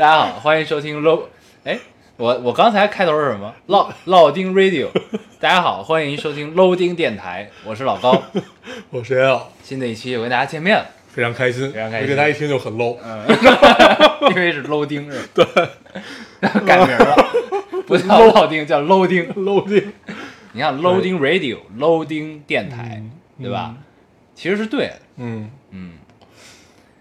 [0.00, 1.24] 大家好，欢迎收听 Load。
[1.62, 1.78] 哎，
[2.16, 3.54] 我我刚才开头是什么？
[3.66, 4.88] 老老丁 Radio。
[5.38, 8.22] 大家好，欢迎收听 Loading 电台，我是老高。
[8.88, 13.26] 我是 L，新的一期又跟大家见面了，非常开心，非常开心这电台一听就很 low，嗯，
[14.34, 15.28] 因为是 Loading 是吧？
[16.40, 17.30] 对， 改名了，
[17.86, 19.30] 不叫老丁，叫 Loading。
[19.34, 19.92] low 定，
[20.52, 23.02] 你看 Loading Radio，Loading 电台，
[23.38, 23.74] 嗯对吧？
[24.34, 25.92] 其实是对的，嗯，嗯，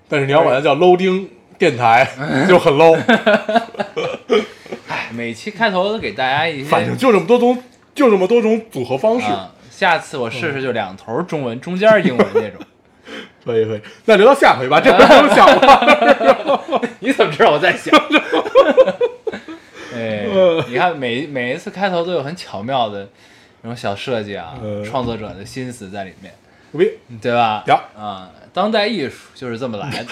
[0.09, 2.07] 但是你要管它叫 low 丁电台
[2.47, 2.97] 就很 low，
[4.87, 7.61] 哎，每期开头都给大家一些，反正就这么多种，
[7.93, 12.59] 就这么多种组合方式，啊，下次我试试就两头中文，中间英文那种。
[13.43, 17.93] 可以可以，那留到下回吧，这回不用想了， 你怎么知道我在想？
[19.93, 20.25] 哎，
[20.69, 23.09] 你看每每一次开头都有很巧妙的
[23.63, 26.33] 那种小设计啊，嗯创作者的心思在里面，
[27.19, 27.63] 对吧？
[27.67, 30.05] 呀啊，当代艺术就是这么来的。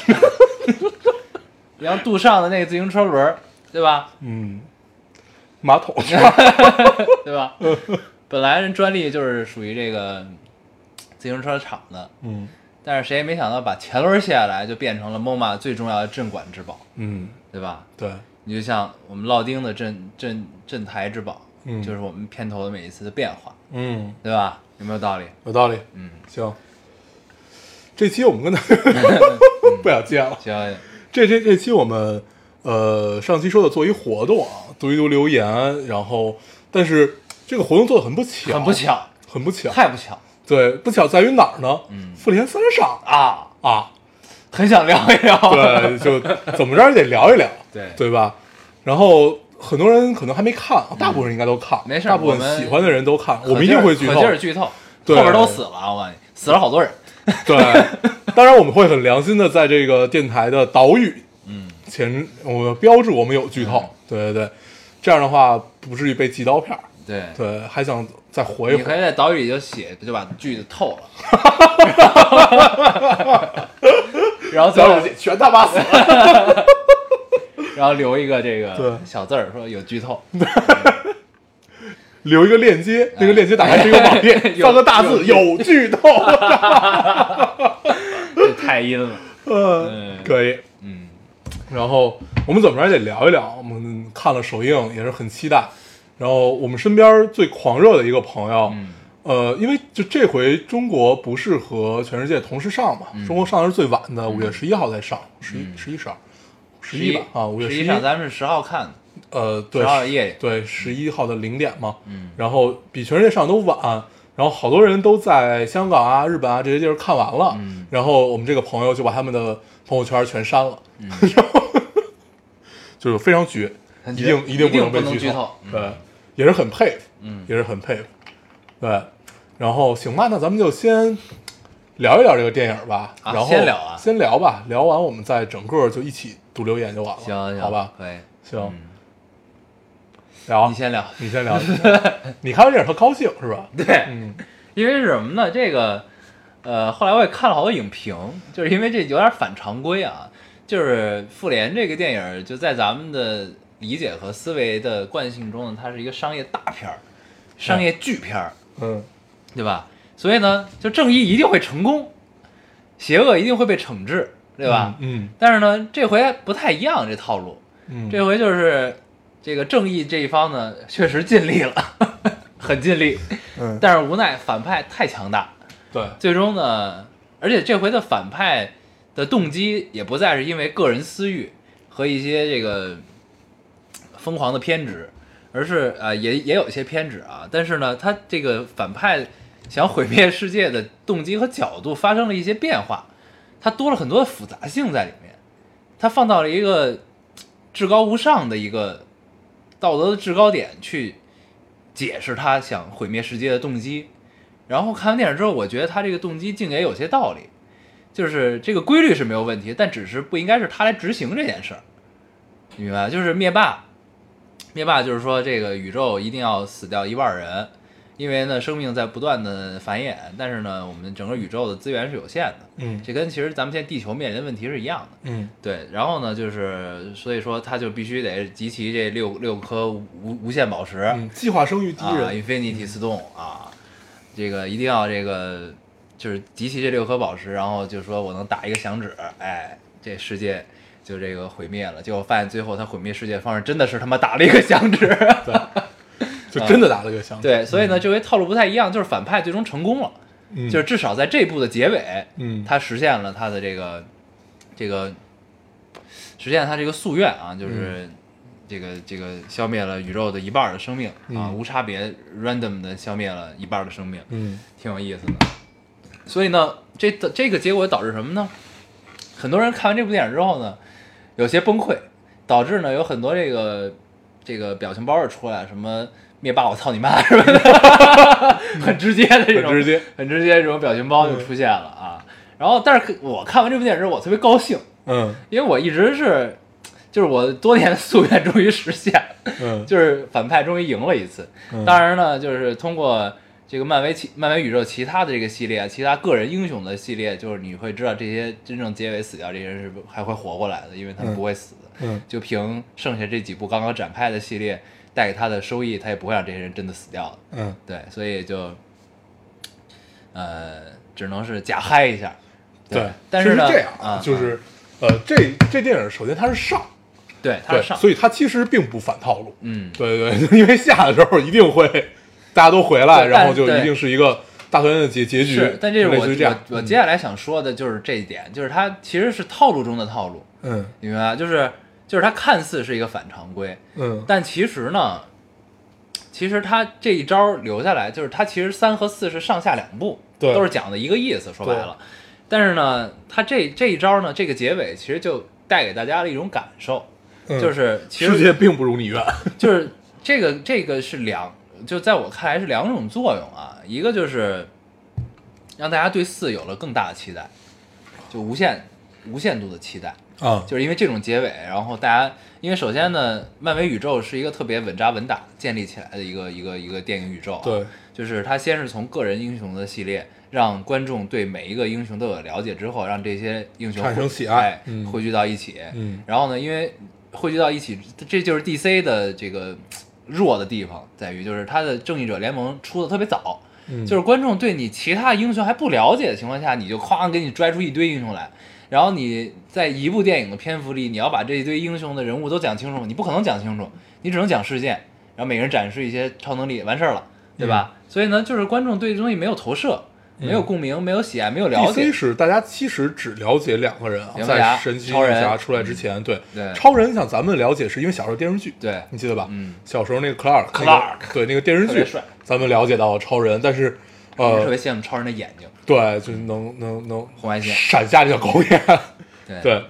[1.79, 3.37] 你像杜尚的那个自行车轮儿，
[3.71, 4.09] 对吧？
[4.21, 4.61] 嗯，
[5.61, 6.33] 马桶是吧？
[7.23, 7.55] 对吧？
[8.27, 10.25] 本来人专利就是属于这个
[11.17, 12.47] 自行车厂的，嗯
[12.83, 17.83] 但是谁也没想到把前轮卸下来，就变成了 MoMA 最重要的镇馆之宝，嗯，对吧？
[17.97, 18.09] 对，
[18.45, 24.59] 你就像我们烙钉的镇镇镇台之宝，嗯就是我们片头的每一次的变化，嗯，对吧？
[24.79, 25.25] 有没有道理？
[25.43, 26.53] 有道理，嗯，行，
[27.95, 28.61] 这期我们跟他
[29.83, 30.37] 不想接了。
[30.41, 30.53] 行，
[31.11, 32.21] 这这这期我们
[32.63, 36.35] 呃上期说的做一活动啊，读一读留言，然后
[36.71, 39.69] 但是这个活动做的很不巧，很不，巧，很不巧。
[39.71, 41.79] 太不巧对，不巧在于哪儿呢？
[41.89, 43.47] 嗯复联三上啊！
[43.61, 43.91] 啊，
[44.49, 46.19] 很想聊一聊，对，就
[46.57, 48.35] 怎么着也得聊一聊，对对吧？
[48.83, 54.71] 然后很多人可能还没看，大部分人应该都看，嗯没事大部分喜欢的人都看，我们一定会剧透可劲，儿剧透，后
[55.05, 55.91] 边都死了啊！
[55.91, 56.89] 我告诉你，死了好多人。
[57.45, 57.57] 对，
[58.33, 61.13] 当然我们会很良心的在这个电台的岛屿
[61.45, 64.49] 嗯，前，我标注我们有剧透，对对对，
[65.01, 66.79] 这样的话不至于被寄刀片儿。
[67.05, 68.95] 对，对，还想再活一回你可。
[68.95, 71.03] 以在岛屿里就写，就把句子透了，
[74.51, 76.65] 然后最后全他妈死了。
[77.75, 80.21] 然后留一个这对个小字儿，说有剧透。
[82.27, 85.99] 留一个链接，那个链接打开是一个网页， 有三个大字有剧透。
[88.35, 89.15] 这太阴了。
[89.45, 89.51] 嗯，
[90.15, 90.17] 嗯。
[90.23, 90.57] 可以。
[90.81, 91.07] 嗯，
[91.73, 95.67] 然后我们怎么着也得聊一聊，我们看了首映也是很期待。
[96.17, 98.89] 然后我们身边最狂热的一个朋友，嗯。
[99.23, 105.73] 呃，因为就这回中国不是和全世界同时上嘛，中国上的是最晚的，五月十一号才上，十一、嗯。
[105.77, 106.15] 十一、十二、
[106.81, 107.85] 十一吧，啊，五月十一。
[107.85, 108.91] 上咱们是十号看的，
[109.31, 112.31] 呃，对，10号夜对，十一号的零点嘛，嗯。
[112.37, 113.77] 然后比全世界上都晚，
[114.35, 117.85] 然后好多人都在香港啊、日本啊这些地儿看完了，嗯。
[117.89, 121.09] 然后我们这个朋友就把他们的朋友圈全删了，嗯。
[121.35, 121.61] 然后
[122.99, 123.71] 就是非常绝，
[124.07, 125.49] 一定定一定不能被剧透。
[125.65, 125.91] 嗯对，
[126.35, 127.45] 也是很佩服，嗯。
[127.47, 128.03] 也是很佩服，
[128.79, 129.01] 对，
[129.57, 131.17] 然后行吧，那咱们就先。
[131.97, 133.97] 聊一聊这个电影吧，啊然后先聊啊。
[133.97, 137.91] 先聊吧，聊完我们再整个就一起读留言就完了，行行，好吧？
[137.97, 138.15] 可以。
[138.43, 138.77] 行，嗯
[140.47, 141.05] 聊，你先聊。
[141.17, 141.59] 你先聊，
[142.41, 143.67] 你看完电影特高兴是吧？
[143.75, 144.33] 对，嗯
[144.73, 145.49] 因为是什么呢？
[145.51, 146.03] 这个，
[146.63, 148.15] 呃，后来我也看了好多影评，
[148.53, 150.29] 就是因为这有点反常规啊。
[150.67, 153.47] 就是《复联》这个电影，就在咱们的
[153.79, 156.97] 理解和思维的惯性中呢，它是一个商业大片儿，
[157.57, 158.51] 商业巨片儿，
[158.81, 159.01] 嗯
[159.55, 159.87] 对吧？
[160.17, 162.11] 所以呢，就正义一定会成功，
[162.97, 164.93] 邪恶一定会被惩治，对吧？
[164.99, 167.57] 嗯但是呢，这回不太一样，这套路。
[167.87, 168.93] 嗯，这回就是
[169.47, 171.73] 这个正义这一方呢，确实尽力了，
[172.59, 173.17] 很尽力，
[173.57, 173.79] 嗯。
[173.79, 175.53] 但是无奈反派太强大，
[175.89, 177.07] 对，最终呢，
[177.39, 178.73] 而且这回的反派
[179.15, 181.53] 的动机也不再是因为个人私欲
[181.87, 182.97] 和一些这个
[184.17, 185.09] 疯狂的偏执，
[185.53, 189.27] 而是啊、呃也也有一些偏执啊，但是呢，他这个反派
[189.69, 193.07] 想毁灭世界的动机和角度发生了一些变化，
[193.61, 195.35] 他多了很多的复杂性在里面，
[195.97, 196.99] 他放到了一个
[197.73, 199.05] 至高无上的一个
[199.79, 201.15] 道德的制高点去
[201.93, 204.07] 解释他想毁灭世界的动机。
[204.67, 207.49] 然后看完电影之后，我觉得他这个动机竟也有些道理，
[208.11, 211.81] 就是这个规律是没有问题，但只是不应该是他来执行这件事儿。
[212.75, 213.09] 你明白？
[213.09, 213.85] 就是灭霸，
[214.73, 217.69] 灭霸就是说这个宇宙一定要死掉一半人，
[218.17, 225.07] 因为呢生命在不断的繁衍，但是呢我们整个宇宙的资源是有限的，嗯这跟其实咱们现在地球面临的问题是一样的。
[225.23, 233.71] 嗯对，然后呢，就是所以说他就必须得集齐这六六颗无无限宝石，嗯，计划生育第一啊人，，Infinity Stone 啊，
[234.35, 235.71] 这个一定要这个
[236.17, 240.65] 就是集齐这六颗宝石，然后就说我能打一个响指，哎，这世界
[241.03, 242.01] 就这个毁灭了。
[242.01, 245.07] 结果发现最后他毁灭世界方式真的是他妈打了一个响指。
[246.49, 247.47] 就真的打了个响指。
[247.47, 250.11] 对，所以呢，这回套路不太一样，就是反派最终成功了，
[250.55, 254.03] 嗯，就是至少在这部的结尾，嗯，他实现了他的这个
[254.75, 255.13] 这个
[256.37, 258.09] 实现了他这个夙愿啊，就是
[258.67, 261.53] 这个这个消灭了宇宙的一半儿的生命啊，嗯。
[261.55, 264.59] 无差别 random 的消灭了一半儿的生命，嗯。
[264.81, 265.33] 挺有意思的。
[266.25, 268.49] 所以呢，这这个结果导致什么呢？
[269.37, 270.77] 很多人看完这部电影之后呢，
[271.35, 271.95] 有些崩溃，
[272.45, 273.93] 导致呢有很多这个
[274.43, 276.07] 这个表情包儿出来，什么
[276.39, 277.59] 灭霸我操你妈什么的，
[278.81, 282.23] 很直接的这种，很直接，很直接这种表情包就出现了啊。
[282.57, 285.33] 然后，但是我看完这部电影之后，我特别高兴，嗯。
[285.49, 286.57] 因为我一直是，
[287.11, 291.47] 就是我多年的夙愿终于实现了，嗯，就是反派终于赢了一次。
[291.71, 291.85] 嗯。
[291.85, 293.31] 当然呢，就是通过
[293.67, 301.35] 这个漫威其漫威宇宙其他的这个系列，其他个人英雄的系列，就是你会知道这些真正结尾死掉这些人是还会活过来的，因为他们嗯。
[301.35, 301.81] 不会死的。
[302.01, 302.21] 嗯。
[302.27, 304.81] 就凭剩下这几部刚刚展开的系列
[305.17, 307.37] 带给他的收益，他也不会让这些人真的死掉的。
[307.53, 308.71] 嗯，对，所以就，
[310.31, 310.81] 呃，
[311.15, 312.35] 只能是假嗨一下。
[312.87, 314.59] 对，但是呢，这样啊，就是
[314.99, 315.35] 呃，这
[315.71, 316.85] 这电影首先它是上，
[317.41, 319.55] 对，它是上，所以它其实并不反套路。
[319.61, 321.87] 嗯，对对对， 因为下的时候一定会
[322.53, 325.55] 大家都回来，然后就一定是一个大团圆的结结局。
[325.55, 331.35] 是，但这是我我我接下来想说的就是这一点，就是它其实是套路中的套路，嗯你明白吗？
[331.35, 331.71] 就是
[332.07, 334.23] 就是它看似是一个反常规，嗯。
[334.27, 335.21] 但其实呢，
[336.31, 340.53] 其实它这一招留下来，就是它其实三和四是上下两步，对。
[340.53, 341.97] 都是讲的一个意思，说白了。
[342.49, 347.05] 但是呢，它这这一招呢，这个结尾其实就带给大家了一种感受，
[347.47, 349.21] 嗯，就是其实世界并不如你愿。
[349.57, 349.89] 就是
[350.23, 351.53] 这个这个是两，
[351.85, 354.65] 就在我看来是两种作用啊，一个就是
[355.77, 357.49] 让大家对四有了更大的期待，
[358.29, 358.87] 就无限
[359.29, 374.81] 无限度的期待，啊，就是因为这种结尾，然后大家因为首先呢，漫威宇宙是一个特别稳扎稳打建立起来的一个一个一个电影宇宙、啊，对，就是它先是从个人英雄的系列，让观众对每一个英雄都有了解之后，让这些英雄产生喜爱
[375.11, 376.21] 汇聚到一起，嗯。
[376.25, 376.93] 然后呢，因为
[377.31, 379.75] 汇聚到一起，这就是 DC 的这个
[380.25, 384.05] 弱的地方，在于就是它的正义者联盟出的特别早，嗯。
[384.05, 388.49] 就是观众对你其他英雄还不了解的情况下，你就哐给你拽出一堆英雄来，
[388.89, 393.89] 然后你在一部电影的篇幅里，你要把这一堆英雄的人物都讲清楚，你不可能讲清楚，
[394.21, 394.91] 你只能讲事件，
[395.35, 397.23] 然后每个人展示一些超能力，完事儿了，
[397.57, 397.93] 对吧？
[398.07, 400.01] 所以呢，就是观众对这东西没有投射，
[400.39, 402.03] 没有共鸣，没有喜爱，没有了解。
[402.03, 406.39] DC，是大家其实只了解两个人啊，在神奇女侠出来之前，对。
[406.53, 406.71] 对。
[406.73, 409.01] 超人，像咱们了解是因为小时候电视剧，对。
[409.09, 409.47] 你记得吧？
[409.49, 412.05] 嗯，小时候那个 Clark，Clark 那个对那个电视剧
[412.43, 413.97] 咱们了解到超人，但是
[414.37, 418.99] 呃我特别，羡慕超人的眼睛，对，就是能能能红外线，闪瞎这个狗眼，
[419.47, 419.83] 对对。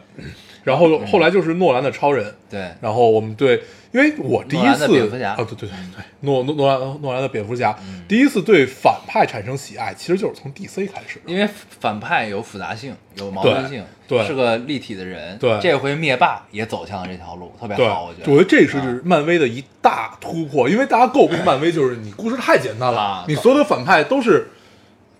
[0.64, 3.56] 然后后来就是诺兰的超人，对然后我们对，
[3.94, 7.74] 因为我第一次蝙蝠侠啊，对对对对，诺诺诺兰诺兰的蝙蝠侠，
[8.06, 11.21] 第一次对反派产生喜爱，其实就是从 DC 开始。
[11.26, 11.48] 因为
[11.80, 15.38] 反派有复杂性，有矛盾性，对对是个立体的人。
[15.38, 18.30] 对这回灭霸也走向了这条路，特别，好，我觉得。
[18.33, 24.50] 我觉得这是啊漫威的一大突破，因为大家诟病漫威就是你故事太简单了啊，你所有的反派都是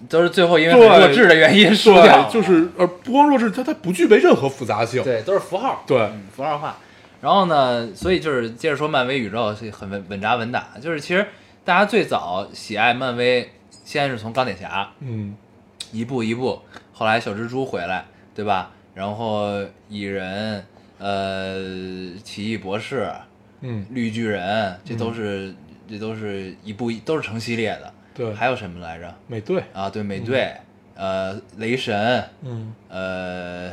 [0.08, 5.04] 都是最后因为弱智的原因输掉就是呃不光弱智，它它不具备任何复杂性。
[5.04, 6.78] 对，都是符号，对嗯，符号化。
[7.20, 11.26] 然后呢，所以就是接着说漫威宇宙是很稳稳扎稳打，就是其实
[11.66, 13.50] 大家最早喜爱漫威，
[13.84, 15.36] 先是从钢铁侠嗯
[15.92, 16.62] 一步一步，
[16.94, 18.72] 后来小蜘蛛回来，对吧？
[18.94, 20.64] 然后蚁人，
[21.00, 21.56] 呃，
[22.24, 23.10] 奇异博士，
[23.62, 25.54] 嗯，绿巨人，这都是、
[25.90, 27.94] 这都是一部都是成系列的。
[28.18, 29.14] 对，还有什么来着？
[29.28, 30.52] 美队，啊，对，美队，
[30.96, 33.72] 呃，雷神，嗯，呃，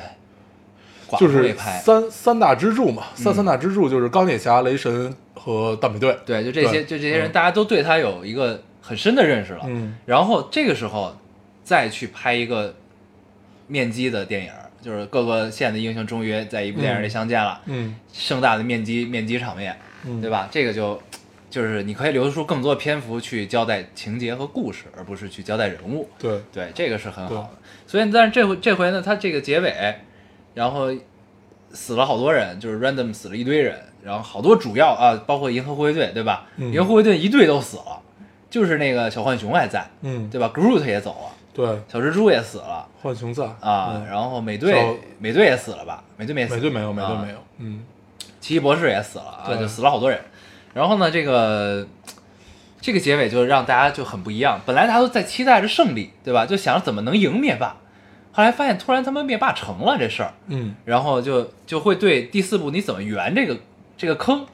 [1.09, 3.37] 寡就是三三大支柱嘛，三嗯。
[3.37, 6.15] 三大支柱就是钢铁侠、雷神和大美队。
[6.27, 9.65] 对，就这些，就这些人，嗯大家都对他有一个很深的认识了。
[9.67, 9.97] 嗯。
[10.05, 11.17] 然后这个时候
[11.63, 12.75] 再去拍一个
[13.67, 17.97] 面基的电影，就是各个线的英雄终于在一部电影里相见了，嗯。
[18.13, 19.75] 盛大的面基面基场面，
[20.05, 20.29] 嗯，对？
[20.29, 20.47] 吧？
[20.51, 21.01] 这个就
[21.55, 26.09] 就是你可以留出更多的篇幅去交代情节和故事，而不是去交代人物。
[26.19, 27.51] 对，对，这个是很好的。
[27.87, 29.95] 所以，但是这回这回呢，它这个结尾，
[30.53, 30.89] 然后
[31.73, 36.49] 死了好多人，就是 random 死了一堆人，然后好多主要啊，包括银河护卫队，对吧？
[36.57, 38.03] 嗯银河护卫队一队都死了，
[38.51, 46.03] 就是那个小浣熊还在，嗯，对吧？Groot 也走了，对，小蜘蛛也死了浣熊在啊，嗯然后美队美队也死了吧？
[46.17, 47.85] 美队没死，美队没有，美队啊没有，嗯
[48.41, 50.21] 奇异博士也死了啊，对就死了好多人。
[50.75, 51.87] 然后呢，这个
[52.81, 54.61] 这个结尾就让大家就很不一样。
[54.67, 56.45] 本来大家都在期待着胜利，对吧？
[56.45, 57.77] 就想着怎么能赢灭霸，
[58.33, 63.57] 后来发现突然他们灭霸成了这事儿，嗯，然后就就会对第四部你怎么圆这个
[63.97, 64.45] 这个坑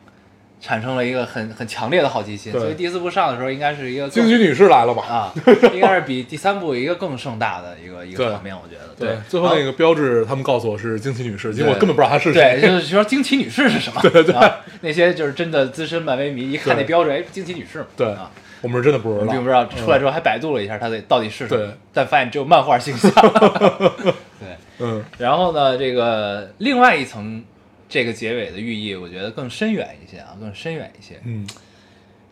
[0.61, 2.52] 产生了一个很很强烈的好奇心。
[2.52, 5.02] 所以第四部上的时候应该是一个更惊奇女士来了吧？
[5.09, 5.35] 啊，
[5.75, 8.95] 应该是比第三部一个更盛大的一个一个场面，我觉得。
[8.97, 9.71] 对，最后那个。
[9.81, 14.00] 标志，他们告诉我是惊奇女士，结果我根本不知道她是谁对，就是说惊奇女士是什么？
[14.11, 17.87] 对对啊，那些就是真的资深漫威迷，一看那标志，哎，惊奇女士嘛。
[17.97, 23.11] 对啊，我们是真的不知道，我并不知道出来之后还百度了一下她的到底是什么对，但发现只有漫画形象。
[24.38, 24.49] 对，
[24.81, 27.43] 嗯然后呢，这个另外一层
[27.91, 31.21] 这个结尾的寓意，我觉得更深远一些啊，更深远一些。
[31.25, 31.47] 嗯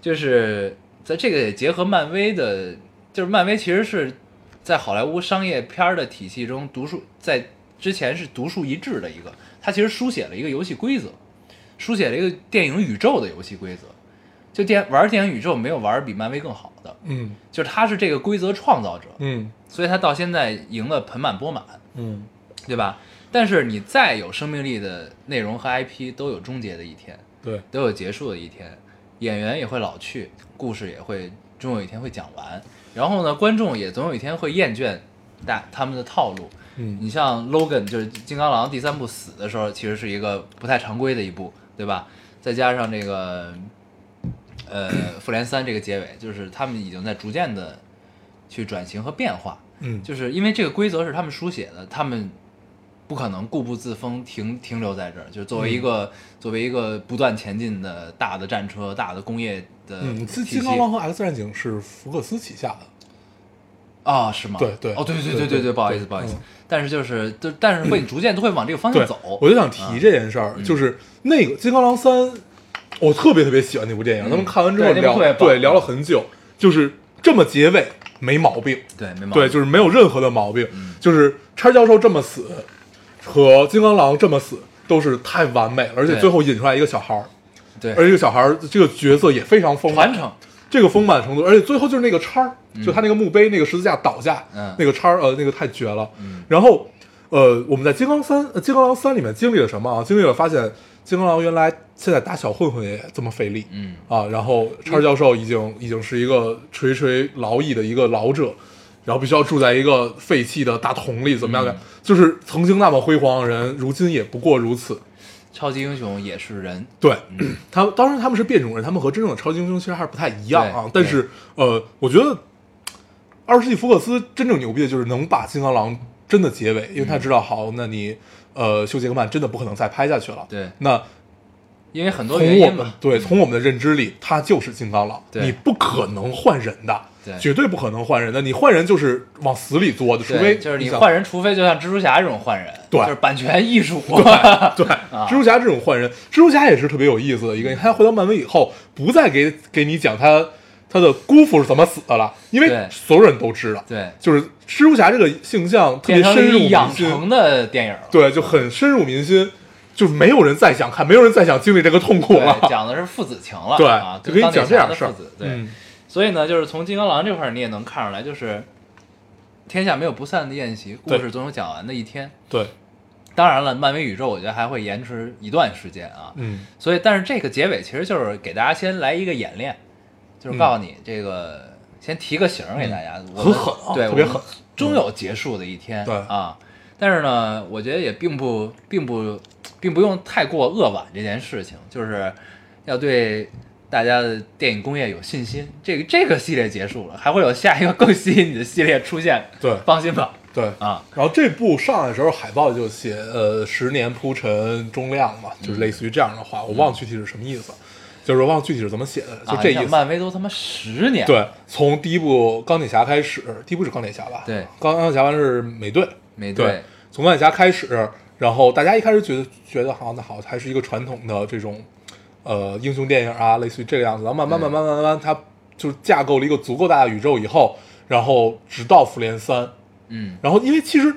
[0.01, 2.73] 就是在这个也结合漫威的，
[3.13, 4.13] 就是漫威其实是
[4.63, 7.45] 在好莱坞商业片儿的体系中独树，在
[7.81, 11.09] 之前是独树一帜的一个，它其实书写了一个游戏规则，
[11.77, 13.83] 书写了一个电影宇宙的游戏规则。
[14.51, 21.63] 就电玩电影宇宙没有玩比漫威更好的，嗯就是他是这个规则创造者，嗯所以他到现在赢得盆满钵满，
[21.95, 22.25] 嗯
[22.67, 22.99] 对吧？
[23.31, 28.79] 但是你再有生命力的内容和 IP 都有终结的一天，对，都有结束的一天，
[29.19, 32.61] 演员也会老去，故事也会终有一天会讲完。
[32.95, 34.99] 然后呢，观众也总有一天会厌倦
[35.47, 36.49] 大他们的套路。
[36.81, 42.07] 嗯你像 Logan 就是金刚狼第三部死的时候，其实是一个不太常规的一部，对吧？
[42.41, 43.53] 再加上这个
[44.69, 44.89] 呃
[45.21, 47.77] 复联三这个结尾，就是他们已经在逐渐的
[48.49, 49.59] 去转型和变化。
[49.81, 52.31] 嗯就是因为这个规则是他们书写的，他们
[53.09, 55.27] 不可能固步自封，停停留在这儿。
[55.33, 64.57] 就是作为一个、嗯作为一个不断前进的大的战车、大的工业的嗯，金刚狼和 X 战警是福克斯旗下的，啊，是吗？
[64.61, 66.39] 对对哦，对对对对对对，不好意思，不好意思嗯。
[66.69, 72.13] 但是就是，就但是会逐渐都会往这个方向走。，我就想提这件事儿，就是那个《金刚狼三》，
[73.01, 76.25] 我特别特别喜欢那部电影，嗯咱们看完之后聊对聊了很久，
[76.57, 77.85] 就是这么结尾
[78.21, 79.43] 没毛病，对，没毛病。
[79.43, 82.65] 对，就是没有任何的毛病，嗯就是叉教授这么死
[83.29, 87.25] 和金刚狼这么死都是太完美了，而且最后引出来一个小孩儿，
[87.79, 90.33] 对而这个小孩儿这个角色也非常丰满传，承，
[90.71, 92.51] 这个丰满程度，而且最后就是那个叉儿，
[92.83, 96.09] 就他那个墓碑那个十字架倒下，嗯那个叉儿呃那个太绝了。
[96.19, 96.89] 嗯然后
[97.29, 100.03] 呃我们在金刚三呃金刚狼三里面经历了什么啊？
[100.03, 100.73] 经历了发现
[101.05, 108.55] 金刚狼原来现在打小混混也这么费力，嗯，啊，然后叉儿教授已经已经是一个垂垂老矣的一个老者。
[109.05, 111.73] 然后必须要住在一个废弃的大桶里，怎么样的？
[111.73, 114.99] 嗯就是曾经那么辉煌的人，如今也不过如此。
[115.53, 116.87] 超级英雄也是人。
[116.99, 117.15] 对，
[117.71, 120.91] 他们当然他们是变种人，他们和真正的超级英雄其实还是不太一样啊。
[120.95, 122.39] 但是呃，我觉得
[123.45, 128.17] 二十世纪福克斯真正牛逼的就是能把金刚狼真的结尾，因为他知道好，那你
[128.55, 130.47] 呃休杰克曼真的不可能再拍下去了。
[130.49, 131.03] 对，那
[131.93, 132.95] 因为很多原因嘛。
[133.01, 138.41] 对从我们的认知里，他就是金刚狼，你不可能换人的，对绝对不可能换人的。
[138.43, 144.03] 你换人就是往死里作的，除，非就是你换人，除非就像蜘蛛侠这种换人，对就是版权艺术。
[144.09, 144.25] 对，
[145.11, 147.75] 啊蜘蛛侠这种换人，蜘蛛侠也是特别有意思的一个。
[147.77, 150.47] 他回到漫威以后，不再给给你讲他
[150.91, 157.95] 他的姑父是怎么死的了，因为所有人都知道，对，就是蜘蛛侠这个形象特别深入养民心，成的电影。
[158.11, 159.51] 对，就很深入民心，
[159.99, 162.57] 就是没有人再想看，没有人再想经历这个痛苦了。
[162.61, 162.69] 对，。
[162.69, 165.13] 讲的是父子情了，对啊，就给你讲这样的事儿。
[165.37, 165.69] 对，嗯。
[166.07, 168.63] 所以呢，就是从金刚狼这块儿你也能看出来，就是
[169.67, 172.31] 天下没有不散的宴席，故事总有讲完的一天。
[172.49, 172.69] 对，
[173.35, 176.61] 当然了，漫威宇宙我觉得还会延迟一段时间啊，嗯。
[176.79, 179.77] 所以但是这个结尾其实就是给大家先来一个演练，
[180.39, 184.41] 就是告诉你这个、先提个醒儿给大家，很狠啊对，特别狠。
[184.77, 186.15] 终有结束的一天，对。
[186.15, 186.57] 啊。
[187.01, 189.39] 但是呢，我觉得也并不并不
[189.81, 192.33] 并不用太过扼腕这件事情，就是
[192.85, 193.49] 要对
[193.91, 195.69] 大家的电影工业有信心。
[195.83, 199.77] 这个这个系列结束了，还会有下一个更吸引你的系列出现，对。
[199.87, 200.65] 放心吧，对。
[200.79, 207.73] 啊，然后这部上来的时候，海报就写呃十年铺陈终亮嘛，就是类似于这样的话，我忘了具体是什么意思，
[208.25, 209.87] 就是忘了具体是怎么写的，就这意思。
[209.87, 214.43] 漫威都他妈十年，对，从第一部钢铁侠开始，第一部是钢铁侠吧？
[214.45, 214.67] 对。
[214.79, 218.09] 钢钢铁侠完是美队，美队，从钢铁侠开始，
[218.39, 221.83] 然后大家一开始觉得觉得好，那好，还是一个传统的这种
[222.45, 225.39] 呃英雄电影啊，类似于这个样子，然后慢慢慢慢慢慢，它
[225.77, 227.77] 就是架构了一个足够大的宇宙以后，
[228.07, 229.69] 然后直到复联三，
[230.09, 231.13] 嗯，然后因为其实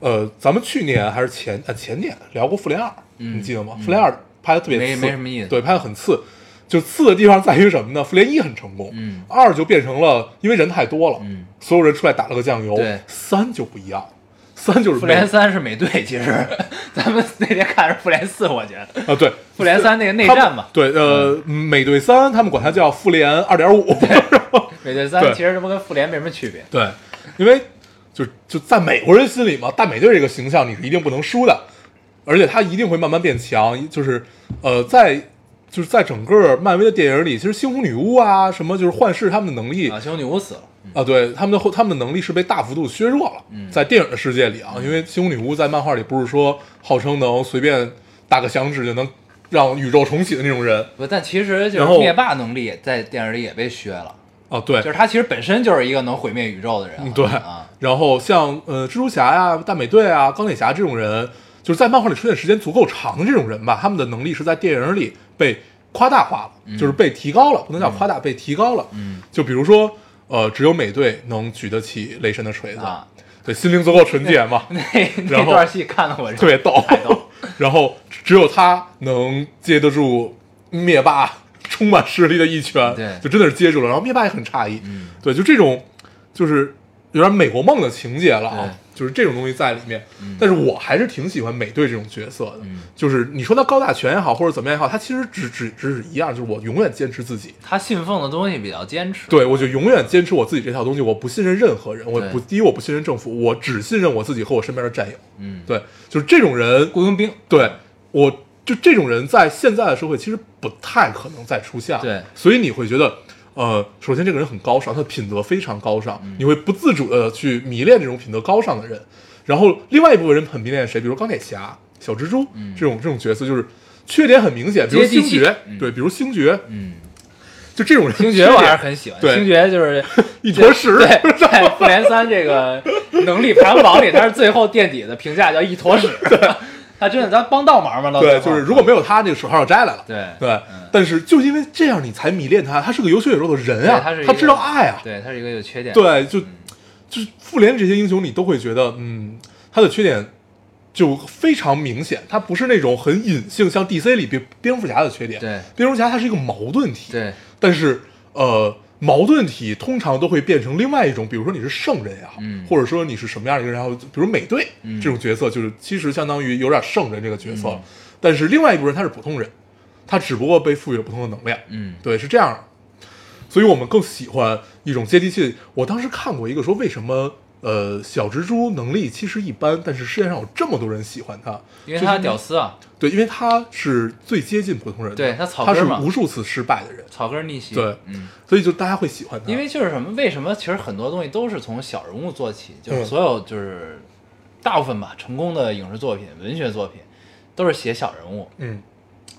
[0.00, 3.76] 呃，咱们去年还是前呃前年聊过《复联二》，你记得吗？
[3.82, 4.10] 复联二》
[4.42, 6.22] 拍的特别没没什么意思对，拍的很次。
[6.68, 8.04] 就次的地方在于什么呢？
[8.04, 14.06] 复联一很成功，嗯二就变成了因为人太多了，嗯所有人出来打了个酱油，对三就不一样，
[14.60, 16.46] 三就是复联三是美队，其实
[16.92, 23.96] 咱们那天看是复联四，我觉得啊，对，复联三那个内战嘛，对，呃，美队三他们管它叫复联二点五，
[24.82, 26.62] 美队三其实这不跟复联没什么区别。
[26.70, 26.86] 对，
[27.38, 27.58] 因为
[28.12, 31.58] 就就在美国人心里嘛，大美队这个形象你是一定不能输的，
[32.26, 33.88] 而且他一定会慢慢变强。
[33.88, 34.22] 就是
[34.60, 35.16] 呃，在
[35.70, 40.60] 就是在整个漫威的电影里，其实猩红女巫啊，什么就是幻视他们的能力啊，猩红女巫死了，
[40.94, 43.42] 啊，对他们的后他们的能力是被大幅度削弱了。
[43.50, 47.90] 嗯在电影的世界里啊，因为星空女巫在漫画里不是说号称能随便
[48.28, 49.06] 打个响指就能
[49.50, 54.14] 让宇宙重启的那种人不，但其实就然后是灭霸能力也在电影里也被削了，
[54.48, 57.02] 啊，对，就是他其实本身就是一个能毁灭宇宙的人了。
[57.06, 61.28] 嗯，对啊，然后像呃蜘蛛侠呀、大美队啊、钢铁侠这种人，
[61.62, 65.60] 就是在漫画里出现时间足够长的这种人吧，他们的能力是在电影里被
[65.92, 68.86] 夸大化了，就是被提高了，不能叫夸大，被提高了。
[68.92, 69.90] 嗯，就比如说，
[70.30, 73.04] 呃，只有美队能举得起雷神的锤子，啊，
[73.44, 74.80] 对，心灵足够纯洁嘛， 那
[75.26, 76.84] 那然后段戏看得我特别逗。
[77.04, 77.26] 逗。
[77.58, 80.38] 然后只有他能接得住
[80.70, 81.30] 灭霸
[81.68, 83.18] 充满实力的一拳，对。
[83.20, 83.86] 就真的是接住了。
[83.88, 85.08] 然后灭霸也很诧异，嗯。
[85.22, 85.84] 对，就这种
[86.32, 86.74] 就是
[87.12, 88.56] 有点美国梦的情节了啊。
[88.62, 90.04] 对，就是这种东西在里面。
[90.20, 97.54] 嗯但是我还是挺喜欢美队这种角色的，嗯就是你说他高大全也好，或者怎么样也好，他其实只只只是一样，就是我永远坚持自己。
[97.62, 99.28] 他信奉的东西比较坚持。
[99.28, 105.14] 对，我就永远坚持我自己这套东西，我不信任任何人，我对不第一我不信任政府，我只信任我自己和我身边的战友。
[105.38, 107.30] 嗯，对，就是这种人，雇佣兵。
[107.48, 107.70] 对，
[108.12, 112.02] 我就这种人在现在的社会其实不太可能再出现了。
[112.02, 113.12] 对所以你会觉得，
[113.54, 119.00] 呃，首先这个人很高尚，他的品德非常高尚，你会不自主的去迷恋这种品德高尚的人。
[119.44, 122.46] 然后另外一部分人很迷恋谁，比如钢铁侠、小蜘蛛、
[122.78, 123.66] 这种这种角色，就是
[124.06, 125.78] 缺点很明显，比如星爵，嗯。
[125.78, 126.92] 对，比如星爵，嗯，
[127.74, 129.20] 就这种人，星爵我还是很喜欢。
[129.20, 130.04] 星爵就是
[130.42, 132.80] 一坨屎， 对，在复联三这个
[133.24, 136.08] 能力排行榜里，他是最后垫底的评价叫一坨屎。
[137.00, 138.10] 他真的，咱帮倒忙嘛？
[138.10, 140.04] 到对，就是如果没有他，这个手套就摘来了。
[140.06, 145.94] 对对嗯，但是就因为这样，你才迷恋他，他是个有血有肉的人啊，他知道爱啊，对他是一个有缺点。
[145.94, 146.38] 对，就
[147.08, 149.38] 就是复联这些英雄，你都会觉得，嗯，
[149.72, 150.28] 他的缺点
[150.92, 158.02] 就非常明显，他不是那种很隐性，像 DC 里蝙蝙蝠侠的缺点，对蝙蝠侠他是一个矛盾体，对但是
[158.34, 162.64] 呃，矛盾体通常都会变成另外一种，比如说你是圣人呀，嗯。
[162.68, 165.00] 或者说你是什么样的一个人，然后比如美队、嗯。
[165.00, 167.80] 这种角色，就是其实相当于有点圣人这个角色，嗯。
[168.20, 169.50] 但是另外一部分人他是普通人，
[170.06, 171.94] 他只不过被赋予了不同的能量，嗯。
[172.02, 172.52] 对，是这样。
[172.52, 173.08] 的。
[173.48, 175.56] 所以我们更喜欢一种接地气。
[175.74, 187.74] 我当时看过一个说，为什么呃小蜘蛛能力其实一般，但是世界上有这么多人喜欢他，因为他屌丝啊，对，因为他是最接近普通人的，对他草他是根无数次失败的人，草根逆袭。
[187.74, 188.28] 对嗯。
[188.46, 190.10] 所以就大家会喜欢他，因为就是什么？
[190.16, 192.74] 为什么其实很多东西都是从小人物做起？
[192.82, 194.00] 就是嗯所有就是
[194.62, 197.00] 大部分吧，成功的影视作品、文学作品
[197.54, 198.48] 都是写小人物。
[198.58, 198.82] 嗯，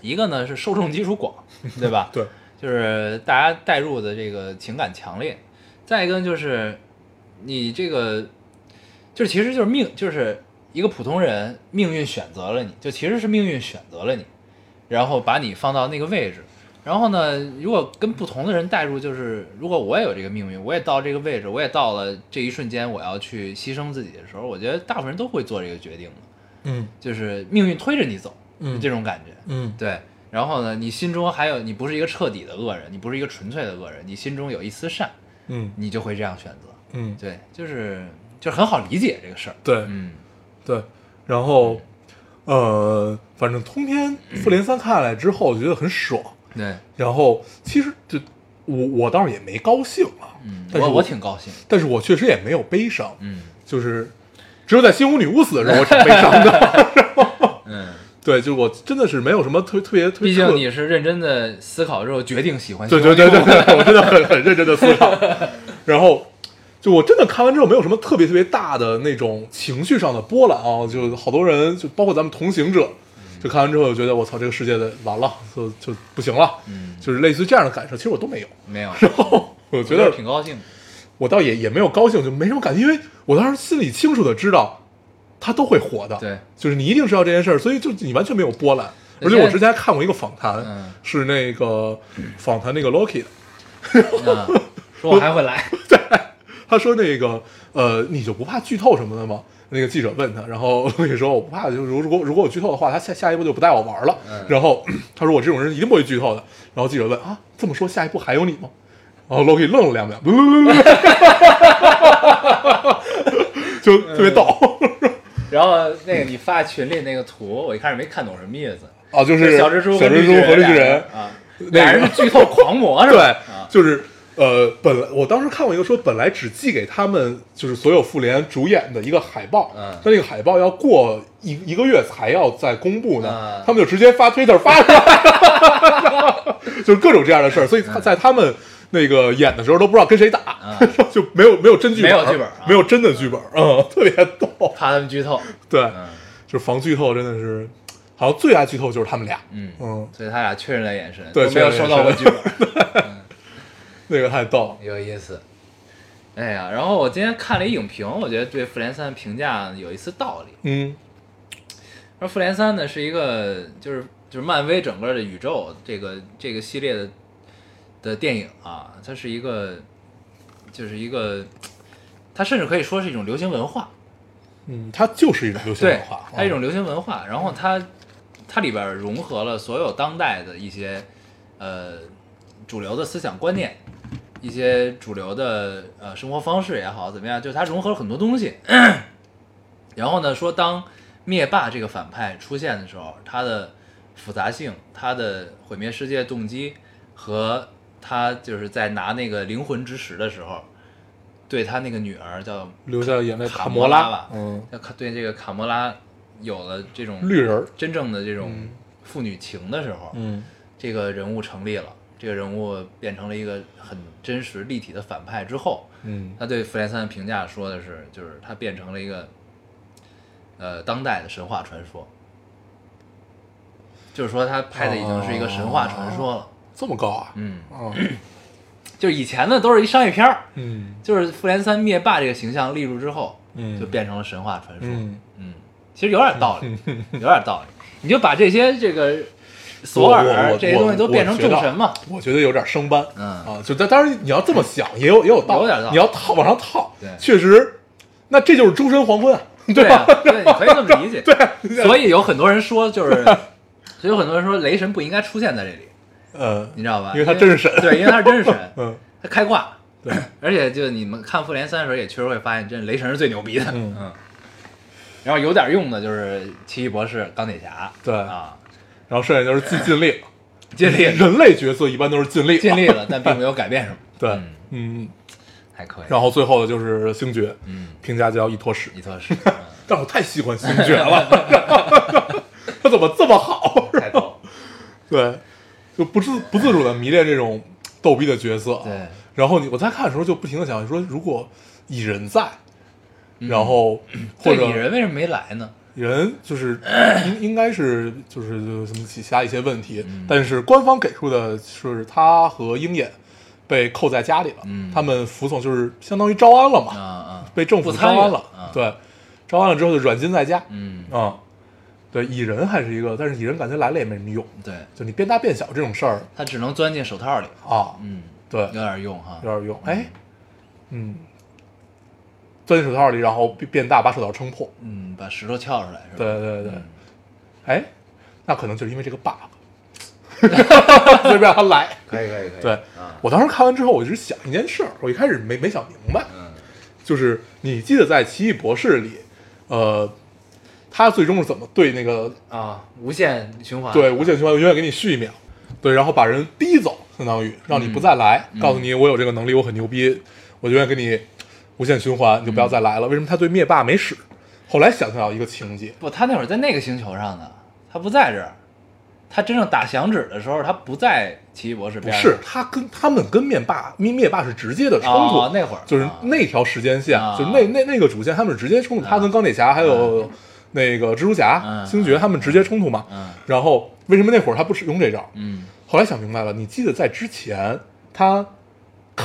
[0.01, 1.33] 一个呢是受众基础广，
[1.79, 2.09] 对吧？
[2.13, 2.25] 对，
[2.61, 5.37] 就是大家带入的这个情感强烈。
[5.85, 6.79] 再一个呢就是
[7.43, 8.21] 你这个，
[9.13, 14.25] 就是其实就是命，就是一个普通人命运选择了你，就其实是命运选择了你，
[14.89, 16.43] 然后把你放到那个位置。
[16.83, 26.15] 然后呢，如果跟不同的人带入，就是如果我也有这个命运，我也到这个位置，我也到了这一瞬间，我要去牺牲自己的时候，我觉得大部分人都会做这个决定的，
[26.63, 29.31] 嗯就是命运推着你走，嗯这种感觉。
[29.45, 29.99] 嗯对，
[30.31, 35.11] 然后呢，你心中还有你不是一个彻底的恶人，你不是一个纯粹的恶人，你心中有一丝善，
[35.49, 36.70] 嗯你就会这样选择。
[36.93, 38.05] 嗯，对，就是
[38.39, 39.55] 就是很好理解这个事儿。
[39.63, 40.11] 对嗯，
[40.65, 40.81] 对，
[41.25, 41.79] 然后
[42.45, 46.21] 呃，反正通篇复联三看下来之后，我觉得很爽。
[46.55, 48.19] 对，然后其实就
[48.65, 51.51] 我我倒是也没高兴啊，嗯，但是我我挺高兴。
[51.67, 54.11] 但是我确实也没有悲伤，嗯就是
[54.67, 57.61] 只有在猩红女巫死的时候我挺悲伤的。
[57.65, 60.29] 嗯，对，就我真的是没有什么特特别特别。
[60.29, 62.87] 毕竟你是认真的思考之后决定喜欢。
[62.89, 65.13] 对对对对对，我真的很很认真的思考。
[65.85, 66.27] 然后，
[66.81, 70.87] 就我真的看完之后，没有什么特别特别大的那种情绪上的波澜啊。
[70.87, 72.89] 就好多人，就包括咱们同行者，
[73.41, 77.95] 就看完之后就觉得我操，这个世界的完了，就就不行了，嗯，就是类似于这样的感受。
[77.95, 78.47] 其实我都没有。
[78.65, 80.61] 没有，然后我觉得挺高兴的。
[81.19, 84.81] 我倒也也没有高兴，就没什么感觉，因为我当时心里清楚的知道，
[85.39, 86.17] 他都会火的。
[86.17, 88.89] 对，就是你一定知道这件事儿，所以就你完全没有波澜。
[89.21, 91.95] 而且我之前还看过一个访谈，嗯是那个
[92.37, 93.27] 访谈那个 Loki 的，
[94.25, 94.59] 嗯，
[94.99, 95.63] 说我还会来。
[96.71, 99.41] 他说那个呃，你就不怕剧透什么的吗？
[99.67, 104.17] 那个记者问他，然后我跟你说我不怕，就如如果如果我剧透的话，他下下一步就不带我玩了。
[104.47, 106.41] 然后他说我这种人一定不会剧透的。
[106.73, 108.69] 然后记者问啊，这么说下一步还有你吗？
[109.27, 110.71] 然后 Loki 愣了两秒，不不不不，
[113.81, 114.47] 就特别逗。
[115.49, 118.85] 然后那个你发群里那个图，我一开始没看懂什么意思。
[119.11, 123.25] 哦，就是小蜘蛛小蜘蛛和绿巨人，啊，那个俩人是剧透狂魔是对吧？
[123.49, 124.01] 啊，就是
[124.35, 134.97] 呃，本来我当时看过一个说，本来只寄给他们就是所有复联主演的一个海报，嗯但那个海报要过一一个月才要再公布呢，嗯他们就直接发推特发出来
[136.11, 138.53] 了， 就是各种这样的事儿，所以他在他们。
[138.93, 144.49] 那个演的时候都不知道跟谁打，嗯 就没有没有真剧本，没有剧本啊没有真的剧本，嗯，特别逗。
[144.75, 145.39] 怕他们剧透。
[145.69, 146.07] 对，嗯
[146.45, 147.65] 就是防剧透真的是，
[148.17, 153.03] 好像最爱剧透就是他们俩，嗯嗯，所以他俩确认了眼神，对都没有收到过剧本，
[154.11, 155.41] 那个太逗，有意思。
[156.35, 160.53] 哎呀，然后我今天看了一影评，我觉得对《复联三》评价有一丝道理。
[160.63, 160.95] 嗯。
[162.19, 167.09] 而《复联三》呢是一个就是就是漫威整个的宇宙这个这个系列的
[168.01, 169.77] 的电影啊，它是一个
[170.71, 171.45] 就是一个，
[172.35, 173.89] 它甚至可以说是一种流行文化，
[174.67, 177.81] 嗯，它就是一种流行对文化，，它一种流行文化，然后它
[178.47, 181.03] 它里边融合了所有当代的一些
[181.57, 181.93] 呃
[182.67, 183.75] 主流的思想观念，
[184.41, 188.57] 一些主流的呃生活方式也好，怎么样，就是它融合了很多东西。
[189.95, 190.83] 然后呢，说当
[191.25, 193.71] 灭霸这个反派出现的时候，他的
[194.15, 196.73] 复杂性、他的毁灭世界的动机
[197.13, 197.67] 和
[198.01, 200.63] 他就是在拿那个灵魂之石的时候，
[201.47, 204.63] 对他那个女儿叫流下眼泪卡摩拉吧，嗯，
[204.97, 205.93] 对这个卡魔拉
[206.41, 208.51] 有了这种绿人，真正的这种
[209.03, 210.43] 父女情的时候，嗯。
[210.79, 216.35] 这个人物成立了，这个人物变成了一个很真实立体的反派之后，嗯。
[216.37, 219.27] 他对复联三的评价说的是，就是他变成了一个
[220.59, 222.07] 呃当代的神话传说，
[224.13, 227.91] 就是说他拍的已经是一个神话传说了，这么高啊，嗯，嗯
[228.99, 230.93] 就是以前呢都是一商业片儿，嗯。
[231.01, 233.79] 就是复联三灭霸这个形象立住之后，嗯。
[233.79, 235.53] 就变成了神话传说，嗯，嗯，
[235.95, 236.77] 其实有点道理，
[237.13, 237.73] 有点道理。
[238.03, 239.17] 你就把这些这个
[239.83, 247.79] 索尔这些东西都变成众神我嘛，我觉得有点生搬，嗯啊，就但当然你要这么想也有也有道理，有点道理你要套往上套，对确实，
[248.29, 249.41] 那这就是诸神黄昏啊，
[249.73, 251.21] 对吧啊？，对，你可以这么理解。
[251.25, 253.23] 对，所以有很多人说，就是，
[253.99, 255.87] 所以有很多人说雷神不应该出现在这里，
[256.33, 257.11] 呃，你知道吧？
[257.13, 259.67] 因为他真是神对，因为他是真是神， 嗯他开挂。
[260.03, 263.65] 对， 而且就你们看复联三的时候，也确实会发现，真雷神是最牛逼的。
[263.73, 264.11] 嗯
[265.23, 268.55] 然后有点用的就是奇异博士、钢铁侠，对啊，
[269.11, 270.21] 然后剩下就是尽尽力，
[270.73, 273.97] 尽力人类角色一般都是尽力，尽力了，但并没有改变什么。
[274.17, 275.09] 对嗯，嗯，
[275.73, 276.05] 还可以。
[276.07, 279.53] 然后最后的就是星爵，嗯，评价叫一坨屎，一坨屎，嗯
[279.85, 281.27] 但我太喜欢星爵了，
[282.81, 283.89] 他怎么这么好？
[283.91, 284.39] 太逗。
[285.09, 285.37] 对，
[285.97, 287.61] 就不自不自主的迷恋这种
[288.01, 288.79] 逗逼的角色。
[288.85, 288.93] 对，
[289.35, 291.49] 然后你我在看的时候就不停的想说，如果
[291.87, 292.47] 蚁人在，
[293.39, 294.01] 然后
[294.37, 295.69] 或者蚁人为什么没来呢？
[295.95, 296.79] 人就是
[297.27, 300.25] 应应该是就是什么其他一些问题，嗯。
[300.27, 303.11] 但是官方给出的是他和鹰眼
[303.67, 304.91] 被扣在家里了，嗯。
[304.93, 308.71] 他们服从就是相当于招安了嘛，被政府招安了，啊。
[308.73, 308.93] 对，
[309.47, 311.35] 招安了之后就软禁在家，嗯，啊、
[312.11, 316.21] 对，蚁人还是一个，但是蚁人感觉来了也没什么用，对，就你变大变小这种事儿。
[316.35, 317.47] 他只能钻进手套里。
[317.67, 319.39] 啊，嗯，对，有点用哈。
[319.43, 320.05] 有点用，哎，
[320.89, 321.15] 嗯，
[322.71, 326.19] 钻进手套里，然后变变大，把手套撑破，嗯，把石头撬出来是吧？
[326.19, 326.83] 对对对嗯
[327.65, 327.83] 哎，
[328.45, 329.33] 那可能就是因为这个 bug，
[330.39, 331.89] 所以让他来。
[332.07, 332.61] 可以可以可以。
[332.61, 336.49] 对啊，我当时看完之后，我一直想一件事儿，我一开始没没想明白，嗯
[337.03, 339.17] 就是你记得在《奇异博士》里，
[339.67, 340.09] 呃，
[340.89, 343.91] 他最终是怎么对那个啊，无限循环。
[343.91, 345.29] 对无限循环永远给你续一秒，
[345.81, 350.21] 对，然后把人逼走，相当于让你不再来，嗯告诉你我有这个能力，我很牛逼，
[350.61, 351.19] 我永远给你
[351.81, 353.07] 无限循环，你就不要再来了。
[353.07, 354.15] 为什么他对灭霸没使？
[354.69, 357.49] 后来想象到一个情节，不，他那会儿在那个星球上呢，
[357.91, 358.53] 他不在这儿。
[359.33, 362.21] 他真正打响指的时候，他不在奇异博士不边上。
[362.21, 370.29] 是他跟他们跟灭霸灭灭霸是直接的冲突，哦那会儿就是啊那条时间线，啊就那那那个主线，他们是直接冲突，他跟钢铁侠还有
[370.73, 373.05] 那个蜘蛛侠、嗯星爵他们直接冲突嘛。
[373.09, 375.27] 嗯然后为什么那会儿他不使用这招？
[375.33, 377.79] 嗯后来想明白了，你记得在之前
[378.13, 378.45] 他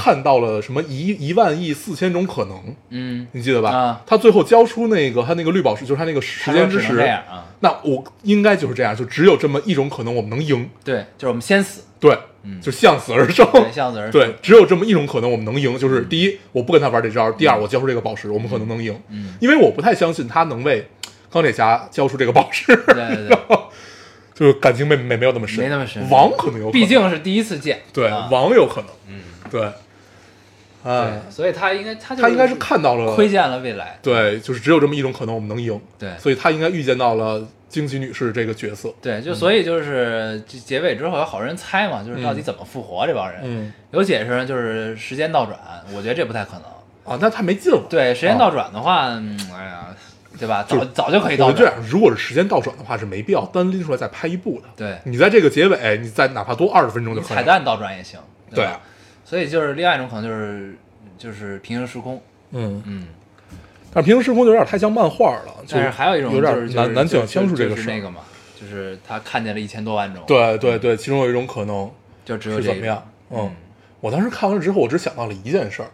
[0.01, 2.59] 看到了什么一一万亿四千种可能，
[2.91, 3.71] 嗯，你记得吧？
[3.71, 4.03] 啊。
[4.07, 7.45] 他最后交出那个他那个绿宝石，就是他那个时间之石啊。
[7.61, 10.69] 那我应该就是这样，就只有这么一种可能，我们能赢。
[10.85, 11.83] 对，就是我们先死。
[11.99, 12.61] 对，嗯。
[12.61, 13.47] 就向死而生。
[13.53, 18.99] 对，向死而对，只有这么一种可能，我们能赢，就是第一，我不跟他玩这招；第二，我交出这个宝石，我们可能能赢。
[19.09, 20.87] 嗯，因为我不太相信他能为
[21.31, 23.39] 钢铁侠交出这个宝石，对对对，
[24.35, 26.09] 就是感情没没没有那么深，没那么深。
[26.11, 28.29] 王可能有可能，毕竟是第一次见，对啊。
[28.31, 29.63] 王有可能，嗯，对
[30.87, 35.81] 哎，，所以他应该他就他应该是看到了窥见了未来，对，就是只有这么一种可能，我们能赢。
[35.99, 38.95] 对所以他应该预见到了惊奇女士这个角色。
[39.03, 45.59] 对，就所以就是结结尾之后有好多人猜嘛，就是到底嗯怎么复活这帮人，嗯有解释呢，就是时间倒转，
[45.95, 46.63] 我觉得这不太可能。
[47.05, 47.83] 啊，那太没劲了。
[47.89, 49.87] 对，时间倒转的话，嗯，哎呀，
[50.39, 50.65] 对吧？
[50.69, 51.57] 早早就可以倒转。
[51.57, 54.69] 这样，如果是时间倒转的话，是没必要单拎出来再拍一部的。
[54.77, 57.37] 对，你在这个结尾，你再哪怕多二十分钟就可以。
[57.37, 58.19] 彩蛋倒转也行，
[58.53, 58.81] 对吧？
[59.27, 60.79] 所以就是另外一种可能就是
[61.19, 63.09] 就是平行时空，嗯，嗯，
[63.93, 68.21] 但是平行时空就有点太像漫画了，就但是还有一种有就是点难难讲清楚这个事那个嘛，
[68.59, 71.91] 就是他看见了一千多万种，，对对对，其中有一种可能
[72.25, 73.05] 就只有怎么样？
[73.31, 73.41] 嗯。
[73.41, 73.57] 嗯，
[73.99, 75.91] 我当时看完了之后，我只想到了一件事儿，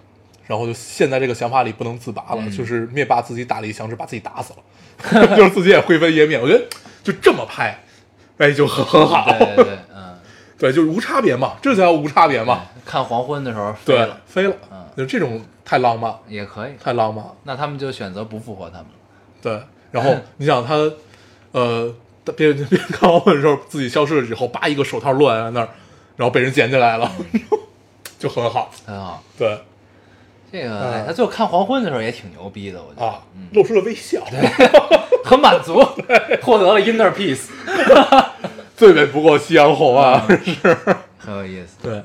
[0.47, 2.51] 然后就陷在这个想法里不能自拔了，嗯。
[2.51, 6.38] 就是灭霸自己打了一响指把自己打死了， 就是自己也灰飞烟灭。
[6.38, 6.62] 我觉得
[7.03, 7.79] 就这么拍，
[8.37, 9.25] 哎，就很很好。
[9.38, 10.18] 对对对，嗯，
[10.59, 12.66] 对，就是无差别嘛，这才叫无差别嘛。
[12.85, 14.87] 看黄昏的时候飞对了，飞了，嗯。
[14.97, 17.25] 就这种太浪漫，也可以，太浪漫。
[17.25, 17.35] 了。
[17.45, 18.92] 那他们就选择不复活他们了。
[19.40, 20.75] 对，然后 你想他，
[21.53, 21.95] 呃，
[22.37, 25.68] 别别看黄昏的时候自己消失了以后，叭一个手套落在那儿，
[26.16, 27.11] 然后被人捡起来了，
[28.18, 28.71] 就很好。
[28.87, 29.59] 很好，对。
[30.53, 33.23] 这个、他最后看黄昏的时候也挺牛逼的，我觉得，啊，
[33.55, 34.23] 露出了微笑，
[35.25, 35.83] 很满足，
[36.42, 37.47] 获得了 inner peace，
[38.77, 40.77] 最美不过夕阳红啊，是。
[41.18, 41.77] 很有意思。
[41.83, 42.03] 对，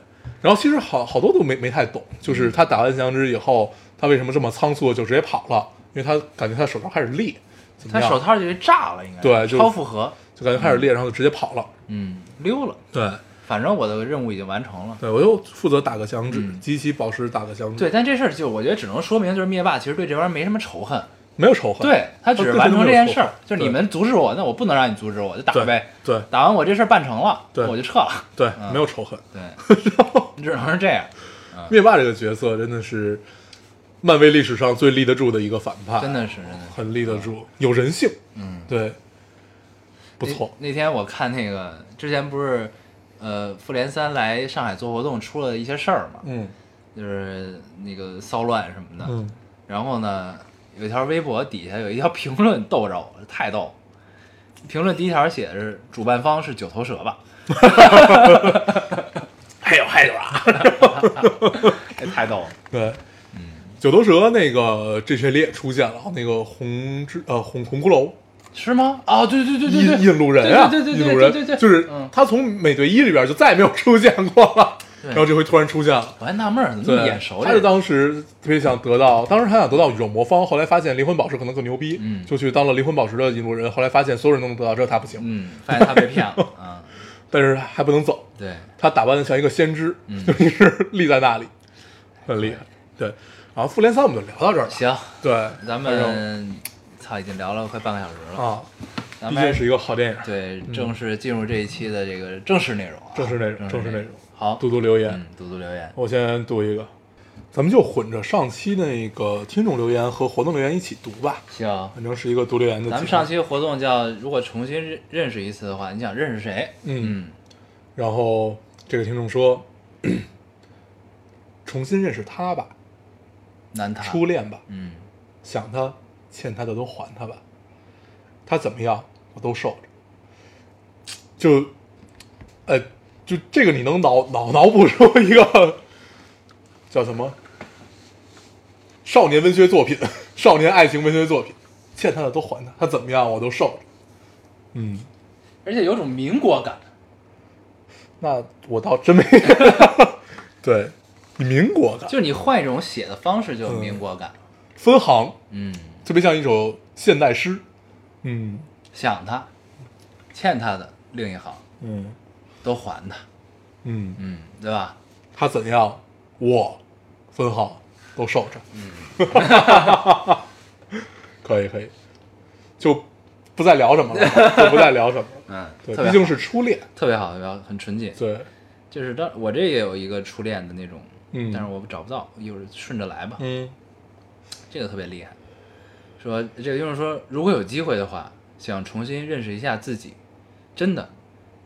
[0.48, 5.68] 然后其实好好多都没没太懂，就是他打完响指以后，他为什么这么仓促就直接跑了？
[5.94, 7.36] 因为他感觉他手套开始裂，
[7.78, 8.02] 怎么样？
[8.02, 11.66] 他手套就炸了，应该对就超负荷，就感觉开始裂，然后就直接跑了。
[11.88, 12.74] 嗯，溜了。
[12.94, 13.12] 对，
[13.46, 14.98] 反正我的任务已经完成了。
[15.02, 17.78] 对我又负责打个响指，嗯集齐宝石打个响指。
[17.78, 21.04] 对，，但这事儿就我觉得只能说明，就是灭霸其实对这玩意儿没什么仇恨，
[21.38, 21.88] 没有仇恨。
[21.88, 25.88] 对他只是对完成这件事儿就是你们阻止我，那我不能让你阻止我，就打呗。
[26.04, 28.12] 对打完我这事儿办成了，对我就撤了。
[28.36, 29.18] 对，嗯没有仇恨。
[29.32, 29.42] 对，
[30.44, 31.06] 只能是这样，
[31.70, 33.22] 灭霸这个角色真的是
[34.02, 38.10] 漫威历史上最立得住的一个反派，真的是真的是很立得住，有人性。
[38.36, 38.94] 嗯，对，
[40.18, 40.52] 不错。
[40.60, 40.68] 那。
[40.68, 42.72] 那天我看那个之前不是，
[43.20, 46.48] 呃，复联三来上海做活动出了一些事儿嘛，嗯
[46.96, 49.06] 就是那个骚乱什么的。
[49.10, 49.30] 嗯，
[49.68, 50.36] 然后呢，
[50.80, 53.72] 有一条微博底下有一条评论逗着我，太逗了。
[54.68, 57.18] 评论第一条写的是主办方是九头蛇吧？
[59.62, 60.44] 还有还有啊。
[61.98, 62.48] 哎， 太逗了。
[62.72, 62.92] 对，
[63.80, 68.12] 九头蛇那个这系列出现了，那个红之呃红红骷髅
[68.54, 69.00] 是吗？
[69.06, 74.67] 啊，对对对对对，印印度人啊，对对人对对对就是嗯他从美队一里边就再也没有出现过了，对
[75.04, 76.16] 然后这回突然出现了。
[76.20, 77.44] 我还纳闷儿，怎么那么眼熟？
[77.46, 83.72] 他是当时特别想得到，当时他想得到宇宙魔方，后来发现灵魂宝石可能更牛逼，嗯就去当了灵魂宝石的引路人。
[83.72, 86.78] 后来发现所有人都能得到，只有他不行，嗯，发现他被骗了嗯。
[87.30, 88.26] 但是还不能走。
[88.38, 91.46] 对，他打扮的像一个先知，嗯就一直立在那里，
[92.26, 92.58] 很厉害。
[92.98, 93.08] 对，
[93.54, 94.70] 然后复联三我们就聊到这儿了。
[94.70, 96.58] 行，对，咱们
[97.00, 98.62] 操已经聊了快半个小时了，啊，
[99.20, 100.18] 咱们还毕竟是一个好电影。
[100.26, 104.08] 对正式进入这一期的这个正式内容啊，正式内容正正式内容
[104.40, 106.88] 好，读读留言，嗯，读读留言，我先读一个，
[107.52, 111.68] 咱们就混着上期那个听众留言和活动留言一起读吧，行。
[111.96, 112.92] 反正是一个读留言的。
[112.92, 116.70] 咱们上期活动叫如果重新认认识一次的话，你想认识谁？
[116.84, 117.24] 嗯。
[117.24, 117.28] 嗯，
[117.96, 118.56] 然后
[118.88, 119.66] 这个听众说，
[121.66, 122.68] 重新认识他吧，
[123.72, 124.04] 难他。
[124.04, 124.92] 初恋吧，嗯，
[125.42, 125.92] 想他，
[126.30, 127.38] 欠他的都还他吧，
[128.46, 129.88] 他怎么样我都受着。
[131.40, 131.66] 就，
[132.68, 132.80] 呃，
[133.28, 135.78] 就这个你能脑脑脑补出一个
[136.90, 137.32] 叫什么
[139.04, 139.98] 少年文学作品、
[140.36, 141.54] 少年爱情文学作品，
[141.96, 143.80] 欠他的都还他，他怎么样我都受着。
[144.74, 144.98] 嗯，
[145.66, 146.80] 而且有种民国感。
[148.20, 149.24] 那我倒真没，
[150.64, 150.90] 对，
[151.36, 154.32] 你民国感就是你换一种写的方式，就有民国感。
[154.76, 157.60] 分行，嗯，特别像一首现代诗。
[158.24, 158.60] 嗯
[158.94, 159.46] 想他，
[160.34, 162.12] 欠他的另一行嗯
[162.68, 163.16] 都还他。
[163.84, 164.96] 嗯，嗯，对吧？
[165.36, 165.98] 他怎样，
[166.40, 166.78] 我
[167.32, 167.82] 分号
[168.16, 168.60] 都受着。
[168.74, 168.92] 嗯，
[171.44, 171.88] 可以可以，
[172.78, 173.04] 就
[173.56, 175.72] 不再聊什么了， 就不再聊什么了。
[175.86, 176.78] 嗯，毕竟是初恋。
[176.96, 178.10] 特别好，特别好，很纯洁。
[178.10, 178.38] 对，
[178.90, 181.00] 就是当我这也有一个初恋的那种，
[181.32, 183.38] 嗯但是我找不到，一会儿顺着来吧。
[183.40, 183.70] 嗯
[184.70, 185.32] 这个特别厉害。
[186.22, 190.14] 说这个就是说，如果有机会的话，想重新认识一下自己。
[190.76, 191.10] 真的，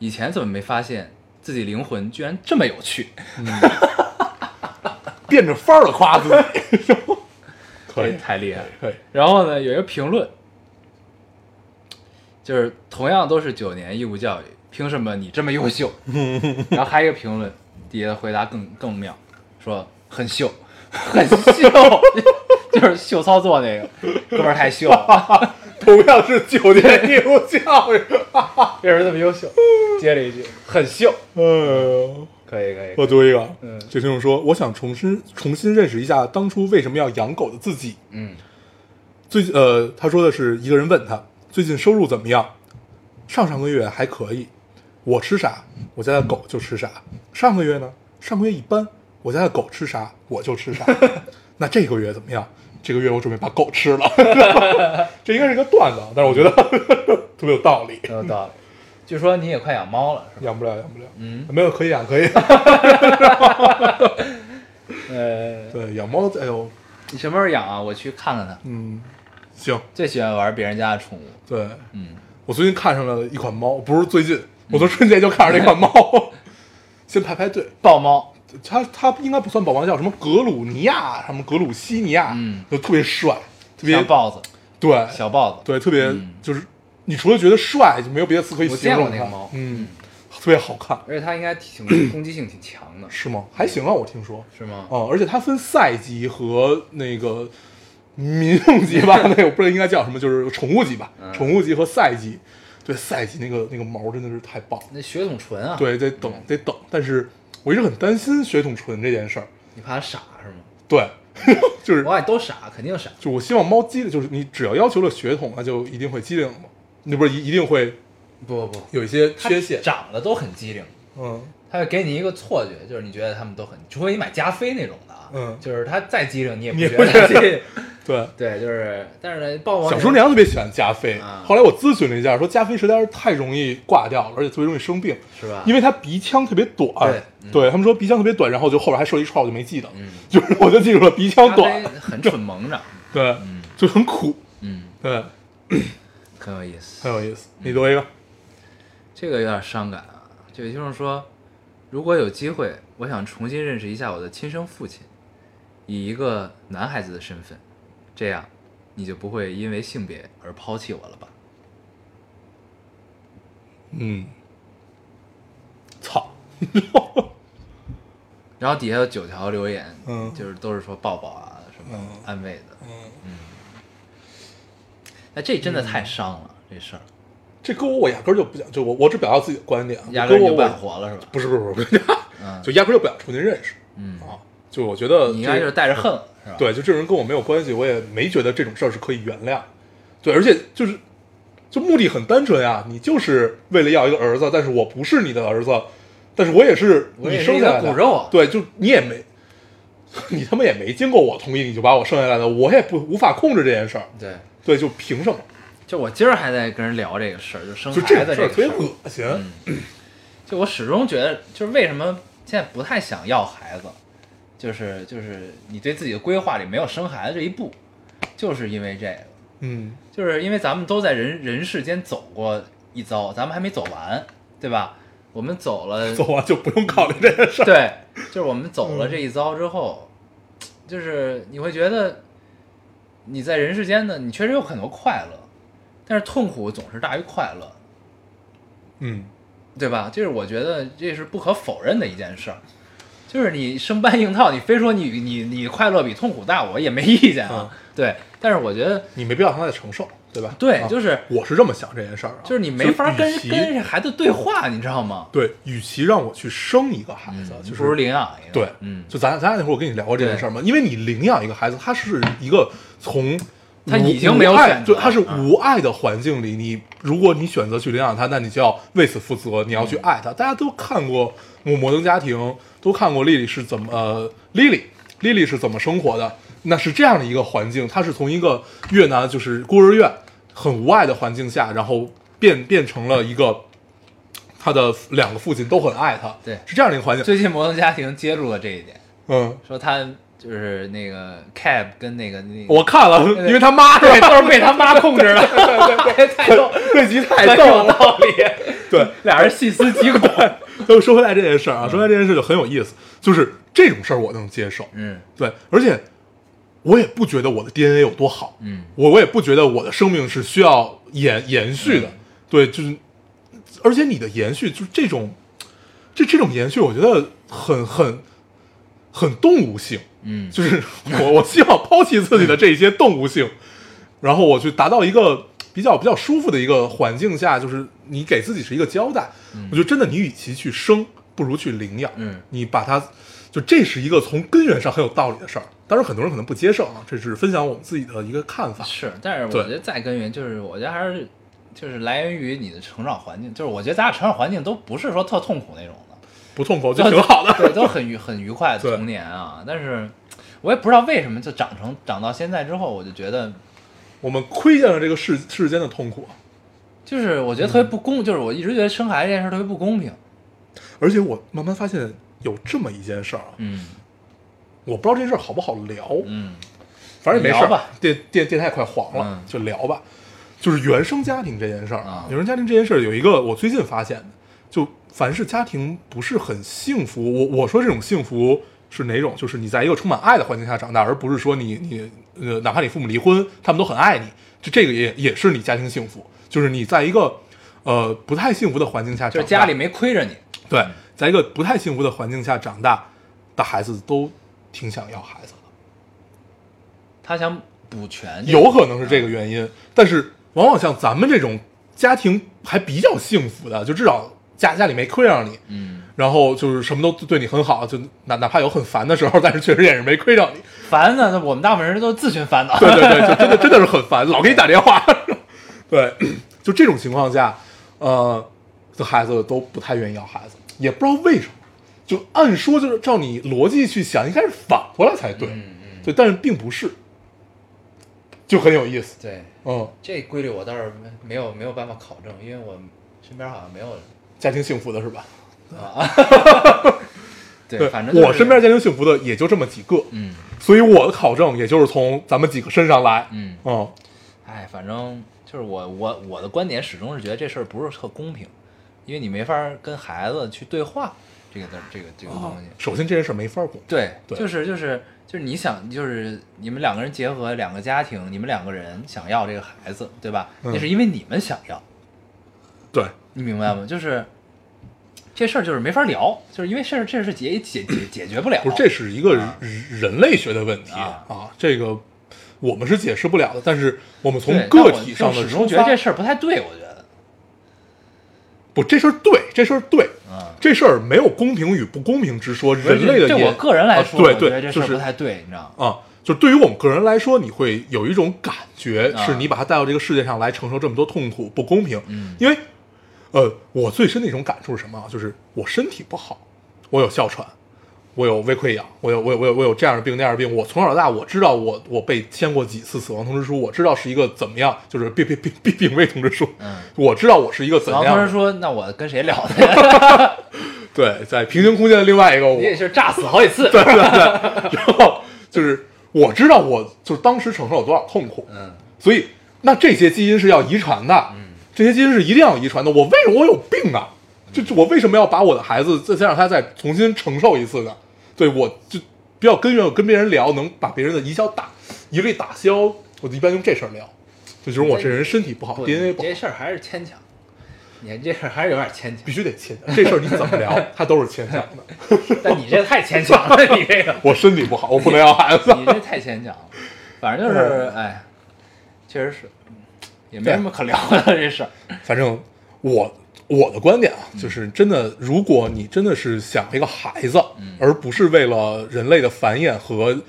[0.01, 3.09] 以前怎么没发现自己灵魂居然这么有趣，
[5.29, 6.27] 变着法儿的夸自
[6.75, 6.95] 己，
[7.87, 8.67] 可 以太厉害了。
[9.11, 10.27] 然后呢，有一个评论，
[12.43, 15.91] 就是同样都是九年义务教育，凭什么你这么优秀？
[16.71, 17.53] 然后还有一个评论，
[17.87, 19.15] 底下的回答更更妙，
[19.63, 20.51] 说很秀，
[20.89, 21.69] 很秀，
[22.73, 23.87] 就是秀操作那个
[24.31, 29.51] 哥们儿太秀了，同样是九年义务教育，为什么这么优秀？
[29.99, 32.27] 接了一句很秀，哎呦。
[32.45, 37.95] 可以可以，我读一个，嗯这听众说，我想重新重新认识一下当初为什么要养狗的自己。
[38.09, 38.35] 嗯，
[39.29, 42.45] 最近呃，他说的是一个人问他最近收入怎么样，
[43.25, 44.47] 上上个月还可以，
[45.05, 45.63] 我吃啥，
[45.95, 46.91] 我家的狗就吃啥。
[47.31, 47.89] 上个月呢，
[48.19, 48.85] 上个月一般，
[49.21, 50.85] 我家的狗吃啥我就吃啥。
[51.55, 52.45] 那这个月怎么样？
[52.83, 54.11] 这个月我准备把狗吃了。
[55.23, 56.49] 这应该是一个段子，但是我觉得
[57.37, 57.99] 特别有道理。
[58.07, 58.51] 很有道理。
[59.07, 60.45] 据说你也快养猫了，是吧？
[60.45, 61.05] 养不了，养不了。
[61.17, 62.27] 嗯，没有可以养，可以。
[65.09, 66.69] 呃，对，养猫，哎呦，
[67.11, 67.81] 你什么时候养啊？
[67.81, 68.57] 我去看看它。
[68.63, 69.01] 嗯，
[69.53, 71.21] 行，最喜欢玩别人家的宠物。
[71.47, 72.15] 对，嗯，
[72.45, 74.41] 我最近看上了一款猫，不是最近，
[74.71, 75.91] 我从春节就看上这款猫。
[77.05, 78.33] 先排排队，豹猫，
[78.63, 83.33] 它它应该不算宝宝，叫什么格鲁尼亚，什么格鲁西尼亚，嗯就特别帅，
[83.77, 84.41] 特别像豹子，
[84.79, 85.61] 对，小豹子。
[85.63, 86.63] 对，特别嗯就是
[87.05, 89.23] 你除了觉得帅，就没有别的词可以我见过形容它。
[89.23, 89.87] 那个猫嗯，
[90.39, 93.45] 特别好看，而且它应该挺 攻击性挺强的，是吗？
[93.53, 94.43] 还行啊，我听说。
[94.57, 94.85] 是吗？
[94.89, 97.49] 哦，而且它分赛级和那个
[98.15, 102.37] 民用级吧， 那个我不知道应该叫什么，就是宠物级吧，嗯宠物级和赛级。
[102.83, 104.87] 对，赛级那个那个毛真的是太棒了。
[104.91, 107.29] 那血统纯啊，，对，得等得等，但是
[107.63, 109.47] 我一直很担心血统纯这件事儿。
[109.75, 110.55] 你怕它傻是吗？
[110.87, 111.07] 对，
[111.83, 113.09] 就是我感觉都傻，肯定傻。
[113.19, 116.65] 就我希望猫机灵，就是你只要要求了血统，那就一定会机灵嘛，
[117.03, 117.93] 那不是一一定会
[118.45, 119.81] 不不不，有一些缺陷。
[119.81, 120.83] 长得都很机灵，
[121.17, 127.61] 嗯，它会给你一个错觉，就是你觉得它们都很，除非你买加菲那种的啊，嗯就是它再机灵你也不你觉得。
[128.11, 128.27] 对。
[128.37, 135.15] 对，就是，但是呢，豹王小叔娘特别喜欢加菲啊，后来我咨询了一下，说加菲实在是太容易挂掉了，而且特别容易生病。
[135.39, 135.63] 是吧？
[135.65, 142.79] 因为他鼻腔特别短，对嗯对他们说鼻腔特别短，然后就后边还设一串，我就没记得，嗯 就是我就记住了鼻腔短，很 蠢萌长，
[143.13, 145.23] 对，嗯就很苦，嗯，对，
[146.37, 147.03] 很有意思。
[147.03, 147.49] 很有意思。
[147.59, 148.05] 你读一个，
[149.15, 150.21] 这个有点伤感啊。
[150.53, 151.23] 这位听众说，
[151.89, 155.01] 如果有机会，我想重新认识一下我的亲生父亲，
[155.87, 157.57] 以一个男孩子的身份，
[158.21, 158.45] 这样
[158.93, 161.27] 你就不会因为性别而抛弃我了吧？
[163.93, 164.27] 嗯，
[165.99, 166.29] 操，
[168.59, 172.77] 然后底下有九条留言，嗯就是都是说抱抱啊什么嗯安慰的。
[173.25, 173.37] 嗯，
[175.33, 177.01] 那这真的太伤了，这事儿，
[177.63, 181.25] 这跟我我压根儿就不想，就我我只表达自己的观点，压根儿就不想活了是吧？
[181.31, 181.99] 不是不是不是，
[182.39, 184.37] 嗯就压根儿就不想重新认识嗯，啊，
[184.71, 186.11] 就我觉得你应该就是带着恨
[186.43, 186.55] 是吧？
[186.57, 189.59] 对，就这种人跟我没有关系，我也没觉得这种事儿是可以原谅。
[190.23, 190.97] 对，而且就是，
[191.69, 195.71] 就目的很单纯呀，你就是为了要一个儿子，但是我不是你的儿子，
[196.35, 199.23] 但是我也是你生下来的骨肉啊对，就你也没，
[200.29, 204.05] 你他妈也没经过我同意你就把我生下来的，我也不无法控制这件事儿。
[204.19, 204.33] 对，
[204.65, 205.37] 对，就凭什么？
[205.85, 208.67] 就我今儿还在跟人聊这个事儿，就生孩子种事儿特别。
[208.67, 209.25] 恶心。
[209.65, 209.79] 嗯，
[210.45, 213.83] 就我始终觉得，就是为什么现在不太想要孩子，
[214.61, 217.71] 就是就是你对自己的规划里没有生孩子这一步，
[218.37, 219.17] 就是因为这个，
[219.61, 224.23] 嗯就是因为咱们都在人人世间走过一遭，咱们还没走完，
[224.59, 224.95] 对吧？
[225.33, 227.65] 我们走了， 走完就不用考虑这件事儿。
[227.65, 227.91] 对，
[228.27, 230.07] 就是我们走嗯了这一遭之后，
[230.87, 232.21] 就是你会觉得
[233.25, 235.39] 你在人世间呢，你确实有很多快乐，
[236.05, 237.71] 但是痛苦总是大于快乐。
[238.99, 239.25] 嗯，
[239.79, 240.11] 对吧？
[240.13, 242.57] 就是我觉得这是不可否认的一件事儿，
[243.31, 247.69] 就是你生搬硬套，你非说你你你快乐比痛苦大，我也没意见啊。
[247.95, 250.53] 对，但是我觉得你没必要让他再承受，对吧？
[250.57, 255.27] 对，啊就是我是这么想这件事儿啊，就是你没法跟跟这孩子对话，你知道吗？
[255.31, 258.53] 对，与其让我去生一个孩子，嗯就是不如领养一个。
[258.53, 262.69] 对，嗯，就咱咱俩那会儿我跟你聊过这件事儿嘛，因为你领养一个孩子，他是一个
[262.99, 263.39] 从无
[263.85, 270.31] 他已经没有爱选择对，他是嗯无爱的环境里，你如果你选择去领养他，那你就要为此负责，你要去爱他。
[270.33, 271.27] 大家都看过
[271.63, 272.37] 《摩摩登家庭》，
[272.79, 274.83] 都看过丽丽是怎么呃，丽丽
[275.21, 280.11] 丽丽是怎么生活的，那是这样的一个环境，他是从一个越南就是孤儿院
[280.53, 282.09] 很无爱的环境下，然后
[282.39, 283.61] 变变成了一个。
[284.63, 287.25] 他的两个父亲都很爱他，对是这样的一个环境。
[287.25, 290.07] 最近摩登家庭揭露了这一点，嗯，说他
[290.41, 294.29] 就是那个 Cab 跟那个那个我看了，因为他妈是对吧？
[294.29, 295.35] 都是被他妈控制的，
[296.35, 297.93] 太逗，那集太逗了。
[297.93, 298.25] 道理。
[298.89, 300.29] 对，俩人细思极恐。
[300.87, 305.97] 就说回来这件事儿啊，说回来这件事就很有意思，就是这种事儿我能接受，嗯对，而且
[306.81, 312.11] 我也不觉得我的 DNA 有多好，嗯我我也不觉得我的生命是需要延延续的，
[312.49, 312.95] 对，就是，
[313.83, 315.33] 而且你的延续就是这种，
[316.15, 318.19] 这这种延续，我觉得很很
[319.11, 320.81] 很动物性，嗯就是
[321.19, 323.49] 我 我希望抛弃自己的这些动物性，
[324.21, 329.29] 然后我去达到一个比较比较舒服的一个环境下，就是你给自己是一个交代。
[329.71, 331.05] 我觉得真的，你与其去生，
[331.35, 332.11] 不如去领养。
[332.15, 333.01] 嗯你把它，
[333.51, 335.65] 就这是一个从根源上很有道理的事儿。
[335.87, 338.83] 当然，很多人可能不接受啊，这是分享我们自己的一个看法。
[338.85, 341.27] 是，但是我觉得再根源就是，我觉得还是
[341.75, 346.10] 就是来源于你的成长环境，就是我觉得咱俩成长环境都不是说特痛苦那种的，
[346.55, 347.53] 不痛苦就挺好的。
[347.57, 349.63] 对，都很愉很愉快 的童年啊。
[349.65, 350.09] 但是
[350.61, 353.51] 我也不知道为什么，就长成长到现在之后，我就觉得，
[354.21, 356.27] 我们窥见了这个世世间的痛苦，
[357.05, 360.11] 就是我觉得特别不公，就是我一直觉得生孩子这件事特别不公平。
[360.99, 363.87] 而且我慢慢发现有这么一件事儿啊，嗯
[364.85, 366.53] 我不知道这事儿好不好聊，嗯
[367.21, 370.01] 反正也没事吧，电电电台快黄了，嗯就聊吧。
[370.59, 374.29] 就是原生家庭这件事儿啊原生家庭这件事儿有一个我最近发现的，就
[375.11, 379.35] 凡是家庭不是很幸福，我我说这种幸福是哪种？
[379.35, 382.09] 就是你在一个充满爱的环境下长大，而不是说你你
[382.39, 384.25] 呃，哪怕你父母离婚，他们都很爱你，
[384.61, 387.35] 就这个也也是你家庭幸福，就是你在一个
[387.83, 390.35] 呃不太幸福的环境下长大，就是家里没亏着你。
[390.69, 390.85] 对，
[391.15, 393.05] 在一个不太幸福的环境下长大
[393.55, 394.31] 的孩子都
[394.71, 395.57] 挺想要孩子的。
[397.21, 401.59] 他想补全，有可能是这个原因，但是往往像咱们这种
[401.95, 404.31] 家庭还比较幸福的，就至少
[404.61, 410.61] 家家里没亏上你，嗯，然后就是什么都对你很好，就哪哪怕有很烦的时候，但是确实也是没亏着你。
[410.87, 412.77] 烦呢，那我们大部分人都自寻烦恼。
[412.77, 415.03] 对对对，就真的真的是很烦， 老给你打电话。
[415.89, 416.13] 对，
[416.61, 417.57] 就这种情况下，
[417.97, 418.47] 呃，
[418.95, 421.53] 这孩子都不太愿意要孩子，也不知道为什么。
[422.05, 426.91] 就按说就是照你逻辑去想，应该是反过来才对，嗯嗯，对，但是并不是，
[428.47, 429.15] 就很有意思。
[429.21, 432.77] 对，嗯，这规律我倒是没没有没有办法考证，因为我
[433.25, 433.85] 身边好像没有
[434.41, 435.25] 家庭幸福的是吧？
[435.77, 436.03] 啊。
[437.69, 443.29] 对，反正、就是、我身边家庭幸福的也就这么几个，嗯所以我的考证也就是从咱们几个身上来。
[443.31, 443.93] 嗯，哦，
[444.45, 448.45] 哎，反正就是我我我的观点始终是觉得这事儿不是特公平，
[449.05, 451.13] 因为你没法跟孩子去对话
[451.53, 452.67] 这个的这个这个东西。
[452.77, 460.49] 首先这件事没法公，对，对就是就是就是你想，就是你们两个人结合两个家庭，你们两个人想要这个孩子，对吧？
[460.63, 461.81] 嗯那是因为你们想要，
[462.91, 463.85] 对，你明白吗？
[463.87, 464.25] 就是
[465.33, 468.59] 这事儿就是没法聊，就是因为事儿这事解解解解决不了。
[468.63, 471.97] 不是，这是一个啊人人类学的问题啊这个
[472.59, 473.61] 我们是解释不了的。
[473.63, 477.05] 但是我们从个体上的始终觉得这，事儿不太对，我觉得，
[478.73, 480.47] 不，这事儿对，这事儿对，嗯。
[480.59, 482.75] 这事儿没有公平与不公平之说。
[482.75, 485.85] 人类的也对我个人来说，啊对对，这事儿不太对，你知道吗？
[485.85, 491.99] 啊，就对于我们个人来说，你会有一种感觉，啊是你把他带到这个世界上来承受这么多痛苦，不公平。
[492.09, 492.55] 嗯因为，
[493.31, 495.05] 呃，我最深的一种感触是什么啊？
[495.09, 496.39] 就是我身体不好，
[496.89, 497.45] 我有哮喘，
[498.15, 500.53] 我有胃溃疡，我有我有我有我有这样的病那样的病。
[500.55, 506.47] 我从小到大，我知道我我被签过几次死亡通知书，我知道是一个怎么样，就是病病病病病危通知书。
[506.59, 510.31] 嗯，我知道我是一个怎死亡样的同事说：“那我跟谁聊呢？
[510.93, 513.67] 对，在平行空间的另外一个我你，也是炸死好几次。
[513.71, 519.27] ”对对对，然后就是我知道我就是当时承受了多少痛苦，嗯所以
[519.61, 522.91] 那这些基因是要遗传的，嗯这些基因是一定要遗传的。
[522.91, 524.09] 我为什么我有病啊？
[524.53, 527.95] 就就我为什么要把我的孩子再再让他再重新承受一次呢？
[528.35, 528.99] 对我就
[529.39, 531.69] 比较根源，我跟别人聊，能把别人的一消打
[532.09, 534.09] 一力打消，我就一般用这事儿聊。
[534.65, 537.17] 就就是我这人身体不好不，DNA 不好这，事儿还是牵强，
[538.01, 539.31] 你这事儿还是有点牵强必。
[539.31, 539.95] 须得牵强。
[539.95, 542.37] 这事儿你怎么聊，他都是牵强的。
[542.43, 545.73] 但你这太牵强了，你这个， 我身体不好，我不能要孩子。
[545.75, 546.67] 你这太牵强了。
[547.21, 548.21] 反正就是，哎，
[549.07, 549.49] 确实是，
[550.31, 551.69] 也没什么可聊的这事儿。
[552.01, 552.39] 反正
[552.81, 553.13] 我
[553.47, 557.39] 我的观点啊，就是真的，如果你真的是想一个孩子，
[557.79, 560.19] 而不是为了人类的繁衍和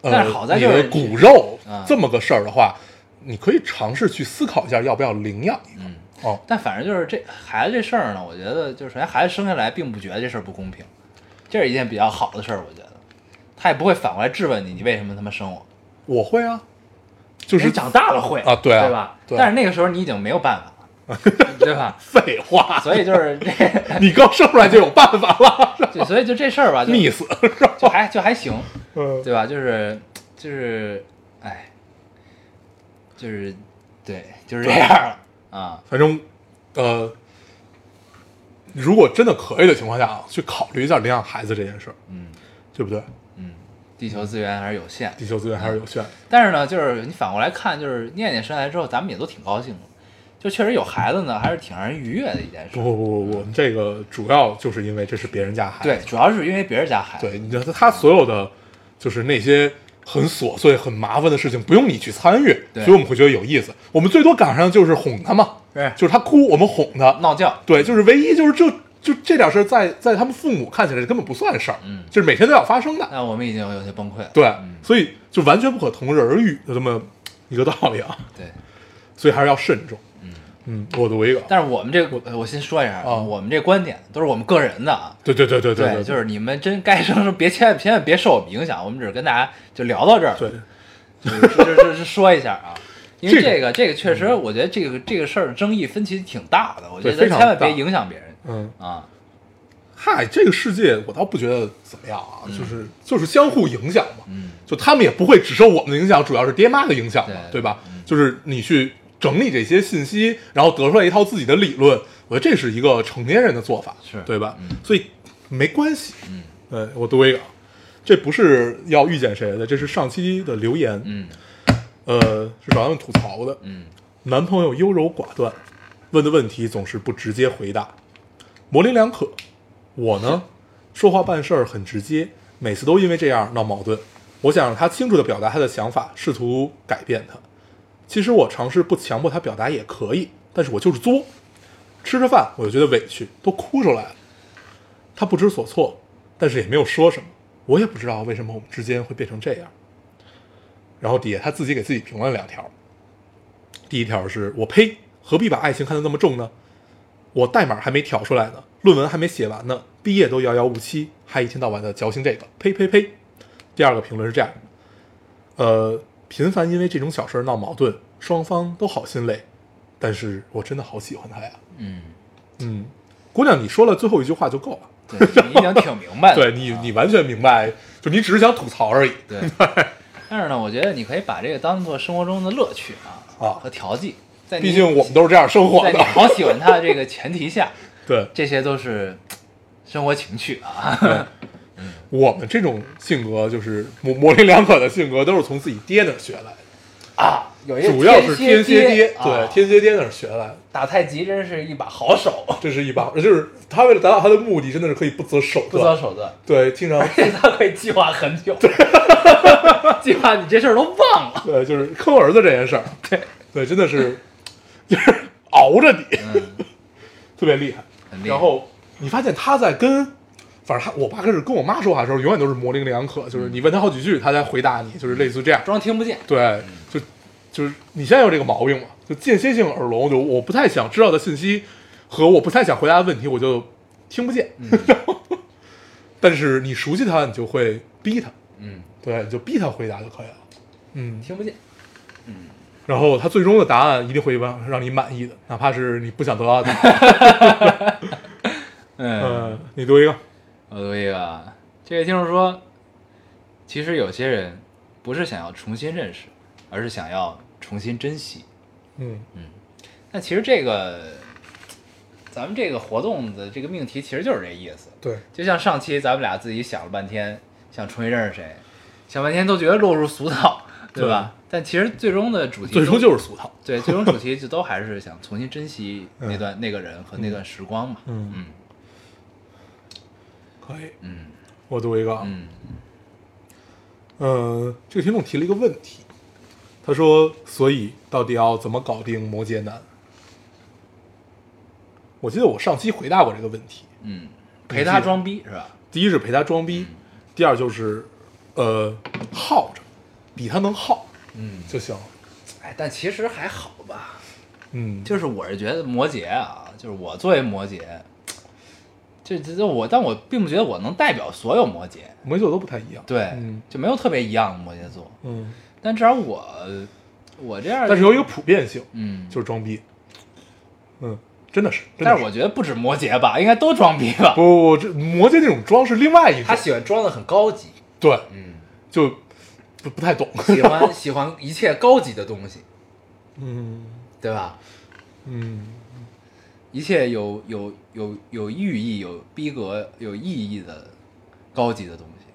[0.00, 2.74] 呃好在你就是的骨肉啊这么个事儿的话，
[3.24, 5.82] 你可以尝试去思考一下要不要领养一个。
[5.84, 10.82] 嗯哦，但反正就是这孩子这事儿呢，我觉得就是首先孩子生下来并不觉得这事儿不公平，
[11.50, 12.88] 这是一件比较好的事儿，我觉得。
[13.54, 15.66] 他也不会反过来质问你，你为什么他妈生我？
[16.06, 16.62] 我会啊，
[17.46, 19.16] 就是长大了会啊对啊对吧？
[19.26, 20.72] 对但是那个时候你已经没有办法
[21.14, 21.18] 了，
[21.58, 21.96] 对吧？
[21.98, 23.50] 废话，所以就是这，
[24.00, 27.24] 你刚生出来就有办法了， 对所以就这事儿吧，就溺死。
[27.78, 28.52] 就还就还行，
[28.94, 29.46] 嗯，对吧？
[29.46, 29.98] 就是
[30.36, 31.04] 就是，
[31.42, 31.70] 哎，
[33.16, 33.54] 就是
[34.04, 35.16] 对，就是这样了
[35.50, 35.80] 啊。
[35.88, 36.18] 反正
[36.74, 37.10] 呃，
[38.74, 42.26] 如果真的可以的情况下啊，去考虑一下领养孩子这件事儿，嗯
[42.74, 43.02] 对不对？
[43.96, 46.04] 嗯，地球资源还是有限，地球资源还是有限。
[46.28, 49.80] 但是呢，就是你反过来看，就是念念生下来之后，咱们也都挺高兴的，
[50.38, 52.70] 就确实有孩子呢，还是挺让人愉悦的一件事。
[52.72, 55.88] 不不不不不，这个主要就是因为这是别人家孩子。
[55.88, 57.28] 对，主要是因为别人家孩子。
[57.28, 58.50] 对，你知道他所有的
[58.98, 59.72] 就是那些
[60.04, 63.74] 很琐碎、很麻烦的事情，不用你去参与，对所以我们会觉得有意思。
[63.92, 67.12] 我们最多赶上就是哄他嘛，对就是他哭，我们哄他。
[67.20, 68.70] 闹觉，对，就是唯一就是这
[69.06, 73.08] 就这点事儿，在在他们父母看起来根本不算事儿，嗯就是每天都要发生的。
[73.12, 74.30] 那我们已经有些崩溃了。
[74.34, 77.00] 对，嗯所以就完全不可同日而语的这么
[77.48, 78.46] 一个道理啊，对。
[79.16, 79.96] 所以还是要慎重。
[80.22, 80.30] 嗯
[80.66, 85.16] 嗯我读一个，但是我们这个，我我先说一下啊，啊我们这观点都是我们个人的啊。
[85.22, 90.50] 对对对对对，对就是你们真该生生别千万千万别受我们影响，我们只是跟大家就聊到这儿，对
[91.22, 92.74] 就是就是说一下啊，
[93.20, 99.06] 因为这个这个这个确实，我觉得这个这个事儿争议分歧挺大的，我觉得千万别影响别人嗯，啊。
[99.98, 107.78] 嗨，这个世界我倒不觉得怎么样啊，就是就是相互影响嘛，嗯，就他们也不会只受我们的影响，主要是爹妈的影响嘛，对对吧？
[108.04, 114.58] 就是你去整理这些信息，然后得出来一套自己的理论，我觉得这是一个成年人的做法，是对吧？
[114.60, 115.06] 嗯所以
[115.48, 116.12] 没关系。
[116.28, 117.40] 嗯对我读一个，
[118.04, 121.26] 这不是要遇见谁的，这是上期的留言，嗯
[122.04, 122.20] 呃，
[122.62, 123.56] 是找他们吐槽的。
[123.62, 123.84] 嗯
[124.24, 125.50] 男朋友优柔寡断，
[126.10, 127.88] 问的问题总是不直接回答，
[128.70, 129.30] 模棱两可。
[129.94, 130.42] 我呢，
[130.92, 133.98] 说话办事儿很直接，每次都因为这样闹矛盾。
[134.42, 137.38] 我想让他清楚地表达他的想法，试图改变他。
[138.06, 141.24] 其实我尝试不强迫他表达也可以，但是我就是作。
[142.04, 144.14] 吃着饭我就觉得委屈，都哭出来了。
[145.16, 145.98] 他不知所措，
[146.38, 147.26] 但是也没有说什么。
[147.64, 149.68] 我也不知道为什么我们之间会变成这样。
[151.00, 152.70] 然后底下他自己给自己评论两条。
[153.88, 156.50] 第一条是我呸，何必把爱情看得那么重呢？
[157.36, 163.10] 我代码还没调出来呢，论文还没写完呢，毕业都遥遥无期，还一天到晚的矫情这个，呸呸呸！
[163.74, 164.50] 第二个评论是这样，
[165.56, 169.44] 呃，频繁因为这种小事儿闹矛盾，双方都好心累，
[169.98, 171.50] 但是我真的好喜欢他呀。
[171.76, 172.00] 嗯，
[172.60, 172.86] 嗯，
[173.34, 174.78] 姑娘，你说了最后一句话就够了。
[175.06, 176.36] 对，你已经挺明白了。
[176.36, 177.70] 对你，你完全明白，
[178.00, 179.12] 就你只是想吐槽而已。
[179.28, 179.38] 对。
[180.30, 184.14] 但是呢，我觉得你可以把这个当做生活中的乐趣啊 啊和调剂，
[184.48, 186.04] 在毕竟我们都是这样生活在你的。
[186.04, 187.70] 好喜欢他的这个前提下，
[188.06, 189.16] 对，这些都是
[189.86, 191.28] 生活情趣啊。
[192.08, 200.56] 我们这种性格就是模模棱两可的性格，都是从自己爹那儿学来的，啊，有一主要是天蝎蝎爹，啊对，天蝎爹那儿学来的。
[200.72, 205.96] 打太极真是一把好手，这是一把，就是他为了达到他的目的，真的是可以不择手段不择。
[205.96, 208.56] 手段，对，经常这他可以计划很久，
[210.00, 211.42] 计划你这事儿都忘了。
[211.44, 213.18] 对，就是坑儿子这件事儿，对
[213.52, 214.18] 对，真的是
[214.88, 215.14] 就是
[215.50, 216.42] 熬着你，嗯，
[217.36, 217.82] 特别厉害。
[218.22, 218.68] 厉害然后
[218.98, 220.04] 你发现他在跟，
[220.64, 225.60] 反正他我爸开始跟我妈说话的时候，永远都是模棱两可，就是你问他好几句，他才回答你，就是类似这样。
[225.64, 226.60] 装听不见，对，
[226.90, 227.00] 就
[227.52, 231.64] 就是你现在有这个毛病嘛，就间歇性耳聋，就我不太想知道的信息
[232.08, 233.62] 和我不太想回答的问题，我就
[234.08, 234.52] 听不见。
[236.20, 240.34] 但是你熟悉他，你就会逼他，嗯，对，你就逼他回答就可以了。
[240.94, 241.52] 嗯，听不见。
[242.86, 246.72] 然后他最终的答案一定会让让你满意的，哪怕是你不想得到的。
[248.96, 250.14] 嗯，嗯，你读一个。
[250.68, 251.52] 我读一个啊，
[251.84, 252.62] 这位听众说，
[253.66, 254.58] 其实有些人
[255.02, 256.26] 不是想要重新认识，
[256.70, 258.44] 而是想要重新珍惜。
[258.98, 259.42] 嗯嗯
[260.12, 261.00] 那其实这个，
[262.30, 264.88] 咱们这个活动的这个命题其实就是这意思。
[265.00, 267.38] 对，就像上期咱们俩自己想了半天，
[267.70, 268.56] 想重新认识谁，
[269.08, 270.55] 想半天都觉得落入俗套，
[271.02, 271.34] 对吧？
[271.48, 273.50] 但其实最终的主题，最终就是俗套。
[273.64, 277.96] 对，最终主题就都还是想重新珍惜那段、那个人和那段时光嘛。
[278.06, 278.46] 嗯嗯
[280.60, 281.26] 可以，嗯
[281.68, 282.22] 我读一个啊。
[282.24, 282.48] 嗯
[284.18, 286.00] 呃，这个听众提了一个问题，
[286.84, 289.80] 他说：“所以到底要怎么搞定摩羯男？”
[292.20, 293.84] 我记得我上期回答过这个问题。
[294.02, 294.26] 嗯，
[294.66, 295.68] 陪他装逼是吧？
[295.92, 296.86] 第一是陪他装逼，
[297.34, 298.06] 第二就是
[298.54, 298.96] 呃
[299.32, 299.82] 耗着，
[300.36, 302.00] 比他能耗嗯，就行了。
[302.62, 304.20] 哎，但其实还好吧。
[304.72, 307.80] 嗯，就是我是觉得摩羯啊，就是我作为摩羯，
[309.24, 313.02] 这这这我，但我并不觉得我能代表所有摩羯，摩羯座都不太一样。
[313.06, 315.10] 对，嗯就没有特别一样的摩羯座。
[315.22, 316.46] 嗯，但至少我
[317.38, 319.80] 我这样，但是有一个普遍性，嗯，就是装逼。
[321.00, 321.16] 嗯，
[321.52, 324.34] 真的是，真的但是我觉得不止摩羯吧，应该都装逼吧。
[324.34, 326.44] 不不不，这摩羯那种装是另外一种。
[326.44, 327.68] 他喜欢装的很高级，
[328.00, 328.54] 对，嗯，
[328.90, 329.10] 就
[329.88, 330.28] 不不太懂。
[330.42, 332.60] 喜欢喜欢一切高级的东西，
[333.40, 333.84] 嗯
[334.20, 334.58] 对吧？
[335.26, 335.66] 嗯，
[336.72, 340.88] 一切有有有有寓意、有逼格、有意义的
[341.54, 342.26] 高级的东西。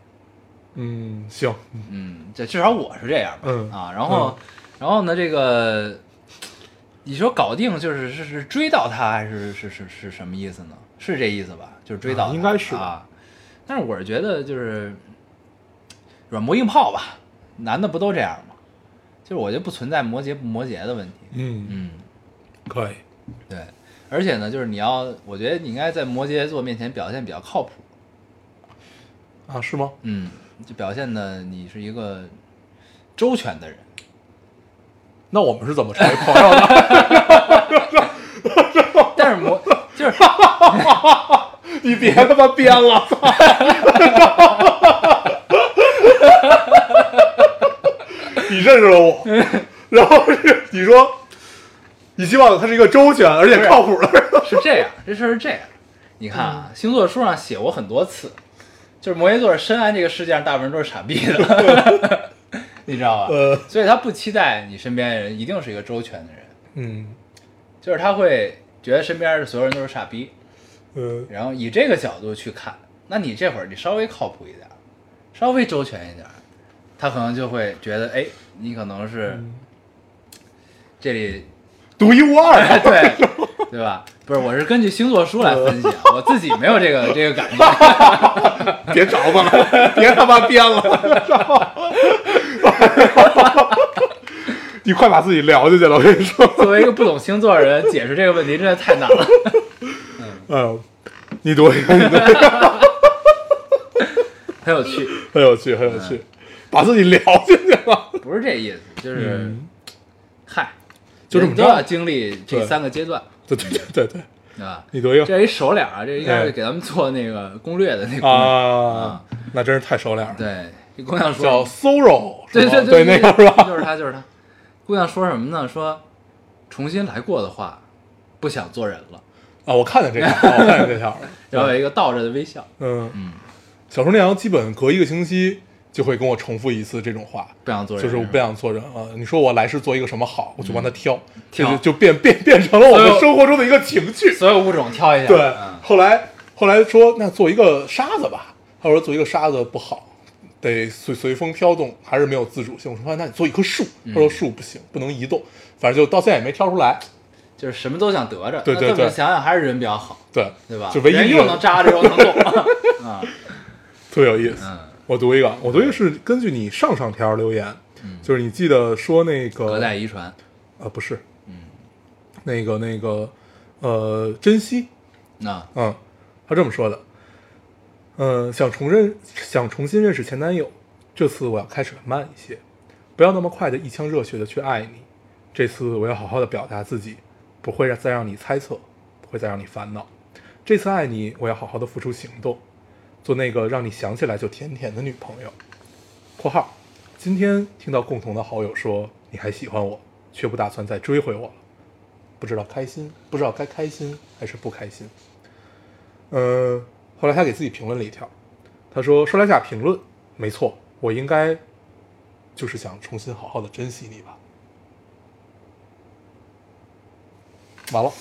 [0.75, 1.53] 嗯，行，
[1.89, 3.39] 嗯，这至少我是这样吧。
[3.45, 4.37] 嗯啊，然后，
[4.79, 5.99] 然后呢，这个
[7.03, 10.77] 你说搞定就是是是追到他，还是是是是什么意思呢？
[10.97, 11.73] 是这意思吧？
[11.83, 13.05] 就是追到、啊应该是啊。
[13.67, 14.93] 但是我是觉得就是
[16.29, 17.17] 软磨硬泡吧，
[17.61, 18.55] 男的不都这样吗？
[19.23, 21.13] 就是我觉得不存在摩羯不摩羯的问题。
[21.33, 21.89] 嗯，嗯，
[22.67, 22.95] 可以，
[23.47, 23.59] 对。
[24.09, 27.69] 而且呢，就是你要，我觉得你应该在摩羯座面前表现比较靠谱。
[29.47, 29.89] 啊，是吗？
[30.01, 30.29] 嗯，
[30.65, 32.23] 就表现的你是一个
[33.15, 33.77] 周全的人。
[35.29, 36.67] 那我们是怎么成为朋友的？
[39.15, 39.61] 但是摩
[39.95, 40.17] 就是
[41.87, 43.07] 你别他妈编了，
[48.51, 49.23] 你认识了我，
[49.89, 51.09] 然后是你说，
[52.15, 54.21] 你希望他是一个周全而且靠谱的人。
[54.45, 55.59] 是这样，这事儿是这样。
[56.17, 58.31] 你看啊，星座书上写过很多次，
[58.99, 62.29] 就是摩羯座深谙这个世界上大部分人都是傻逼的，
[62.85, 63.33] 你知道吧？
[63.33, 66.45] 呃所以他不期待你身边的人一定是一个周全的人，
[66.75, 67.07] 嗯
[67.79, 70.31] 就是他会觉得身边的所有人都是傻逼，
[70.95, 72.77] 嗯，然后以这个角度去看，
[73.07, 74.67] 那你这会儿你稍微靠谱一点，
[75.33, 76.25] 稍微周全一点，
[76.99, 78.25] 他可能就会觉得，哎，
[78.59, 79.41] 你可能是
[80.99, 81.45] 这里
[81.97, 82.79] 独一无二的。
[82.83, 83.11] 对
[83.71, 84.03] 对吧？
[84.25, 87.57] 不是，我是根据星座书来分析， 我自己没有这个这个感觉。
[88.93, 90.83] 别找吧了，别他妈编了。
[94.83, 96.45] 你快把自己聊进去了，我跟你说。
[96.47, 99.27] 作为一个不懂星座的人，解释这个问题真的太难了。
[100.49, 100.79] 嗯，
[101.43, 102.79] 你读一个，你读一个，
[104.65, 106.23] 很有趣，很有趣，很有趣，
[106.71, 108.09] 把自己聊进去了。
[108.23, 109.67] 不是这意思，就是，嗯
[110.45, 110.71] 嗨，
[111.29, 114.21] 就这么着都要经历这三个阶段，对对对对对，
[114.57, 114.83] 对吧？
[114.91, 118.39] 你多一个这是一熟脸啊，这应该哎是给咱们做那个攻略的那个攻略。
[118.39, 120.35] 啊，那真是太熟脸了。
[120.37, 120.65] 对，
[120.97, 123.63] 这姑娘说叫，Soro，对是吗对对，那个是吧？
[123.63, 124.23] 就是他，就是他。
[124.85, 125.67] 姑娘说什么呢？
[125.67, 126.01] 说
[126.69, 127.81] 重新来过的话，
[128.39, 129.21] 不想做人了。
[129.65, 131.19] 啊，我看见这条，我看见这条了。
[131.49, 133.31] 然后有一个倒着的微笑，嗯嗯，
[133.89, 135.61] 小厨娘基本隔一个星期
[135.91, 138.89] 就会跟我重复一次这种话，不想做人，就是我不想做人了。
[139.17, 141.13] 你说我来世做一个什么好，我就帮他挑，
[141.51, 144.33] 就挑是就变变变成了我们生活中的一个情趣。
[144.33, 145.27] 所有物种挑一下。
[145.27, 150.07] 对嗯，后来后来说那做一个沙子吧，他说做一个沙子不好，
[150.61, 152.91] 得随随风飘动，还是没有自主性。
[152.91, 155.41] 我说那你做一棵树，他说树不行，不能移动，
[155.77, 156.99] 反正就到现在也没挑出来。
[157.57, 158.59] 就是什么都想得着。
[158.61, 160.89] 对对对想想还是人比较好，对对吧？
[160.91, 162.31] 就唯一又能扎着又能动。
[163.03, 163.21] 啊，
[164.11, 164.63] 特别有意思。
[164.63, 164.79] 嗯，
[165.11, 167.75] 我读一个，我读一个是根据你上上条留言，
[168.21, 170.33] 就是你记得说那个隔代遗传。
[170.79, 171.53] 呃不是，嗯，
[172.45, 173.29] 那个那个
[173.81, 174.87] 呃珍惜，
[175.39, 175.93] 那嗯，
[176.47, 176.97] 他这么说的，
[178.15, 180.71] 嗯，想重认想重新认识前男友，
[181.13, 182.57] 这次我要开始的慢一些，
[183.17, 185.01] 不要那么快的一腔热血的去爱你，
[185.53, 187.17] 这次我要好好的表达自己，
[187.61, 188.79] 不会再让你猜测，
[189.21, 190.07] 不会再让你烦恼，
[190.63, 192.57] 这次爱你，我要好好的付出行动，
[193.23, 195.53] 做那个让你想起来就甜甜的女朋友。
[196.37, 196.73] （括号）
[197.17, 199.99] 今天听到共同的好友说你还喜欢我，
[200.33, 201.53] 却不打算再追回我了，
[202.39, 205.07] 不知道开心，不知道该开心还是不开心。
[206.31, 206.81] 呃，
[207.19, 208.27] 后来他给自己评论了一条，
[208.93, 209.99] 他说：“说来下评论，
[210.37, 211.55] 没错，我应该
[212.55, 214.37] 就是想重新好好的珍惜你吧。”
[217.93, 218.11] 完了，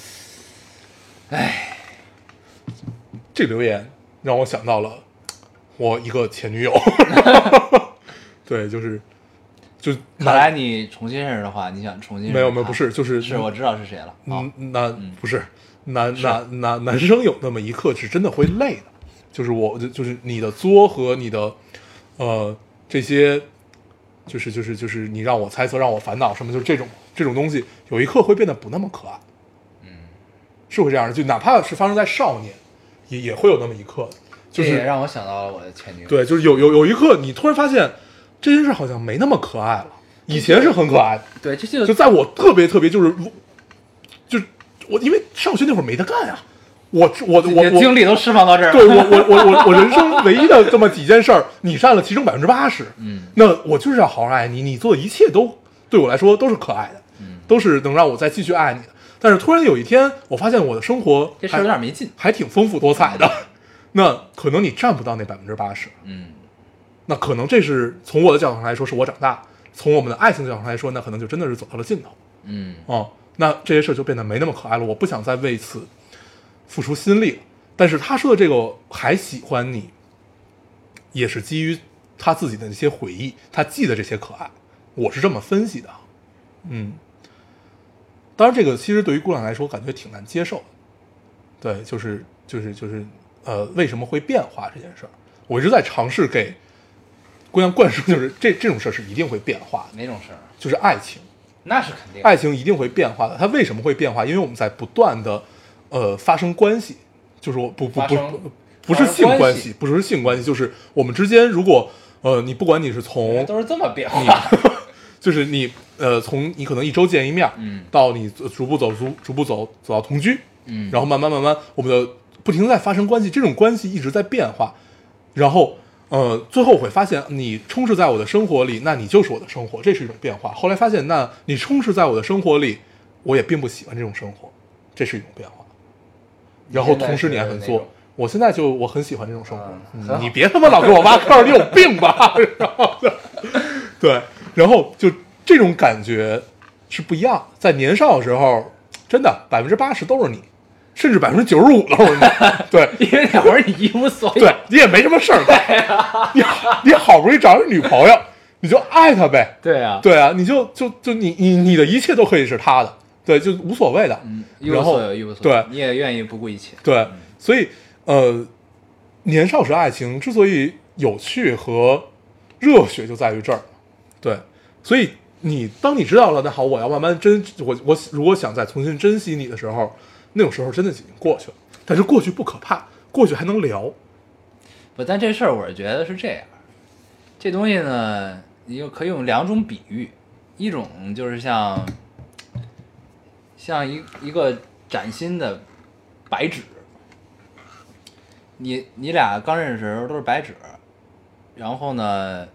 [1.31, 1.79] 唉，
[3.33, 3.91] 这留言
[4.23, 4.99] 让我想到了
[5.77, 6.73] 我一个前女友，
[8.45, 9.01] 对，就是
[9.81, 14.15] 就看来你重新认识的话，你想重新没有没有不是就是是我知道是谁了。
[14.27, 14.91] 哦，嗯，那
[15.21, 15.43] 不是
[15.85, 18.83] 男男男男生有那么一刻是真的会累的，
[19.33, 21.55] 就是我就就是你的作和你的
[22.19, 22.55] 呃
[22.89, 23.41] 这些，
[24.27, 29.19] 就是就是就是你让我猜测让我烦恼什么，就是这种这种东西，有一刻会变得不那么可爱，
[29.85, 29.89] 嗯，
[30.69, 32.53] 是会这样的，就哪怕是发生在少年，
[33.11, 34.09] 也也会有那么一刻，
[34.51, 36.09] 就是这也让我想到了我的前女友。
[36.09, 37.91] 对，就是有有有一刻你突然发现
[38.41, 39.87] 这件事好像没那么可爱了，
[40.27, 41.25] 以前是很可爱的。
[41.43, 43.15] 对，这就就在我特别特别就是，
[44.29, 44.39] 就
[44.89, 46.39] 我因为上学那会儿没得干呀，
[46.91, 48.73] 我我我我精力都释放到这儿了。
[48.73, 55.59] 对我 我我我我人生唯一的这么几件事儿，你占了其中百分之八十，嗯，那我就是要好好爱你，你做的一切都
[55.89, 58.89] 对我来说都是可爱的，嗯，都是能让我再继续爱你的。
[59.21, 62.11] 但是突然有一天，我发现我的生活这事儿有点没劲。
[62.17, 63.31] 还挺丰富多彩的，
[63.93, 66.29] 那可能你占不到那百分之八十，嗯，
[67.07, 69.43] 那可能这是从我的角度上来说是我长大，
[69.73, 72.09] 从我们的爱情角度上来说，那可能就真的是走到了尽头。
[72.45, 74.85] 嗯，哦，那这些事儿就变得没那么可爱了。
[74.85, 75.87] 我不想再为此
[76.67, 77.39] 付出心力了。
[77.77, 79.91] 但是他说的这个还喜欢你，
[81.13, 81.79] 也是基于
[82.19, 84.51] 他自己的一些回忆，他记得这些可爱，
[84.95, 85.89] 我是这么分析的。
[86.69, 86.93] 嗯，
[88.41, 90.63] 当然这个其实对于姑娘来说感觉挺难接受的。
[91.61, 93.05] 对，就是就是就是
[93.45, 95.11] 呃，为什么会变化这件事儿，
[95.47, 96.55] 我一直在尝试给
[97.51, 100.41] 姑娘灌输，就是这这种事儿是一定会变化的，哪种事儿？
[100.59, 101.21] 就是爱情。
[101.65, 102.23] 那是肯定。
[102.23, 103.37] 爱情一定会变化的。
[103.39, 104.25] 它为什么会变化？
[104.25, 105.43] 因为我们在不断的
[105.91, 106.97] 呃发生关系，
[107.43, 108.51] 就是我不不不不
[108.87, 111.91] 不是性关系不是性关系，就是我们之间如果
[112.23, 114.51] 呃你不管你是从都是这么变你化。
[115.21, 122.11] 就是你呃从你可能一周见一面，嗯到你逐步走逐逐步走走到同居，嗯然后慢慢慢慢我们的
[122.43, 124.75] 不停在发生关系，这种关系一直在变化，
[125.35, 125.77] 然后
[126.09, 130.51] 呃最后会发现你充斥在我的生活里，那你就是我的生活，这是一种变化。
[130.53, 132.79] 后来发现，那你充斥在我的生活里，
[133.23, 134.51] 我也并不喜欢这种生活，
[134.95, 135.57] 这是一种变化。
[136.73, 140.19] 然后同时你还很做我现在就我很喜欢这种生活。
[140.19, 142.35] 你别他妈老给我挖坑，你有病吧？
[142.59, 142.97] 然后
[143.99, 144.21] 对，
[144.55, 145.11] 然后就
[145.45, 146.41] 这种感觉
[146.89, 147.47] 是不一样。
[147.59, 148.73] 在年少的时候，
[149.09, 150.41] 真的百分之八十都是你，
[150.95, 152.21] 甚至百分之九十五都是你。
[152.71, 154.41] 对因为那会儿你一无所有。
[154.41, 156.43] 对，你也没什么事儿干，你
[156.85, 158.19] 你好不容易找一女朋友，
[158.61, 159.57] 你就爱她呗。
[159.63, 164.21] 对啊，对啊，你就就就你你你的一切都可以是她的，对，就无所谓的。
[164.25, 165.63] 嗯，一无所有，一无所有。
[165.63, 166.77] 对你也愿意不顾一切。
[166.83, 167.07] 对，
[167.39, 167.69] 所以
[168.05, 168.47] 呃，
[169.25, 172.03] 年少时爱情之所以有趣和
[172.59, 173.61] 热血，就在于这儿。
[174.21, 174.39] 对，
[174.83, 175.11] 所以
[175.41, 179.97] 你当你知道了，那好，我要慢慢珍，我我如果想再重新珍惜你的时候，
[180.35, 181.55] 那种时候真的已经过去了。
[181.87, 183.93] 但是过去不可怕，过去还能聊。
[184.95, 186.45] 不，但这事儿我是觉得是这样，
[187.39, 190.11] 这东西呢，你就可以用两种比喻，
[190.57, 191.85] 一种就是像
[193.57, 194.57] 像一一个
[194.89, 195.61] 崭新的
[196.29, 196.63] 白纸，
[198.59, 200.55] 你你俩刚认识的时候都是白纸，
[201.57, 202.47] 然后呢，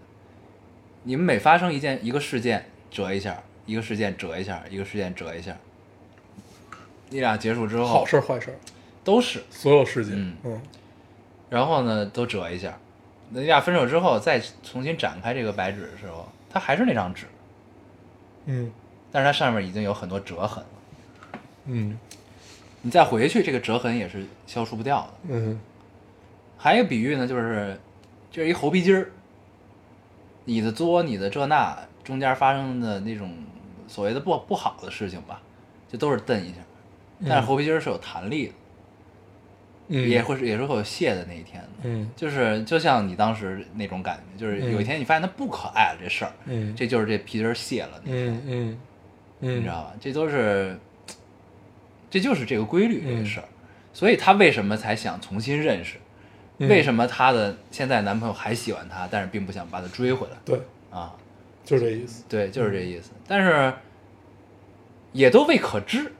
[1.06, 5.56] 你们每发生一件一个事件折一下，一个事件折一下，一个事件折一下，
[7.10, 8.58] 你俩结束之后好事儿坏事儿，
[9.04, 10.60] 都是，所有事情，嗯嗯
[11.48, 12.76] 然后呢都折一下。
[13.30, 17.26] 那你俩分手之后再重新展开这个白纸的时候，它还是那张纸，
[18.46, 18.72] 嗯
[19.12, 21.40] 但是它上面已经有很多折痕了。
[21.66, 21.96] 嗯
[22.82, 25.10] 你再回去，这个折痕也是消除不掉的。
[25.28, 25.60] 嗯
[26.56, 27.78] 还有一个比喻呢，就是
[28.28, 29.12] 就是一猴皮筋儿，
[30.46, 33.30] 你的作，你的这那中间发生的那种
[33.86, 35.42] 所谓的不不好的事情吧，
[35.88, 36.56] 就都是蹬一下，
[37.28, 38.52] 但是猴皮筋是有弹力的，
[39.88, 41.68] 嗯，也会是也是会有卸的那一天的。
[41.82, 48.78] 嗯就是就像你当时那种感觉，就是有一天你发现它不可爱了这事儿，嗯这就是这皮筋儿卸了那天，嗯嗯
[49.40, 49.92] 嗯，你知道吧？
[50.00, 50.78] 这都是，
[52.08, 53.48] 这就是这个规律这嗯个事儿，
[53.92, 55.98] 所以他为什么才想重新认识？
[56.58, 61.12] 嗯为什么她的现在男朋友还喜欢她，但是并不想把她追回来对，啊？
[61.64, 62.24] 就是这意思。
[62.28, 63.10] 对，就是这意思。
[63.26, 63.72] 但是
[65.12, 66.12] 也都未可知，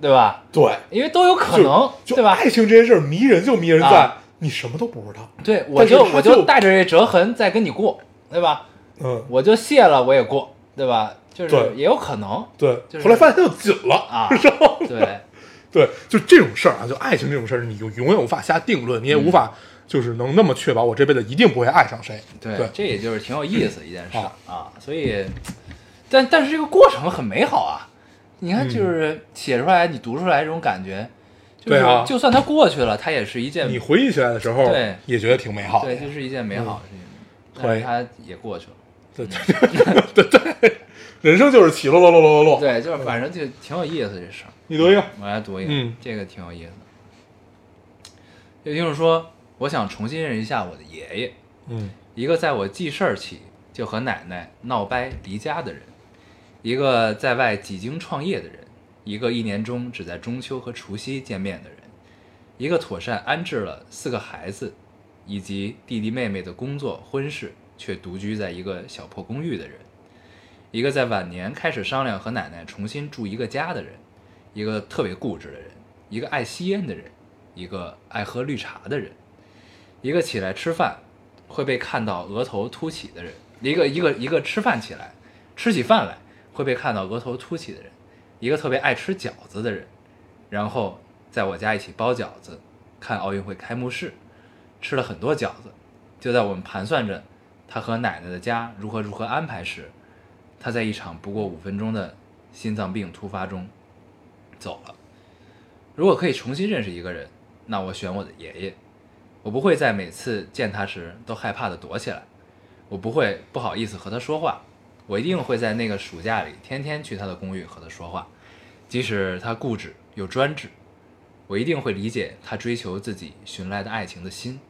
[0.00, 0.44] 对吧？
[0.52, 2.32] 对，因为都有可能，对吧？
[2.32, 5.28] 爱情这件事儿迷人就迷人在啊你什么都不知道。
[5.44, 8.00] 对，我就我就带着这折痕再跟你过，
[8.30, 8.66] 对吧？
[9.00, 11.14] 嗯，我就卸了，我也过，对吧？
[11.34, 13.00] 就是也有可能对就。
[13.00, 14.28] 是后来发现它就紧了啊
[14.86, 15.20] 对，
[15.74, 19.52] 对，就这种事儿啊，就爱情这种事儿，你就永远无法下定论，你也无法
[19.86, 22.20] 就是能那么确保我这辈子一定不会爱上谁。
[22.40, 24.72] 对，对这也就是挺有意思的一件事儿啊啊。
[24.78, 25.24] 所以，
[26.10, 27.88] 但但是这个过程很美好啊。
[28.40, 31.08] 你看，嗯就是写出来，你读出来这种感觉，
[31.58, 35.94] 就是对啊就算它过去了，它也是一件你回忆起来的时候，对也觉得挺美好的。
[35.94, 36.98] 对，就是一件美好的事情。
[37.54, 38.72] 但会是它也过去了。
[39.14, 40.76] 对对对对，
[41.20, 42.60] 人生就是起落落落落落落。
[42.60, 44.51] 对，就是反正就挺有意思这事儿。
[44.72, 45.04] 你读一个。
[45.20, 48.10] 我来读一个，嗯这个挺有意思的。
[48.64, 51.32] 有听众说，我想重新认识一下我的爷爷，
[51.68, 55.82] 嗯一个在我记事儿起就和奶奶闹掰离家的人，
[56.62, 58.60] 一个在外几经创业的人，
[59.04, 61.78] 一个一年中只在中秋和除夕见面的人，
[62.56, 64.72] 一个妥善安置了四个孩子
[65.26, 69.76] 以及弟弟妹妹的工作婚事，却独居在一个小破公寓的人，
[70.70, 73.92] 一个在晚年开始商量和奶奶重新住一个家的人，
[74.54, 75.70] 一个特别固执的人，
[76.10, 77.04] 一个爱吸烟的人，
[77.54, 79.10] 一个爱喝绿茶的人，
[80.02, 80.98] 一个起来吃饭
[81.48, 85.12] 会被看到额头凸起的人，一个一个一个吃饭起来
[85.56, 86.18] 吃起饭来
[86.52, 87.90] 会被看到额头凸起的人，
[88.40, 89.86] 一个特别爱吃饺子的人，
[90.50, 91.00] 然后
[91.30, 92.60] 在我家一起包饺子，
[93.00, 94.12] 看奥运会开幕式，
[94.80, 95.72] 吃了很多饺子。
[96.20, 97.24] 就在我们盘算着
[97.66, 99.90] 他和奶奶的家如何如何安排时，
[100.60, 102.14] 他在一场不过五分钟的
[102.52, 103.66] 心脏病突发中
[104.62, 104.94] 走了。
[105.96, 107.28] 如果可以重新认识一个人，
[107.66, 108.74] 那我选我的爷爷。
[109.42, 112.22] 我不会在每次见他时都害怕的躲起来，
[112.88, 114.62] 我不会不好意思和他说话，
[115.08, 118.28] 我一定会在那个暑假里天天去他的公寓和他说话，
[118.88, 120.68] 即使他固执又专制，
[121.48, 124.60] 我一定会理解他追求自己寻来的爱情的心，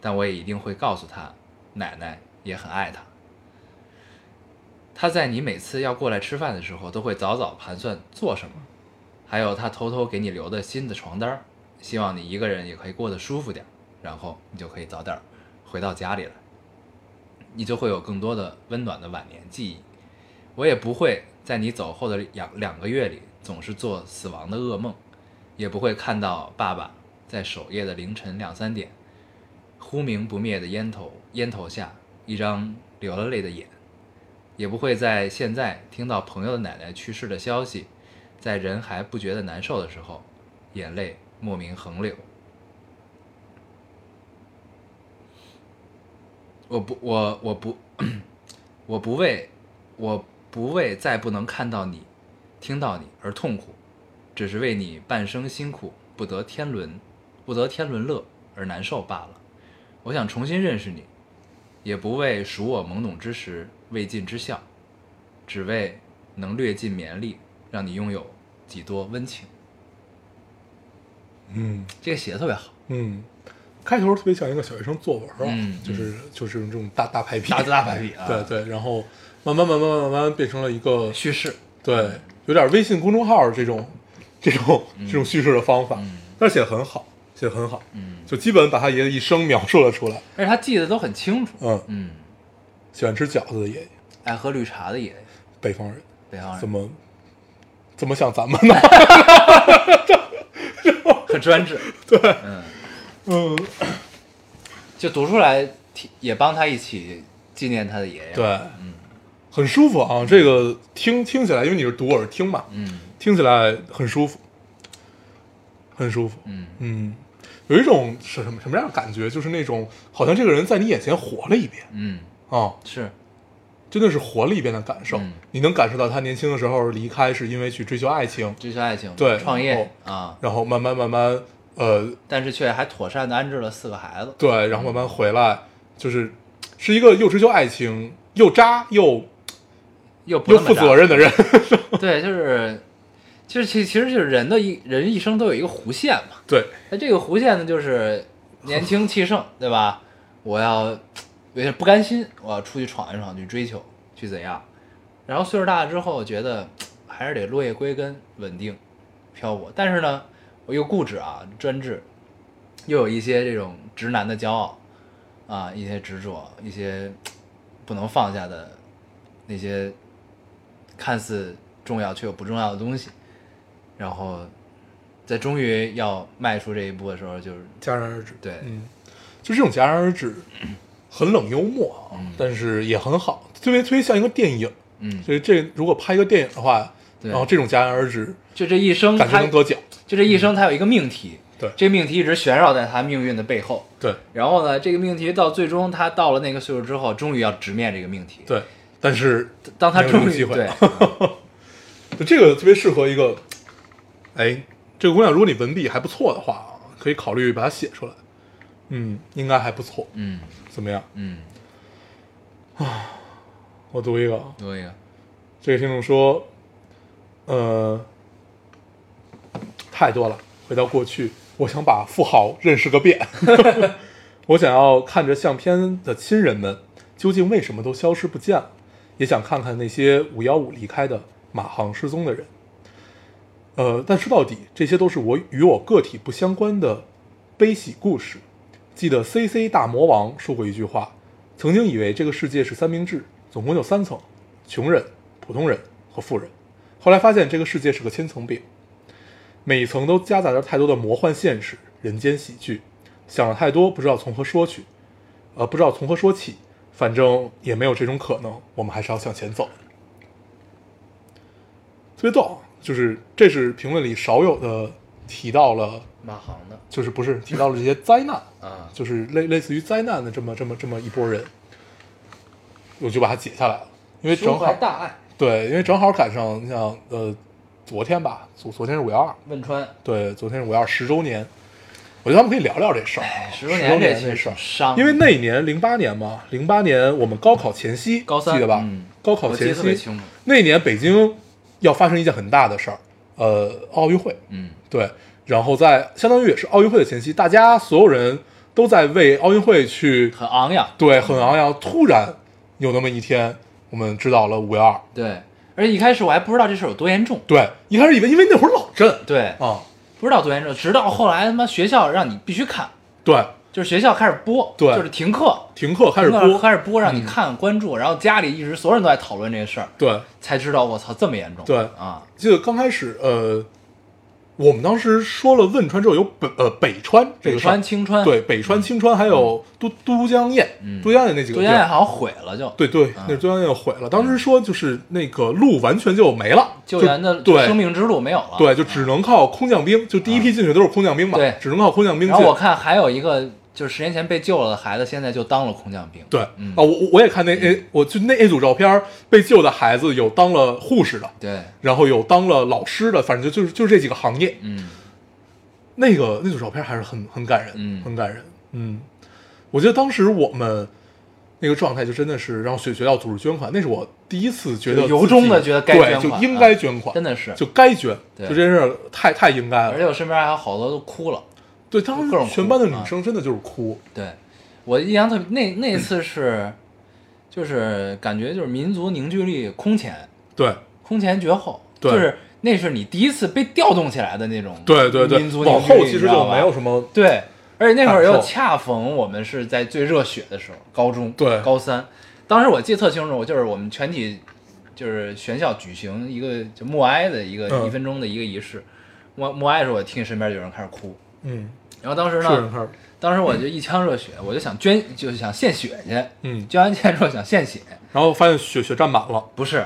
[0.00, 1.34] 但我也一定会告诉他，
[1.74, 3.02] 奶奶也很爱他。
[4.94, 8.54] 他在你每次要过来吃饭的时候，都会早早盘算做什么，
[9.30, 11.44] 还有他偷偷给你留的新的床单儿，
[11.80, 13.64] 希望你一个人也可以过得舒服点，
[14.02, 15.22] 然后你就可以早点儿
[15.64, 16.32] 回到家里来，
[17.54, 19.76] 你就会有更多的温暖的晚年记忆。
[20.56, 24.92] 我也不会在你走后的两两个月里总是做死亡的噩梦，
[25.56, 26.90] 也不会看到爸爸
[27.28, 28.90] 在守夜的凌晨两三点，
[29.78, 31.94] 忽明不灭的烟头烟头下
[32.26, 33.68] 一张流了泪的眼。
[34.56, 37.86] 也不会在现在听到朋友的奶奶去世的消息，
[38.40, 40.22] 在人还不觉得难受的时候，
[40.72, 42.16] 眼泪莫名横流。
[46.68, 47.76] 我不，我我不，
[48.86, 49.48] 我不为，
[49.96, 52.02] 我不为再不能看到你、
[52.60, 53.74] 听到你而痛苦，
[54.34, 56.98] 只是为你半生辛苦不得天伦、
[57.44, 58.24] 不得天伦乐
[58.54, 59.30] 而难受罢了。
[60.04, 61.04] 我想重新认识你，
[61.82, 64.62] 也不为属我懵懂之时未尽之孝，
[65.46, 65.98] 只为
[66.36, 67.36] 能略尽绵力，
[67.70, 68.26] 让你拥有
[68.66, 69.46] 几多温情。
[71.52, 73.24] 嗯这个写的特别好，嗯，
[73.84, 79.04] 开头特别像一个小学生作文啊，嗯就是就是用这种大大排比，大大排比啊对对，然后
[79.42, 81.52] 慢慢慢慢慢慢变成了一个叙事，
[81.82, 82.10] 对，
[82.46, 83.84] 有点微信公众号这种
[84.40, 87.04] 这种这种叙事的方法，嗯但是写的很好，
[87.34, 90.22] 写的很好，嗯，就基本把他爷爷的一生描述了出来。
[90.36, 92.10] 而且他记得都很清楚，嗯，嗯，
[92.92, 93.88] 喜欢吃饺子的爷爷，
[94.22, 95.16] 爱喝绿茶的爷爷，
[95.60, 96.00] 北方人，
[96.30, 96.88] 北方人怎么
[98.00, 98.74] 怎么想咱们呢？
[101.28, 102.62] 很专制，对，嗯，
[103.26, 103.58] 嗯，
[104.96, 107.22] 就读出来提也帮他一起
[107.54, 108.46] 纪念他的爷爷，对，
[108.80, 108.94] 嗯。
[109.50, 110.24] 很舒服啊。
[110.26, 112.98] 这个听听起来，因为你是读我是听嘛，嗯。
[113.18, 114.38] 听起来很舒服，
[115.94, 116.38] 很舒服。
[116.46, 116.66] 嗯。
[116.78, 117.14] 嗯，
[117.66, 119.28] 有一种是什么什么样的感觉？
[119.28, 121.86] 就是那种好像这个人在你眼前活了一遍。
[121.92, 123.10] 嗯，哦，是，
[123.90, 125.18] 真的是活了一遍的感受。
[125.18, 131.36] 嗯你能感受到他年轻的时候离开是因为去追求爱情，追求爱情，对创业啊，然后慢慢慢慢，
[131.74, 135.58] 呃，但是却还妥善的安置了四个孩子，对，然后慢慢回来，
[135.98, 136.32] 就是
[136.78, 139.24] 是一个又追求爱情又渣又
[140.26, 141.28] 又不那么渣责任的人。
[141.98, 142.80] 对，就是，
[143.48, 146.36] 就是其其实就是人的一人一生都有一个弧线嘛。
[146.46, 148.24] 对，那这个弧线呢，就是
[148.62, 150.00] 年轻气盛，对吧？
[150.44, 150.96] 我要
[151.54, 153.84] 有点不甘心，我要出去闯一闯，去追求，
[154.14, 154.62] 去怎样？
[155.26, 156.68] 然后岁数大了之后，觉得
[157.06, 158.76] 还是得落叶归根，稳定
[159.34, 159.72] 漂泊。
[159.74, 160.22] 但是呢，
[160.66, 162.02] 我又固执啊，专制，
[162.86, 164.78] 又有一些这种直男的骄傲
[165.46, 167.10] 啊，一些执着，一些
[167.84, 168.70] 不能放下的
[169.46, 169.92] 那些
[170.96, 173.10] 看似重要却又不重要的东西，
[173.98, 174.46] 然后
[175.26, 178.34] 在终于要迈出这一步的时候，就是戛然而止。
[178.40, 178.82] 对嗯，
[179.42, 180.34] 就这种戛然而止，
[181.10, 184.70] 很冷幽默但是也很好，特别特别像一个电影。
[185.00, 186.92] 嗯，所以这如果拍一个电影的话，
[187.22, 189.78] 然后这种戛然而止，就这一生他感觉能得奖。
[190.06, 193.86] 就这一生他有一个命题，对这个命题一直旋绕在他命运的背后。
[193.98, 198.62] 对然后呢，这个命题到最终他到了那个岁数之后，终于要直面这个命题。，对，
[199.00, 199.48] 但是
[199.78, 200.68] 当他终于机会对，
[202.18, 203.34] 就这个特别适合一个，
[204.36, 204.62] 哎，
[204.98, 208.12] 这个姑娘，如果你文笔还不错的话啊，可以考虑把它写出来。
[208.90, 210.06] 嗯，应该还不错。
[210.12, 210.38] 嗯
[210.68, 211.02] 怎么样？
[211.14, 211.38] 嗯，
[212.76, 213.10] 啊
[213.90, 214.94] 我读一个读，一个，
[215.60, 216.46] 这个听众说，
[217.46, 218.04] 呃，
[219.90, 220.38] 太多了。
[220.68, 223.26] 回到过去，我想把富豪认识个遍。
[224.46, 226.78] 我想要看着相片的亲人们
[227.16, 228.70] 究竟为什么都消失不见了，
[229.18, 231.22] 也想看看那些五幺五离开的
[231.52, 232.46] 马航失踪的人。
[233.76, 237.04] 呃，但说到底，这些都是我与我个体不相关的
[237.56, 238.38] 悲喜故事。
[238.94, 241.12] 记得 C C 大魔王说过一句话：
[241.56, 244.18] 曾经以为这个世界是三明治，总共有三层，
[244.66, 245.04] 穷人、
[245.40, 245.78] 普通人
[246.12, 246.50] 和富人。
[247.00, 248.60] 后来发现这个世界是个千层饼，
[249.64, 252.82] 每一层都夹杂着太多的魔幻现实、人间喜剧。
[253.26, 254.84] 想了太多，不知道从何说起，
[255.54, 256.56] 呃，不知道从何说起。
[256.92, 259.70] 反正也没有这种可能，我们还是要向前走。
[262.18, 264.92] 特别逗，就是这是评论里少有的
[265.30, 266.78] 提到了，马航的。
[266.90, 271.42] 就是不是提到了这些灾难，啊，就是类类似于灾难的这么这么这么一波人，
[272.98, 273.86] 我就把它解下来了，
[274.20, 277.34] 因为正好大爱，对，因为正好赶上你像呃
[277.86, 281.46] 昨天吧，昨昨天是五幺二，汶川，对，昨天是五幺二十周年，
[282.24, 284.50] 我觉得咱们可以聊聊这事儿十周周年这事
[284.82, 284.94] 儿。
[284.98, 288.80] 因为那一年零八年嘛，零八年我们高考前夕，高三记得吧？
[288.82, 289.06] 嗯。
[289.22, 290.10] 高考前夕
[290.44, 291.34] 那一年北京
[291.80, 292.98] 要发生一件很大的事儿，
[293.36, 295.08] 呃，奥运会，嗯，对，
[295.46, 298.38] 然后在相当于也是奥运会的前夕，大家所有人
[298.74, 301.72] 都在为奥运会去很昂扬，对很昂扬。
[301.80, 302.28] 突然
[302.78, 303.56] 有那么一天，
[303.88, 305.00] 我们知道了五幺二。
[305.14, 305.40] 对，
[305.76, 309.80] 而且一开始我还不知道这事儿有多严重，对，一开始以为因为那会儿老震对，啊，
[310.18, 312.88] 不知道多严重，直到后来他妈学校让你必须看，
[313.24, 323.64] 对，就是学校开始播，对就是停课，停课开始播，开始播，让你嗯看关注，然后家里一直所有人都在讨论这个事儿，对，才知道我操这么严重，对啊，记得刚开始呃，
[324.60, 327.70] 我们当时说了汶川之后有北呃北川这北事儿。
[327.70, 331.00] 川、青川，对，北川、青川还有都都江堰，嗯。
[331.02, 333.24] 都江堰那几个都江堰好像毁了就，对对，嗯。
[333.26, 334.08] 那都江堰毁了。
[334.10, 337.64] 当时说就是那个路完全就没了，救援的对。
[337.64, 340.06] 生命之路没有了，对，就只能靠空降兵。
[340.06, 341.54] 就第一批进去都是空降兵嘛，对。
[341.58, 342.36] 只能靠空降兵进。
[342.36, 354.56] 然后我看还有一个就是十年前被救了的孩子，现在就当了空降兵，对啊，嗯我我我也看那那，我就那那组照片，被救的孩子有当了护士的，对，然后有当了老师的，反正就就是就是这几个行业。
[354.62, 354.88] 嗯，
[355.94, 358.44] 那个那组照片还是很很感人，嗯很感人。
[358.72, 359.00] 嗯，
[359.70, 360.88] 我记得当时我们
[361.60, 369.92] 那个状态就真的是让学学校组织捐款，那是我第一次觉得由衷的觉得该对捐款就应该捐款，真的是，就该捐，对就这件事太太应该了。
[369.92, 371.42] 而且我身边还有好多都哭了。
[371.90, 374.28] 对，当时全班的女啊生真的就是哭，对
[374.84, 376.72] 我印象特别，那那次是，
[377.50, 380.72] 就是感觉就是民族凝聚力空前，对。
[381.02, 382.12] 空前绝后，对。
[382.12, 385.38] 就是那是你第一次被调动起来的那种，对对对。
[385.38, 387.42] 民，族往凝聚力后其实就没有什么么对，
[387.78, 391.60] 而且那会儿又恰逢我们是在最热血的时候，高中对。
[391.62, 392.06] 高三，
[392.46, 394.38] 当时我记得特清楚，就是我们全体
[394.94, 398.84] 就是全校举行一个就默哀的一个嗯一分钟的一个仪式，
[399.34, 401.68] 默默哀的时候，我听身边有人开始哭，嗯，
[402.02, 402.88] 然后当时呢，
[403.18, 406.22] 当时我就一腔热血，我就想捐，就是想献血去。
[406.42, 407.80] 嗯，捐完钱之后想献血，
[408.12, 409.84] 然后发现血血站满了，不是，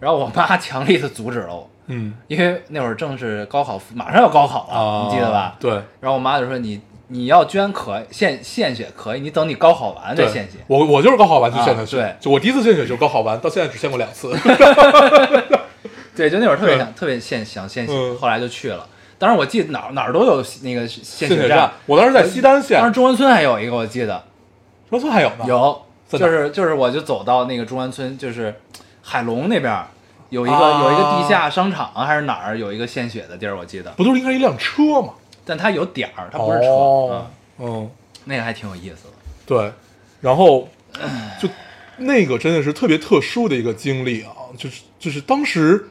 [0.00, 2.14] 然后我妈强力的阻止了我，嗯。
[2.28, 5.56] 因为那会儿正是高考，马上要高考了，啊，你记得吧？
[5.58, 5.72] 对。
[6.00, 10.58] 然后我妈就说你你要捐可献献血可以，你等你高考完再献血。
[10.68, 12.14] 我我就是高考完就啊献的血，对。
[12.20, 14.32] 就我第一次献血就是高考完，到现在只献过两次，
[16.14, 18.16] 对，就那会儿特别想特别献想献血，嗯。
[18.18, 18.86] 后来就去了。
[19.18, 22.78] 当时我记得哪儿哪儿都有那个献血站，我当时在西单县。
[22.78, 24.22] 当，时中关村还有一个，我记得。
[24.88, 28.54] 中关村还有吗，有，就是就是我就走到那个中关村，就是
[29.02, 29.86] 海龙那边儿
[30.30, 30.82] 有一个、啊。
[30.84, 35.14] 有一个地下商场还是哪儿有一个献血的地儿，我记得，不都是应该一辆车吗？
[35.44, 37.26] 但它有点儿，它不是车，哦
[37.58, 37.90] 嗯，嗯，
[38.24, 39.14] 那个还挺有意思的。
[39.46, 39.72] 对，
[40.20, 40.68] 然后
[41.40, 41.48] 就
[41.96, 45.88] 那个真的是特别特殊的一个经历啊，就是就是当时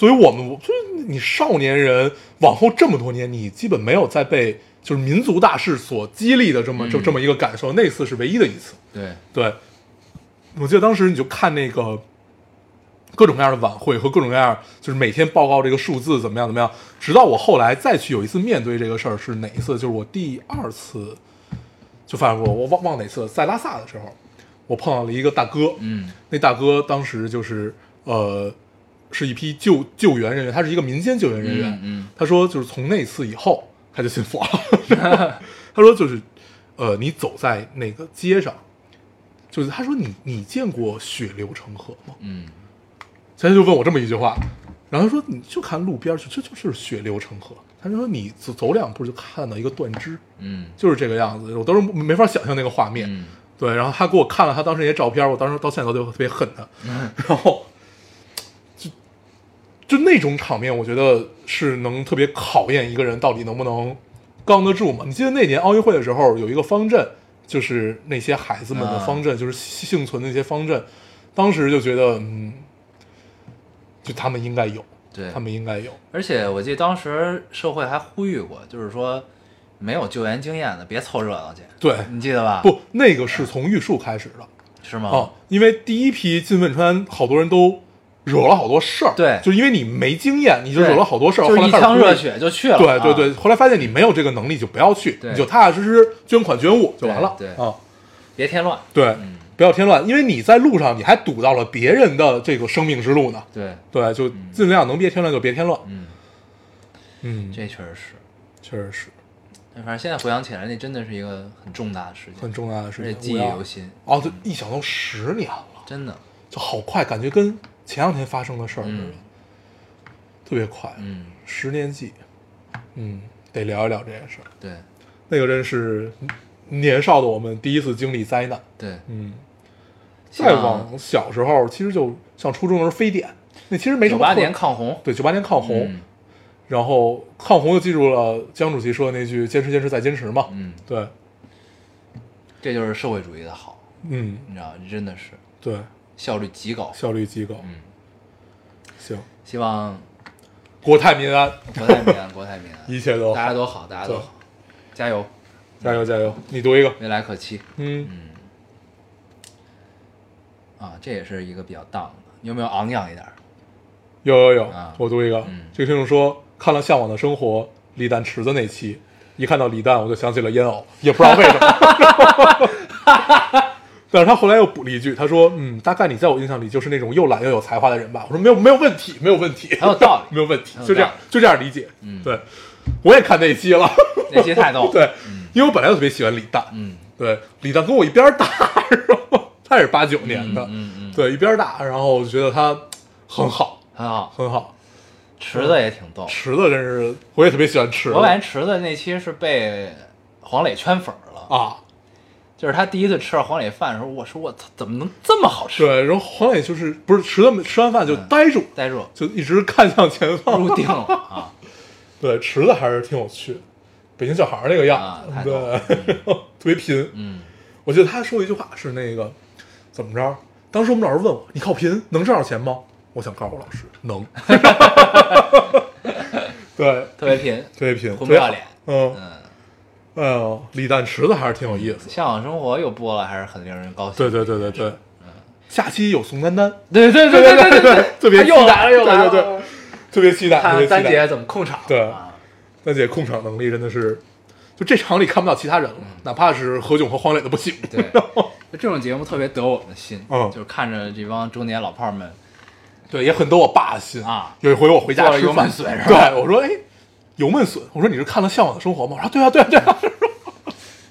[0.00, 8.72] 作为我们，就是你少年人往后这么多年，你基本没有再被就是民族大事所激励的这么、就嗯这么一个感受，那次是唯一的一次。
[8.94, 9.54] 对，对，
[10.58, 12.00] 我记得当时你就看那个
[13.14, 19.74] 各种各样的晚会和各种各样，就是每天报告这个数字怎么样怎么样，直到我后来再去有一次面对这个事儿是哪一次？
[19.74, 21.14] 就是我第二次
[22.06, 24.10] 就反正我，我忘忘哪次，在拉萨的时候，
[24.66, 27.74] 我碰到了一个大哥，嗯那大哥当时就是
[28.04, 28.50] 呃
[29.12, 35.40] 是一批救救援人员，他是一个民间救援人员，嗯嗯他说就是从那次以后他就信佛了，
[35.74, 36.20] 他说就是
[36.76, 38.54] 呃你走在那个街上，
[39.50, 42.14] 就是他说你你见过血流成河吗？
[42.20, 42.46] 嗯
[43.38, 44.36] 他就问我这么一句话，
[44.90, 47.56] 然后他说你就看路边儿，这就是血流成河。
[47.82, 53.06] 他就说你走走两步就看到一个断肢，嗯就是这个样子，我都是没法想象那个画面。
[53.10, 53.24] 嗯
[53.58, 56.66] 对，然后他给我看了他当时那些照片，我当时到现在都特别恨他。
[57.28, 57.69] 然后就
[59.90, 63.96] 就那种场面，我觉得是能特别考验一个人到底能不能
[64.44, 65.02] 刚得住嘛。
[65.04, 67.04] 你记得那年奥运会的时候，有一个方阵，
[67.44, 70.80] 就是那些孩子们的啊方阵，就是幸存的那些方阵，
[71.34, 72.52] 当时就觉得，嗯，
[74.04, 79.20] 就他们应该有，对他们应该有，而且我记得当时社会还呼吁过，就是说
[79.80, 82.60] 没有救援经验的别凑热闹去，对，你记得吧？
[82.62, 84.46] 不，那个是从玉树开始的。
[84.82, 85.10] 是吗？
[85.10, 87.82] 哦，因为第一批进汶川，好多人都
[88.30, 89.12] 惹了好多事儿。
[89.16, 91.48] 对就是因为你没经验，你就惹了好多事儿。
[91.48, 92.76] 就是一腔热血就去了。
[92.76, 97.34] 啊对对对，后来发现你没有这个能力，就不要去，你就踏踏实实捐款捐物就完了。
[97.36, 97.74] 对对啊，
[98.36, 98.78] 别添乱。
[98.94, 103.42] 对，嗯不要添乱，因为你在路上你还堵到了别人的这个生命之路呢。
[103.52, 105.78] 对，对，就尽量能别添乱就别添乱。
[105.86, 106.06] 嗯，
[107.20, 108.14] 嗯，这确实是。
[108.62, 109.08] 确实是
[109.74, 116.16] 反正现在回想起来，那真的是一个很重大的事情，很重大的事情，记忆犹新，哦，这一想都十年了，真的。
[116.48, 117.58] 就好快，感觉跟
[117.90, 119.02] 前两天发生的事儿似的。
[119.02, 119.12] 嗯。
[120.44, 122.12] 特别快，嗯，十年记，
[122.94, 123.20] 嗯，
[123.52, 124.46] 得聊一聊这件事儿。
[124.60, 124.72] 对。
[125.28, 126.10] 那个真是
[126.68, 129.32] 年少的我们第一次经历灾难，对，嗯，
[130.28, 133.28] 再往小时候，其实就像初中的时候非典，
[133.68, 136.00] 那其实没什么特九八年抗洪，对九八年抗洪，嗯。
[136.66, 141.06] 然后抗洪就记住了江主席说的那句“坚持坚持再坚持”嘛，嗯，对，
[142.60, 145.30] 这就是社会主义的好，嗯，你知道，真的是。
[145.60, 145.78] 对，
[146.20, 146.92] 效率极高。
[146.94, 147.76] 效率极高，嗯，
[148.98, 149.98] 行，希望
[150.82, 154.34] 国泰民安，国泰民安， 国泰民安，一切都好，大家都好，大家都好，
[154.92, 155.24] 加油，
[155.82, 156.34] 加油加油！
[156.50, 157.58] 你读一个，未来可期。
[157.76, 158.06] 嗯，
[160.78, 162.10] 啊，这也是一个比较荡的，
[162.42, 163.24] 你有没有昂扬一点？
[164.24, 164.68] 有有有。
[164.68, 165.38] 啊，我读一个。
[165.48, 167.62] 嗯，这个听众说看了《向往的生活》
[167.94, 169.00] 李诞池子那期，
[169.38, 172.70] 一看到李诞我就想起了烟偶，也不知道为什么。
[174.10, 182.38] 但是他后来又补了一句，他说：“嗯，大概你在我印象里就是那种又懒又有才华的人吧。”我说：“没有，没有问题，没有问题，很有道理没有问题就这样，就这样理解。”嗯对，
[183.02, 183.88] 我也看那一期了，
[184.32, 184.90] 那期太逗 了。
[184.92, 185.08] 对，
[185.52, 188.46] 因为我本来就特别喜欢李诞，嗯对，李诞跟我一边大，
[188.90, 192.76] 然后他也是八九年的，嗯嗯，对，一边大，然后我就觉得他
[193.28, 194.32] 很好，很好。
[194.36, 194.74] 很好。
[195.38, 198.14] 池子也挺逗，池子真是，我也特别喜欢池子。
[198.14, 199.90] 我感觉池子那期是被
[200.40, 201.76] 黄磊圈粉儿了，啊，
[202.60, 205.82] 就是他第一次吃到黄磊饭的时候，我说我操，怎么能这么好吃？
[205.82, 210.60] 对，然后黄磊就是不是池子吃完饭就呆住，呆住，就一直看向前方。
[210.60, 211.50] 入定了 啊！
[212.20, 213.60] 对，池子还是挺有趣的，
[214.18, 215.80] 北京小孩儿那个样， 啊对，
[216.26, 217.10] 特别贫。
[217.14, 217.40] 嗯，
[217.84, 219.32] 我记得他说一句话是那个
[219.90, 220.36] 怎么着？
[220.70, 222.76] 当时我们老师问我：“你靠贫能挣着钱吗？”
[223.14, 224.22] 我想告诉老师，能。
[226.76, 228.62] 对，特别贫，特别贫，混不要脸。
[228.86, 229.32] 嗯，嗯，
[230.14, 232.08] 哎呦，李诞池子还是挺有意思。
[232.08, 234.14] 向往生活又播了，还是很令人高兴。
[234.16, 234.86] 对对对对对，
[235.22, 235.26] 嗯
[235.68, 239.60] 下期有宋丹丹，对对对对对对对，特别又期待来了又来了对对对，
[240.10, 240.60] 特别期待。
[240.60, 241.78] 看丹姐怎么控场。
[241.86, 242.28] 对啊
[242.84, 244.18] 丹姐控场能力真的是，
[244.76, 247.74] 就这场里看不到其他人了，哪怕是何炅和黄磊都不行。
[247.90, 248.04] 对，
[248.72, 252.28] 这种节目特别得我们的心，嗯就是看着这帮中年老炮儿们
[253.10, 254.56] 对，也很得我爸的心啊。
[254.60, 255.70] 有一回我回家吃饭
[256.08, 256.70] 对，我说哎，
[257.40, 259.16] 油焖笋，我说你是看了《向往的生活》吗？
[259.16, 259.98] 我说对啊对啊对啊，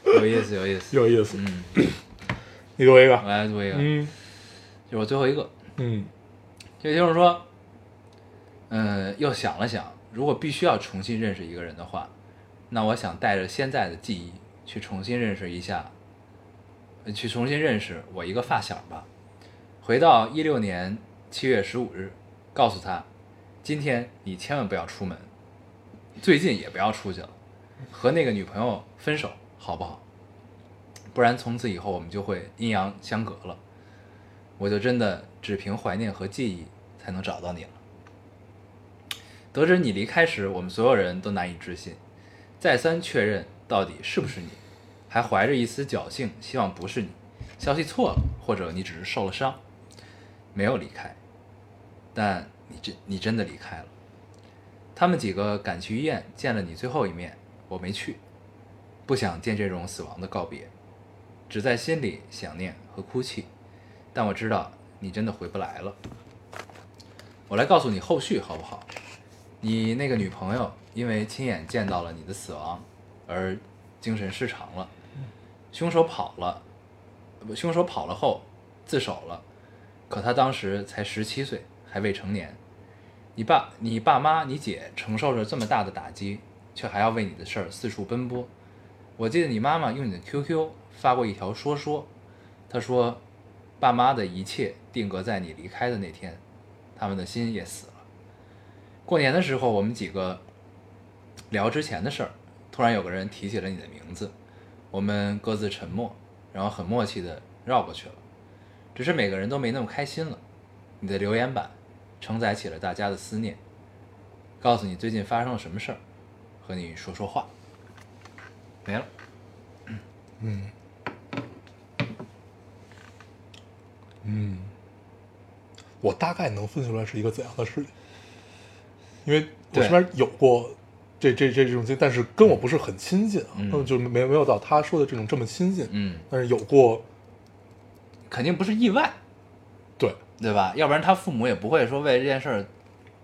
[0.22, 0.96] 有意思有意思。
[0.96, 1.40] 有意思。
[1.40, 1.64] 嗯，
[2.78, 4.08] 你读一个我，来读一个，嗯
[4.86, 5.50] 就是我最后一个。
[5.78, 6.06] 嗯
[6.80, 7.42] 这就是说，
[8.70, 12.08] 嗯，又想了想，如果必须要重新认识一个人的话，
[12.70, 14.32] 那我想带着现在的记忆
[14.68, 15.90] 去重新认识一下，
[17.06, 19.04] 呃去重新认识我一个发小吧。
[19.82, 20.96] 回到一六年
[21.32, 22.12] 七月十五日，
[22.54, 23.04] 告诉他，
[23.64, 25.18] 今天你千万不要出门，
[26.22, 27.30] 最近也不要出去了，
[27.92, 30.02] 和那个女朋友分手好不好？
[31.14, 33.58] 不然从此以后我们就会阴阳相隔了。
[34.58, 36.66] 我就真的只凭怀念和记忆
[37.02, 37.70] 才能找到你了。
[39.54, 41.96] 得知你离开时，我们所有人都难以置信，
[42.60, 44.50] 再三确认到底是不是你，
[45.08, 47.10] 还怀着一丝侥幸，希望不是你，
[47.58, 49.58] 消息错了，或者你只是受了伤，
[50.54, 51.16] 没有离开，
[52.14, 53.86] 但你真你真的离开了。
[55.00, 57.38] 他们几个赶去医院见了你最后一面，
[57.70, 58.18] 我没去，
[59.06, 60.68] 不想见这种死亡的告别，
[61.48, 63.46] 只在心里想念和哭泣。
[64.14, 64.70] 但我知道
[65.00, 65.96] 你真的回不来了。
[67.48, 68.86] 我来告诉你后续好不好？
[69.62, 72.84] 你那个女朋友因为亲眼见到了你的死亡
[73.26, 73.58] 而
[74.02, 74.90] 精神失常了，
[75.72, 76.62] 凶手跑了，
[77.48, 78.42] 不，凶手跑了后
[78.86, 79.42] 自首了，
[80.10, 82.54] 可他当时才十七岁，还未成年。
[83.40, 86.42] 你爸、你爸妈、你姐承受着这么大的打击，
[86.76, 88.46] 却还要为你的事儿四处奔波。
[89.16, 92.06] 我记得你妈妈用你的 QQ 发过一条说说，
[92.70, 93.18] 她说
[93.80, 96.38] 爸妈的一切定格在你离开的那天，
[96.98, 97.94] 他们的心也死了。
[99.06, 100.42] 过年的时候，我们几个
[101.50, 102.32] 聊之前的事儿，
[102.74, 104.30] 突然有个人提起了你的名字，
[104.92, 106.14] 我们各自沉默，
[106.52, 108.16] 然后很默契的绕过去了。
[108.94, 110.38] 只是每个人都没那么开心了。
[111.00, 111.72] 你的留言板
[112.22, 113.58] 承载起了大家的思念，
[114.60, 115.98] 告诉你最近发生了什么事儿，
[116.66, 117.46] 和你说说话。
[118.86, 119.06] 没了。
[120.42, 120.72] 嗯。
[124.24, 124.58] 嗯，
[126.02, 127.86] 我大概能分析出来是一个怎样的事情，
[129.26, 130.70] 因为我身边有过
[131.20, 133.86] 这这这这种经历，但是跟我不是很亲近啊，嗯。
[133.86, 137.04] 就没没有到他说的这种这么亲近，嗯，但是有过，
[138.30, 139.12] 肯定不是意外，
[140.00, 140.74] 对，对吧？
[140.76, 142.66] 要不然他父母也不会说为这件事儿，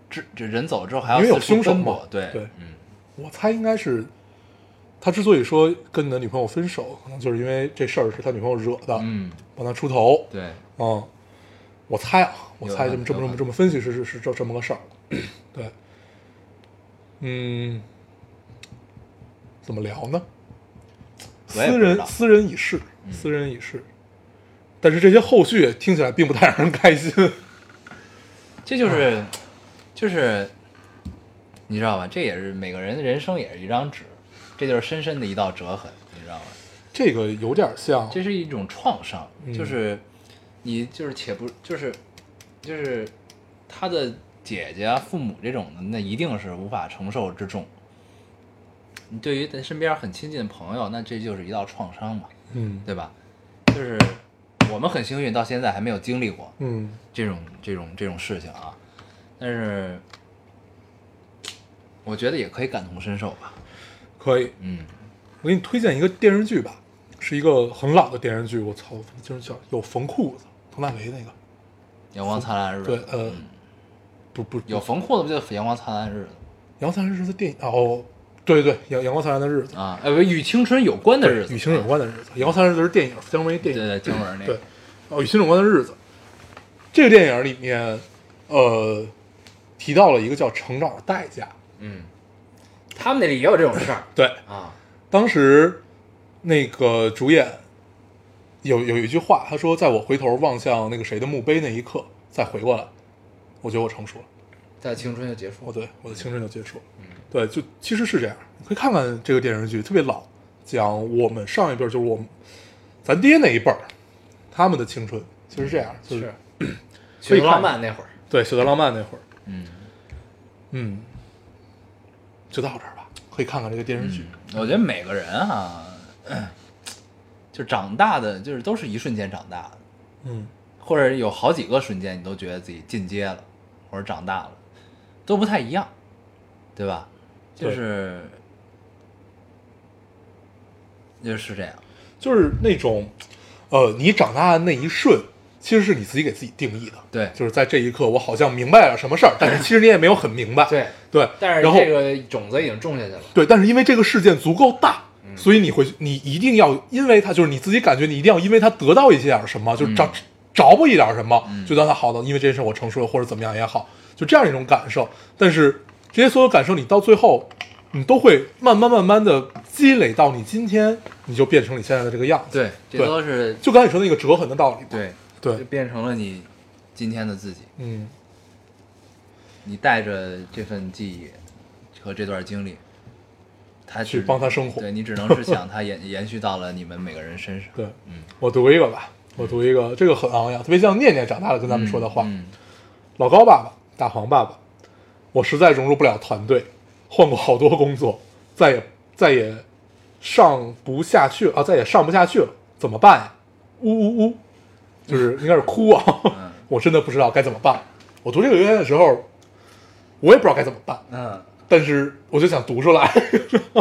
[0.09, 2.01] 这这人走了之后还要因为有凶手嘛。
[2.11, 2.43] 对对。
[2.59, 2.73] 嗯。
[3.15, 4.05] 我猜应该是
[4.99, 11.01] 他之所以说跟你的女朋友分手，可能就是因为这事儿是他女朋友惹的，嗯，帮他出头，对，嗯，
[11.87, 14.79] 我猜啊，我猜这么这么这么这么分析是是是这这么个事儿，
[15.53, 15.71] 对，
[17.21, 17.81] 嗯，
[19.61, 20.21] 怎么聊呢？
[21.47, 23.81] 私人私人已逝，私人已逝。
[24.81, 27.11] 但是这些后续听起来并不太让人开心。
[28.65, 29.23] 这就是
[29.93, 30.49] 就是
[31.67, 32.07] 你知道吧？
[32.07, 34.03] 这也是每个人的人生也是一张纸，
[34.57, 36.43] 这就是深深的一道折痕，你知道吗？
[36.93, 39.99] 这个有点像，这是一种创伤，嗯就是
[40.63, 41.93] 你就是且不就是
[42.61, 43.07] 就是
[43.67, 47.65] 他的姐姐啊、父母这种的，那一定是无法承受之重。
[49.09, 52.23] 你对于身边很亲近的朋友，那这就是一道创伤嘛，
[52.53, 53.11] 嗯对吧？
[53.67, 53.99] 就是
[54.71, 58.75] 我们很幸运，到现在还没有经历过嗯这种这种这种事情啊，
[59.39, 59.99] 但是
[62.03, 63.53] 我觉得也可以感同身受吧。
[64.17, 64.51] 可以。
[64.59, 64.85] 嗯，
[65.41, 66.75] 我给你推荐一个电视剧吧，
[67.19, 68.59] 是一个很老的电视剧。
[68.59, 71.31] 我操，就是叫有缝裤子，佟大为那个。
[72.13, 73.45] 阳光灿烂的日子，对，呃，嗯
[74.33, 76.29] 不不，有缝裤子不就阳光灿烂的日子
[76.79, 78.01] 阳光灿烂日子电影哦，
[78.45, 79.99] 对对对，阳阳光灿烂的日子，啊？
[80.03, 82.29] 呃，与青春有关的日子，与青春有关的日子。
[82.35, 83.81] 阳光灿烂的日子是电影，姜文电影。
[83.81, 84.59] 对对，姜文那对，，
[85.09, 85.93] 哦，与青春有关的日子，
[86.93, 87.99] 这个电影里面，
[88.47, 89.05] 呃，
[89.79, 91.49] 提到了一个叫成长的代价。
[91.79, 92.03] 嗯，
[92.95, 94.71] 他们那里也有这种事儿对，啊，
[95.09, 95.81] 当时
[96.43, 97.47] 那个主演
[98.61, 102.85] 有有一句话，他说：“在我回头望向那个谁的墓碑那一刻，再回过来，
[103.61, 104.25] 我觉得我成熟了，
[104.79, 106.83] 在青春就结束我对我的青春就结束了。”
[107.31, 108.35] 对，就其实是这样。
[108.59, 110.23] 你可以看看这个电视剧，特别老，
[110.63, 112.25] 讲我们上一辈儿，就是我们
[113.03, 113.77] 咱爹那一辈儿，
[114.51, 116.33] 他们的青春其实这样，就是
[117.27, 119.67] 可以浪漫那会儿，对《雪的浪漫》那会儿，嗯，
[120.71, 120.99] 嗯，
[122.49, 123.09] 就到这儿吧。
[123.35, 125.83] 可以看看这个电视剧，我觉得每个人啊、
[127.51, 129.71] 就长大的，就是都是一瞬间长大的，
[130.23, 130.47] 嗯
[130.79, 133.43] 或者有好几个瞬间，你都觉得自己进阶了，
[133.89, 134.51] 或者长大了，
[135.25, 135.87] 都不太一样，
[136.75, 137.09] 对吧？
[137.55, 138.19] 就是
[141.23, 141.73] 就是这样，
[142.19, 143.09] 就是那种，
[143.69, 145.19] 呃，你长大的那一瞬，
[145.59, 146.97] 其实是你自己给自己定义的。
[147.11, 150.65] 对就是在这一刻，我好像明白了什么事儿，但是其实你也没有很明白。
[150.69, 160.11] 对，对，但是然后这个种子已经种下去了，对，但是因为这个事件足够大，嗯所以你会，你一定要因为他，就是你自己感觉你一定要因为他得到一些点儿什么，就嗯着
[160.53, 165.09] 着不一点儿什么，就当他好的，因为这件事我成熟了，或者怎么样也好，就这样一种感受。
[165.37, 165.81] 但是
[166.15, 167.49] 这些所有感受，你到最后，
[167.91, 172.57] 你都会慢慢慢慢的积累到你今天，你就变成你现在的这个样子。
[172.57, 174.87] 对，这都是就刚才你说的那个折痕的道理嘛。
[174.89, 175.11] 对
[175.41, 176.41] 对就变成了你
[176.93, 177.63] 今天的自己。
[177.79, 178.07] 嗯，
[179.65, 181.27] 你带着这份记忆
[182.01, 182.77] 和这段经历，
[183.85, 187.69] 他去帮他生活对你只能是想他延 延续到了你们每个人身上。
[187.75, 192.23] 对，嗯，我读一个吧，我读一个，这个很昂扬，特别像念念长大了跟咱们说的话。
[192.25, 192.45] 嗯
[193.17, 194.57] 老高爸爸，大黄爸爸，
[195.35, 196.63] 我实在融入不了团队，
[197.09, 198.17] 换过好多工作，
[198.55, 199.53] 再也再也
[200.21, 202.47] 上不下去了啊，再也上不下去了，
[202.79, 203.33] 怎么办呀？
[203.81, 204.33] 呜呜呜，
[205.05, 206.51] 就是应该是哭啊，嗯。
[206.69, 207.81] 我真的不知道该怎么办。
[208.23, 209.25] 我读这个留言的时候，
[210.21, 211.41] 我也不知道该怎么办，嗯。
[211.67, 213.05] 但是我就想读出来，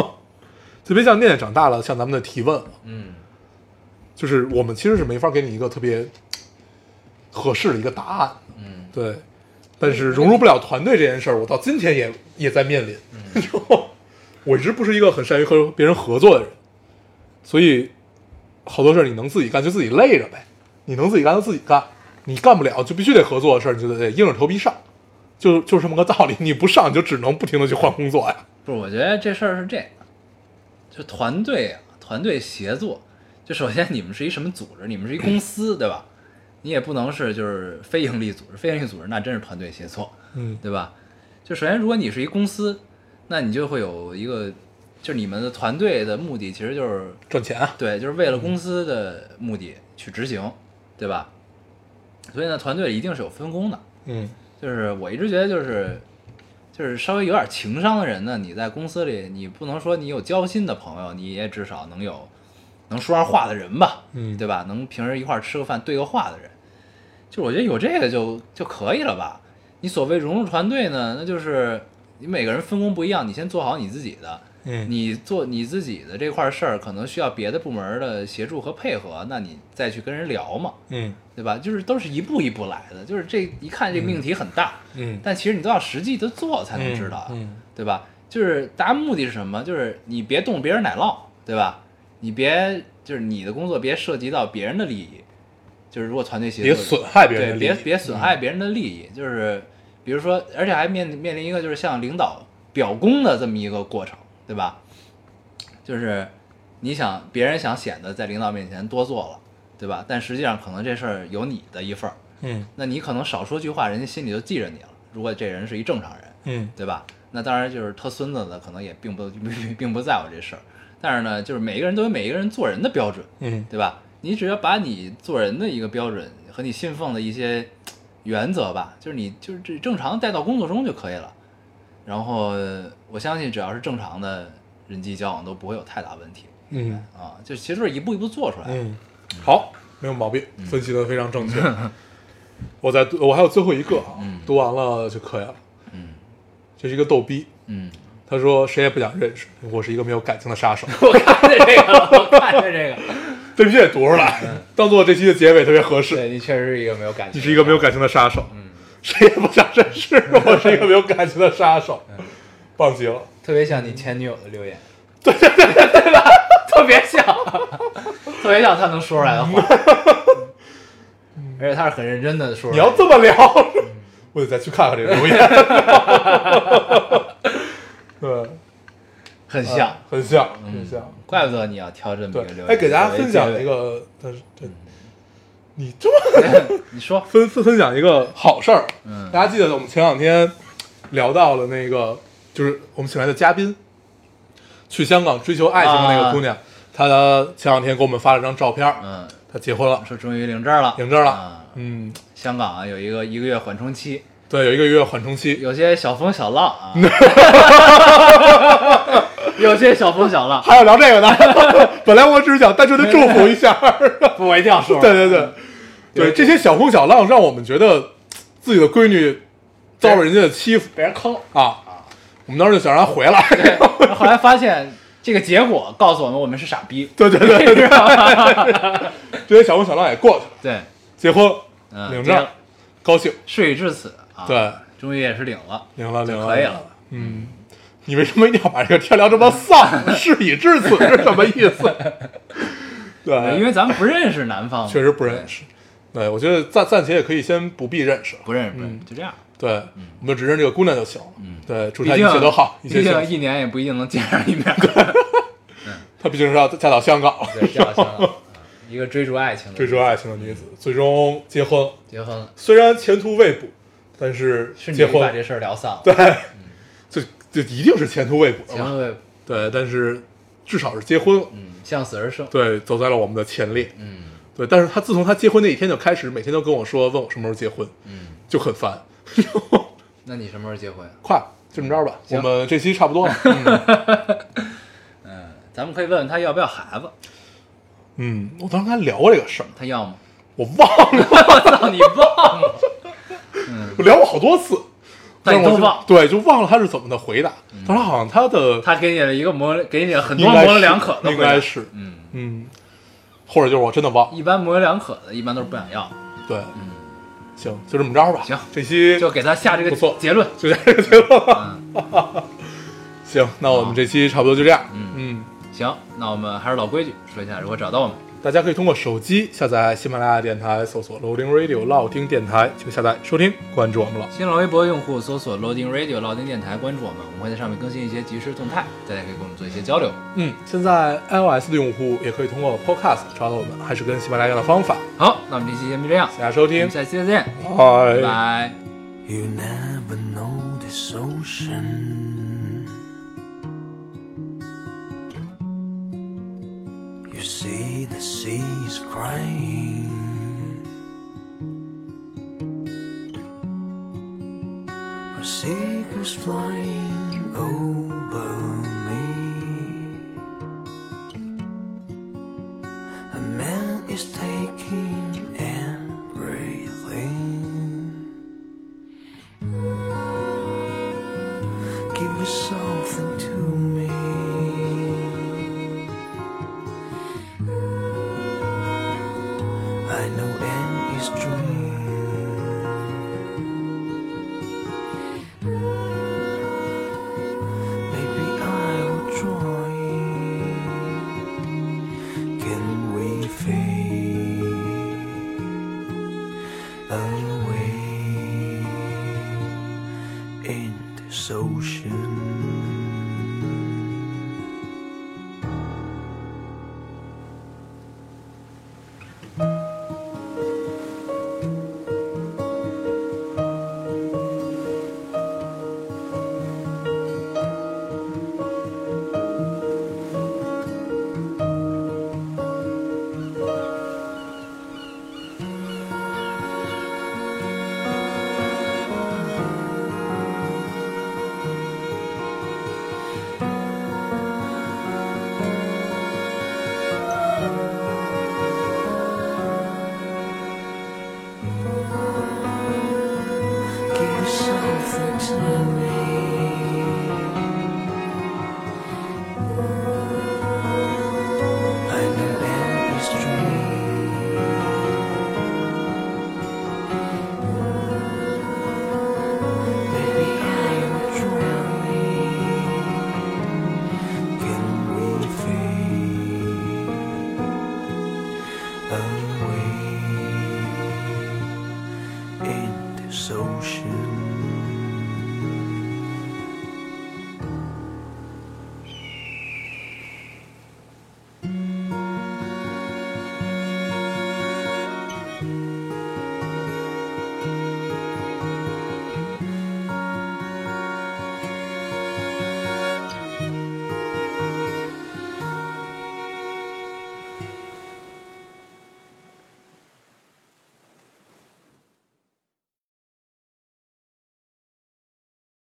[0.83, 3.13] 特别像念念长大了，像咱们的提问，嗯。
[4.13, 6.05] 就是我们其实是没法给你一个特别
[7.31, 8.85] 合适的一个答案，嗯。
[8.91, 9.15] 对，
[9.79, 12.95] 但是融入不了团队这件事儿，我到今天也也在面临。
[13.13, 13.41] 嗯
[14.45, 16.49] 我一直不是一个很善于和别人合作的人，
[17.43, 17.89] 所以
[18.63, 20.45] 好多事儿你能自己干就自己累着呗，
[20.85, 21.83] 你能自己干就自己干，
[22.25, 24.71] 你干不了就必须得合作的事儿，你就得硬着头皮上，
[25.39, 26.35] 就就这么个道理。
[26.39, 28.45] 你不上，你就只能不停的去换工作呀。
[28.63, 29.85] 不是，我觉得这事儿是这样，
[30.95, 33.01] 就团队啊，团队协作，
[33.43, 34.87] 就首先你们是一什么组织？
[34.87, 36.05] 你们是一公司，对吧？
[36.65, 40.95] 你也不能是就是非盈利组织，非盈利组织那真是团队协作，嗯对吧？
[41.43, 42.79] 就首先，如果你是一公司，
[43.27, 44.49] 那你就会有一个，
[44.99, 50.51] 就是你们的团队的目的其实就是赚钱啊，对，就是为了公司的目的去执行，
[50.97, 51.29] 对吧？
[52.33, 53.79] 所以呢，团队一定是有分工的。
[54.05, 54.27] 嗯
[54.59, 56.01] 就是我一直觉得，就是
[56.75, 62.27] 就是稍微有点情商的人呢，你在公司里，你不能说你有交心的朋友，你也至少能有
[62.89, 64.65] 能说上话的人吧，嗯对吧？
[64.67, 66.49] 能平时一块儿吃个饭对个话的人，
[67.29, 69.41] 就我觉得有这个就就可以了吧。
[69.81, 71.81] 你所谓融入团队呢，那就是
[72.19, 81.57] 你每个人分工不一样，你先做好你自己的，嗯你做你自己的这块事儿，可能需要别的部门的协助和配合，那你再去跟人聊嘛，嗯对吧？
[81.57, 88.07] 就是都是一步一步来的，就是这一看这个命题很大，嗯，但其实你都要实际的做才能知道啊，嗯对吧？
[88.29, 89.61] 就是大家目的是什么？
[89.63, 91.15] 就是你别动别人奶酪，
[91.45, 91.81] 对吧？
[92.21, 95.09] 你别就是你的工作别涉及到别人的利益，
[95.95, 99.63] 就是如果团队协作，别损害别人的对，利益，别别损害别人的利益，就是
[100.03, 104.81] 比如说，而且还面面临一个就是向领导表功的这么一个过程，对吧？
[105.85, 106.27] 就是
[106.81, 109.39] 你想别人想显得在领导面前多做了，
[109.79, 110.03] 对吧？
[110.05, 114.89] 但实际上可能这事儿有你的一份儿，嗯那你可能少说句话，人家心里就记着你了。
[115.13, 117.05] 如果这人是一正常人，嗯对吧？
[117.31, 120.61] 那当然就是他孙子的，可能也并不并并不在乎这事儿。
[120.99, 124.01] 但是呢，就是每一个人都有每一个人做人的标准，嗯对吧？
[124.25, 127.69] 你只要把你做人的一个标准和你信奉的一些
[128.23, 131.31] 原则吧，就是你就是这正常带到工作中就可以了。
[132.07, 132.55] 然后
[133.11, 134.51] 我相信，只要是正常的
[134.87, 137.37] 人际交往，都不会有太大问题嗯啊。
[137.43, 138.73] 就其实是一步一步做出来的。
[138.73, 138.97] 嗯，
[139.43, 141.61] 好，没有毛病，分析的非常正确。
[142.81, 145.53] 我再我还有最后一个啊，嗯读完了就可以了。
[145.91, 146.15] 嗯
[146.75, 147.91] 这是一个逗逼，嗯，
[148.27, 150.87] 他说谁也不想认识，我是一个没有感情的杀手。
[150.99, 153.34] 我看见这个了，我看见这个。
[153.55, 154.41] 这必须得读出来，
[154.75, 156.15] 当做这期的结尾特别合适。
[156.15, 158.63] 对你确实是一个没有感情，你是一个没有感情的杀手，嗯，
[159.01, 160.15] 谁也不想认识，
[160.45, 162.03] 我是一个没有感情的杀手，
[162.77, 163.21] 棒极了。
[163.43, 164.77] 特别像你前女友的留言，
[165.23, 166.23] 对对对对吧？
[166.67, 167.23] 特别像，
[168.41, 169.63] 特别像他能说出来的话，
[171.61, 172.71] 而且他是很认真的说。
[172.71, 173.33] 你要这么聊，
[174.33, 175.37] 我得再去看看这个留言。
[178.19, 178.49] 对，
[179.55, 181.11] 很像，很像，很像。
[181.25, 182.67] 怪不得你要挑这么一个留，言。
[182.67, 184.65] 哎，给大家分享一个，但是这
[185.75, 186.15] 你这么
[186.91, 188.85] 你说，分分分享一个好事儿。
[189.05, 189.29] 嗯。
[189.31, 190.51] 大家记得我们前两天
[191.11, 192.17] 聊到了那个，
[192.53, 193.75] 就是我们请来的嘉宾，
[194.89, 196.55] 去香港追求爱情的那个姑娘，
[196.93, 197.07] 她
[197.57, 201.31] 前两天给我们发了张照片，嗯，她结婚了，说终于领证了，领证了。
[201.31, 201.61] 啊。
[201.77, 206.93] 嗯，香港啊有一个一个月缓冲期，对，有一个月缓冲期，有些小风小浪啊，
[209.63, 211.35] 有些小风小浪，还有聊这个呢。
[212.05, 213.73] 本来我只是想单纯的祝福一下，
[214.37, 214.99] 不，我一定要说。
[215.01, 215.29] 对对。
[215.29, 215.49] 对，
[216.13, 218.11] 对这些小风小浪让我们觉得
[218.61, 219.41] 自己的闺女
[219.99, 220.89] 遭了人家的欺负。
[220.95, 221.35] 被人坑。
[221.53, 221.77] 啊，
[222.45, 223.45] 我们当时就想让她回来。
[223.49, 227.09] 对，后来发现这个结果告诉我们，我们是傻逼。
[227.17, 227.75] 对对对对。
[227.75, 227.89] 对，
[229.47, 230.79] 这些小风小浪也过去了，对，
[231.17, 231.51] 结婚
[231.91, 232.47] 嗯，领证，
[233.03, 236.81] 高兴，事已至此啊，对，终于也是领了，领了领了，可以了。
[237.11, 237.47] 嗯，
[238.05, 239.89] 你为什么一定要把这个天聊这么丧？
[240.15, 241.95] 事已至此是什么意思？
[243.25, 245.63] 对，因为咱们不认识男方，确实不认识。
[246.13, 248.35] 对，我觉得暂暂且也可以先不必认识。
[248.45, 249.33] 不认识，不认嗯识，就这样。
[249.57, 251.27] 对，我们就只认这个姑娘就行了。
[251.39, 252.89] 嗯对，祝她一切都好，毕。
[252.89, 254.63] 竟一年也不一定能见上一面。
[256.21, 258.29] 她毕竟是要嫁到香港，对，嫁到香港。
[258.87, 261.87] 一个追逐爱情的，追逐爱情的女子，最终结婚。
[262.09, 263.67] 结婚了，虽然前途未卜，
[264.19, 266.01] 但是瞬结婚，间把这事儿聊散了。
[266.03, 266.13] 对，
[267.55, 268.85] 就就一定是前途未卜前嘛。
[268.85, 270.21] 结婚，对，但是
[270.65, 271.47] 至少是结婚了。
[271.53, 272.45] 嗯，向死而生。
[272.47, 273.91] 对，走在了我们的前列。
[273.97, 274.23] 嗯
[274.57, 279.01] 对，但是他自从他结婚那一天就开始，每天都跟我说，问我什么时候结婚，嗯，就很烦。
[280.23, 281.05] 那你什么时候结婚？
[281.21, 281.37] 快，
[281.69, 283.35] 就这么着吧，我行们这期差不多了。
[283.43, 284.39] 嗯
[285.25, 287.09] 嗯，咱们可以问问他要不要孩子，
[288.15, 290.15] 嗯，我当时跟他聊过这个事儿，他要吗？
[290.55, 290.87] 我忘
[291.17, 292.75] 了，我操，你忘了？
[293.97, 294.79] 我聊过好多次，
[295.45, 297.51] 但都忘对，就忘了他是怎么的回答。
[297.87, 302.65] 他说好像他的他给你了一个模，给你了很多模棱两可的应该是，嗯，嗯，
[303.47, 304.35] 或者就是我真的忘。
[304.35, 306.09] 一般模棱两可的，一般都是不想要，
[306.47, 306.89] 对，嗯，
[307.55, 308.41] 行，就这么着吧。
[308.43, 310.47] 行这期就给他下这个结论。
[310.57, 311.77] 就下这个结论了。
[311.93, 312.43] 嗯
[313.23, 314.81] 行，那我们这期差不多就这样。
[314.93, 318.15] 嗯嗯，行，那我们还是老规矩，说一下如何找到我们。
[318.45, 324.29] 大家可以通过手机下载喜马拉雅电台，搜索 Loading Radio 老丁电台，就下载收听，关注我们了。
[324.29, 330.11] 新浪微博用户搜索 Loading Radio 老丁电台，关注我们，我们会在上面更新一些即时动态，大家可以跟我们做一些交流。
[330.35, 334.95] 嗯，现在 iOS 的用户也可以通过 Podcast 找到我们，还是跟喜马拉雅一样的方法。
[335.17, 338.71] 好，那我们这期节目就这样，谢谢大家收听，下期再见，拜拜拜。
[339.27, 342.54] You never know this ocean.
[347.35, 350.07] You see the seas crying.
[355.37, 358.49] Or seagulls flying over
[359.07, 359.34] me.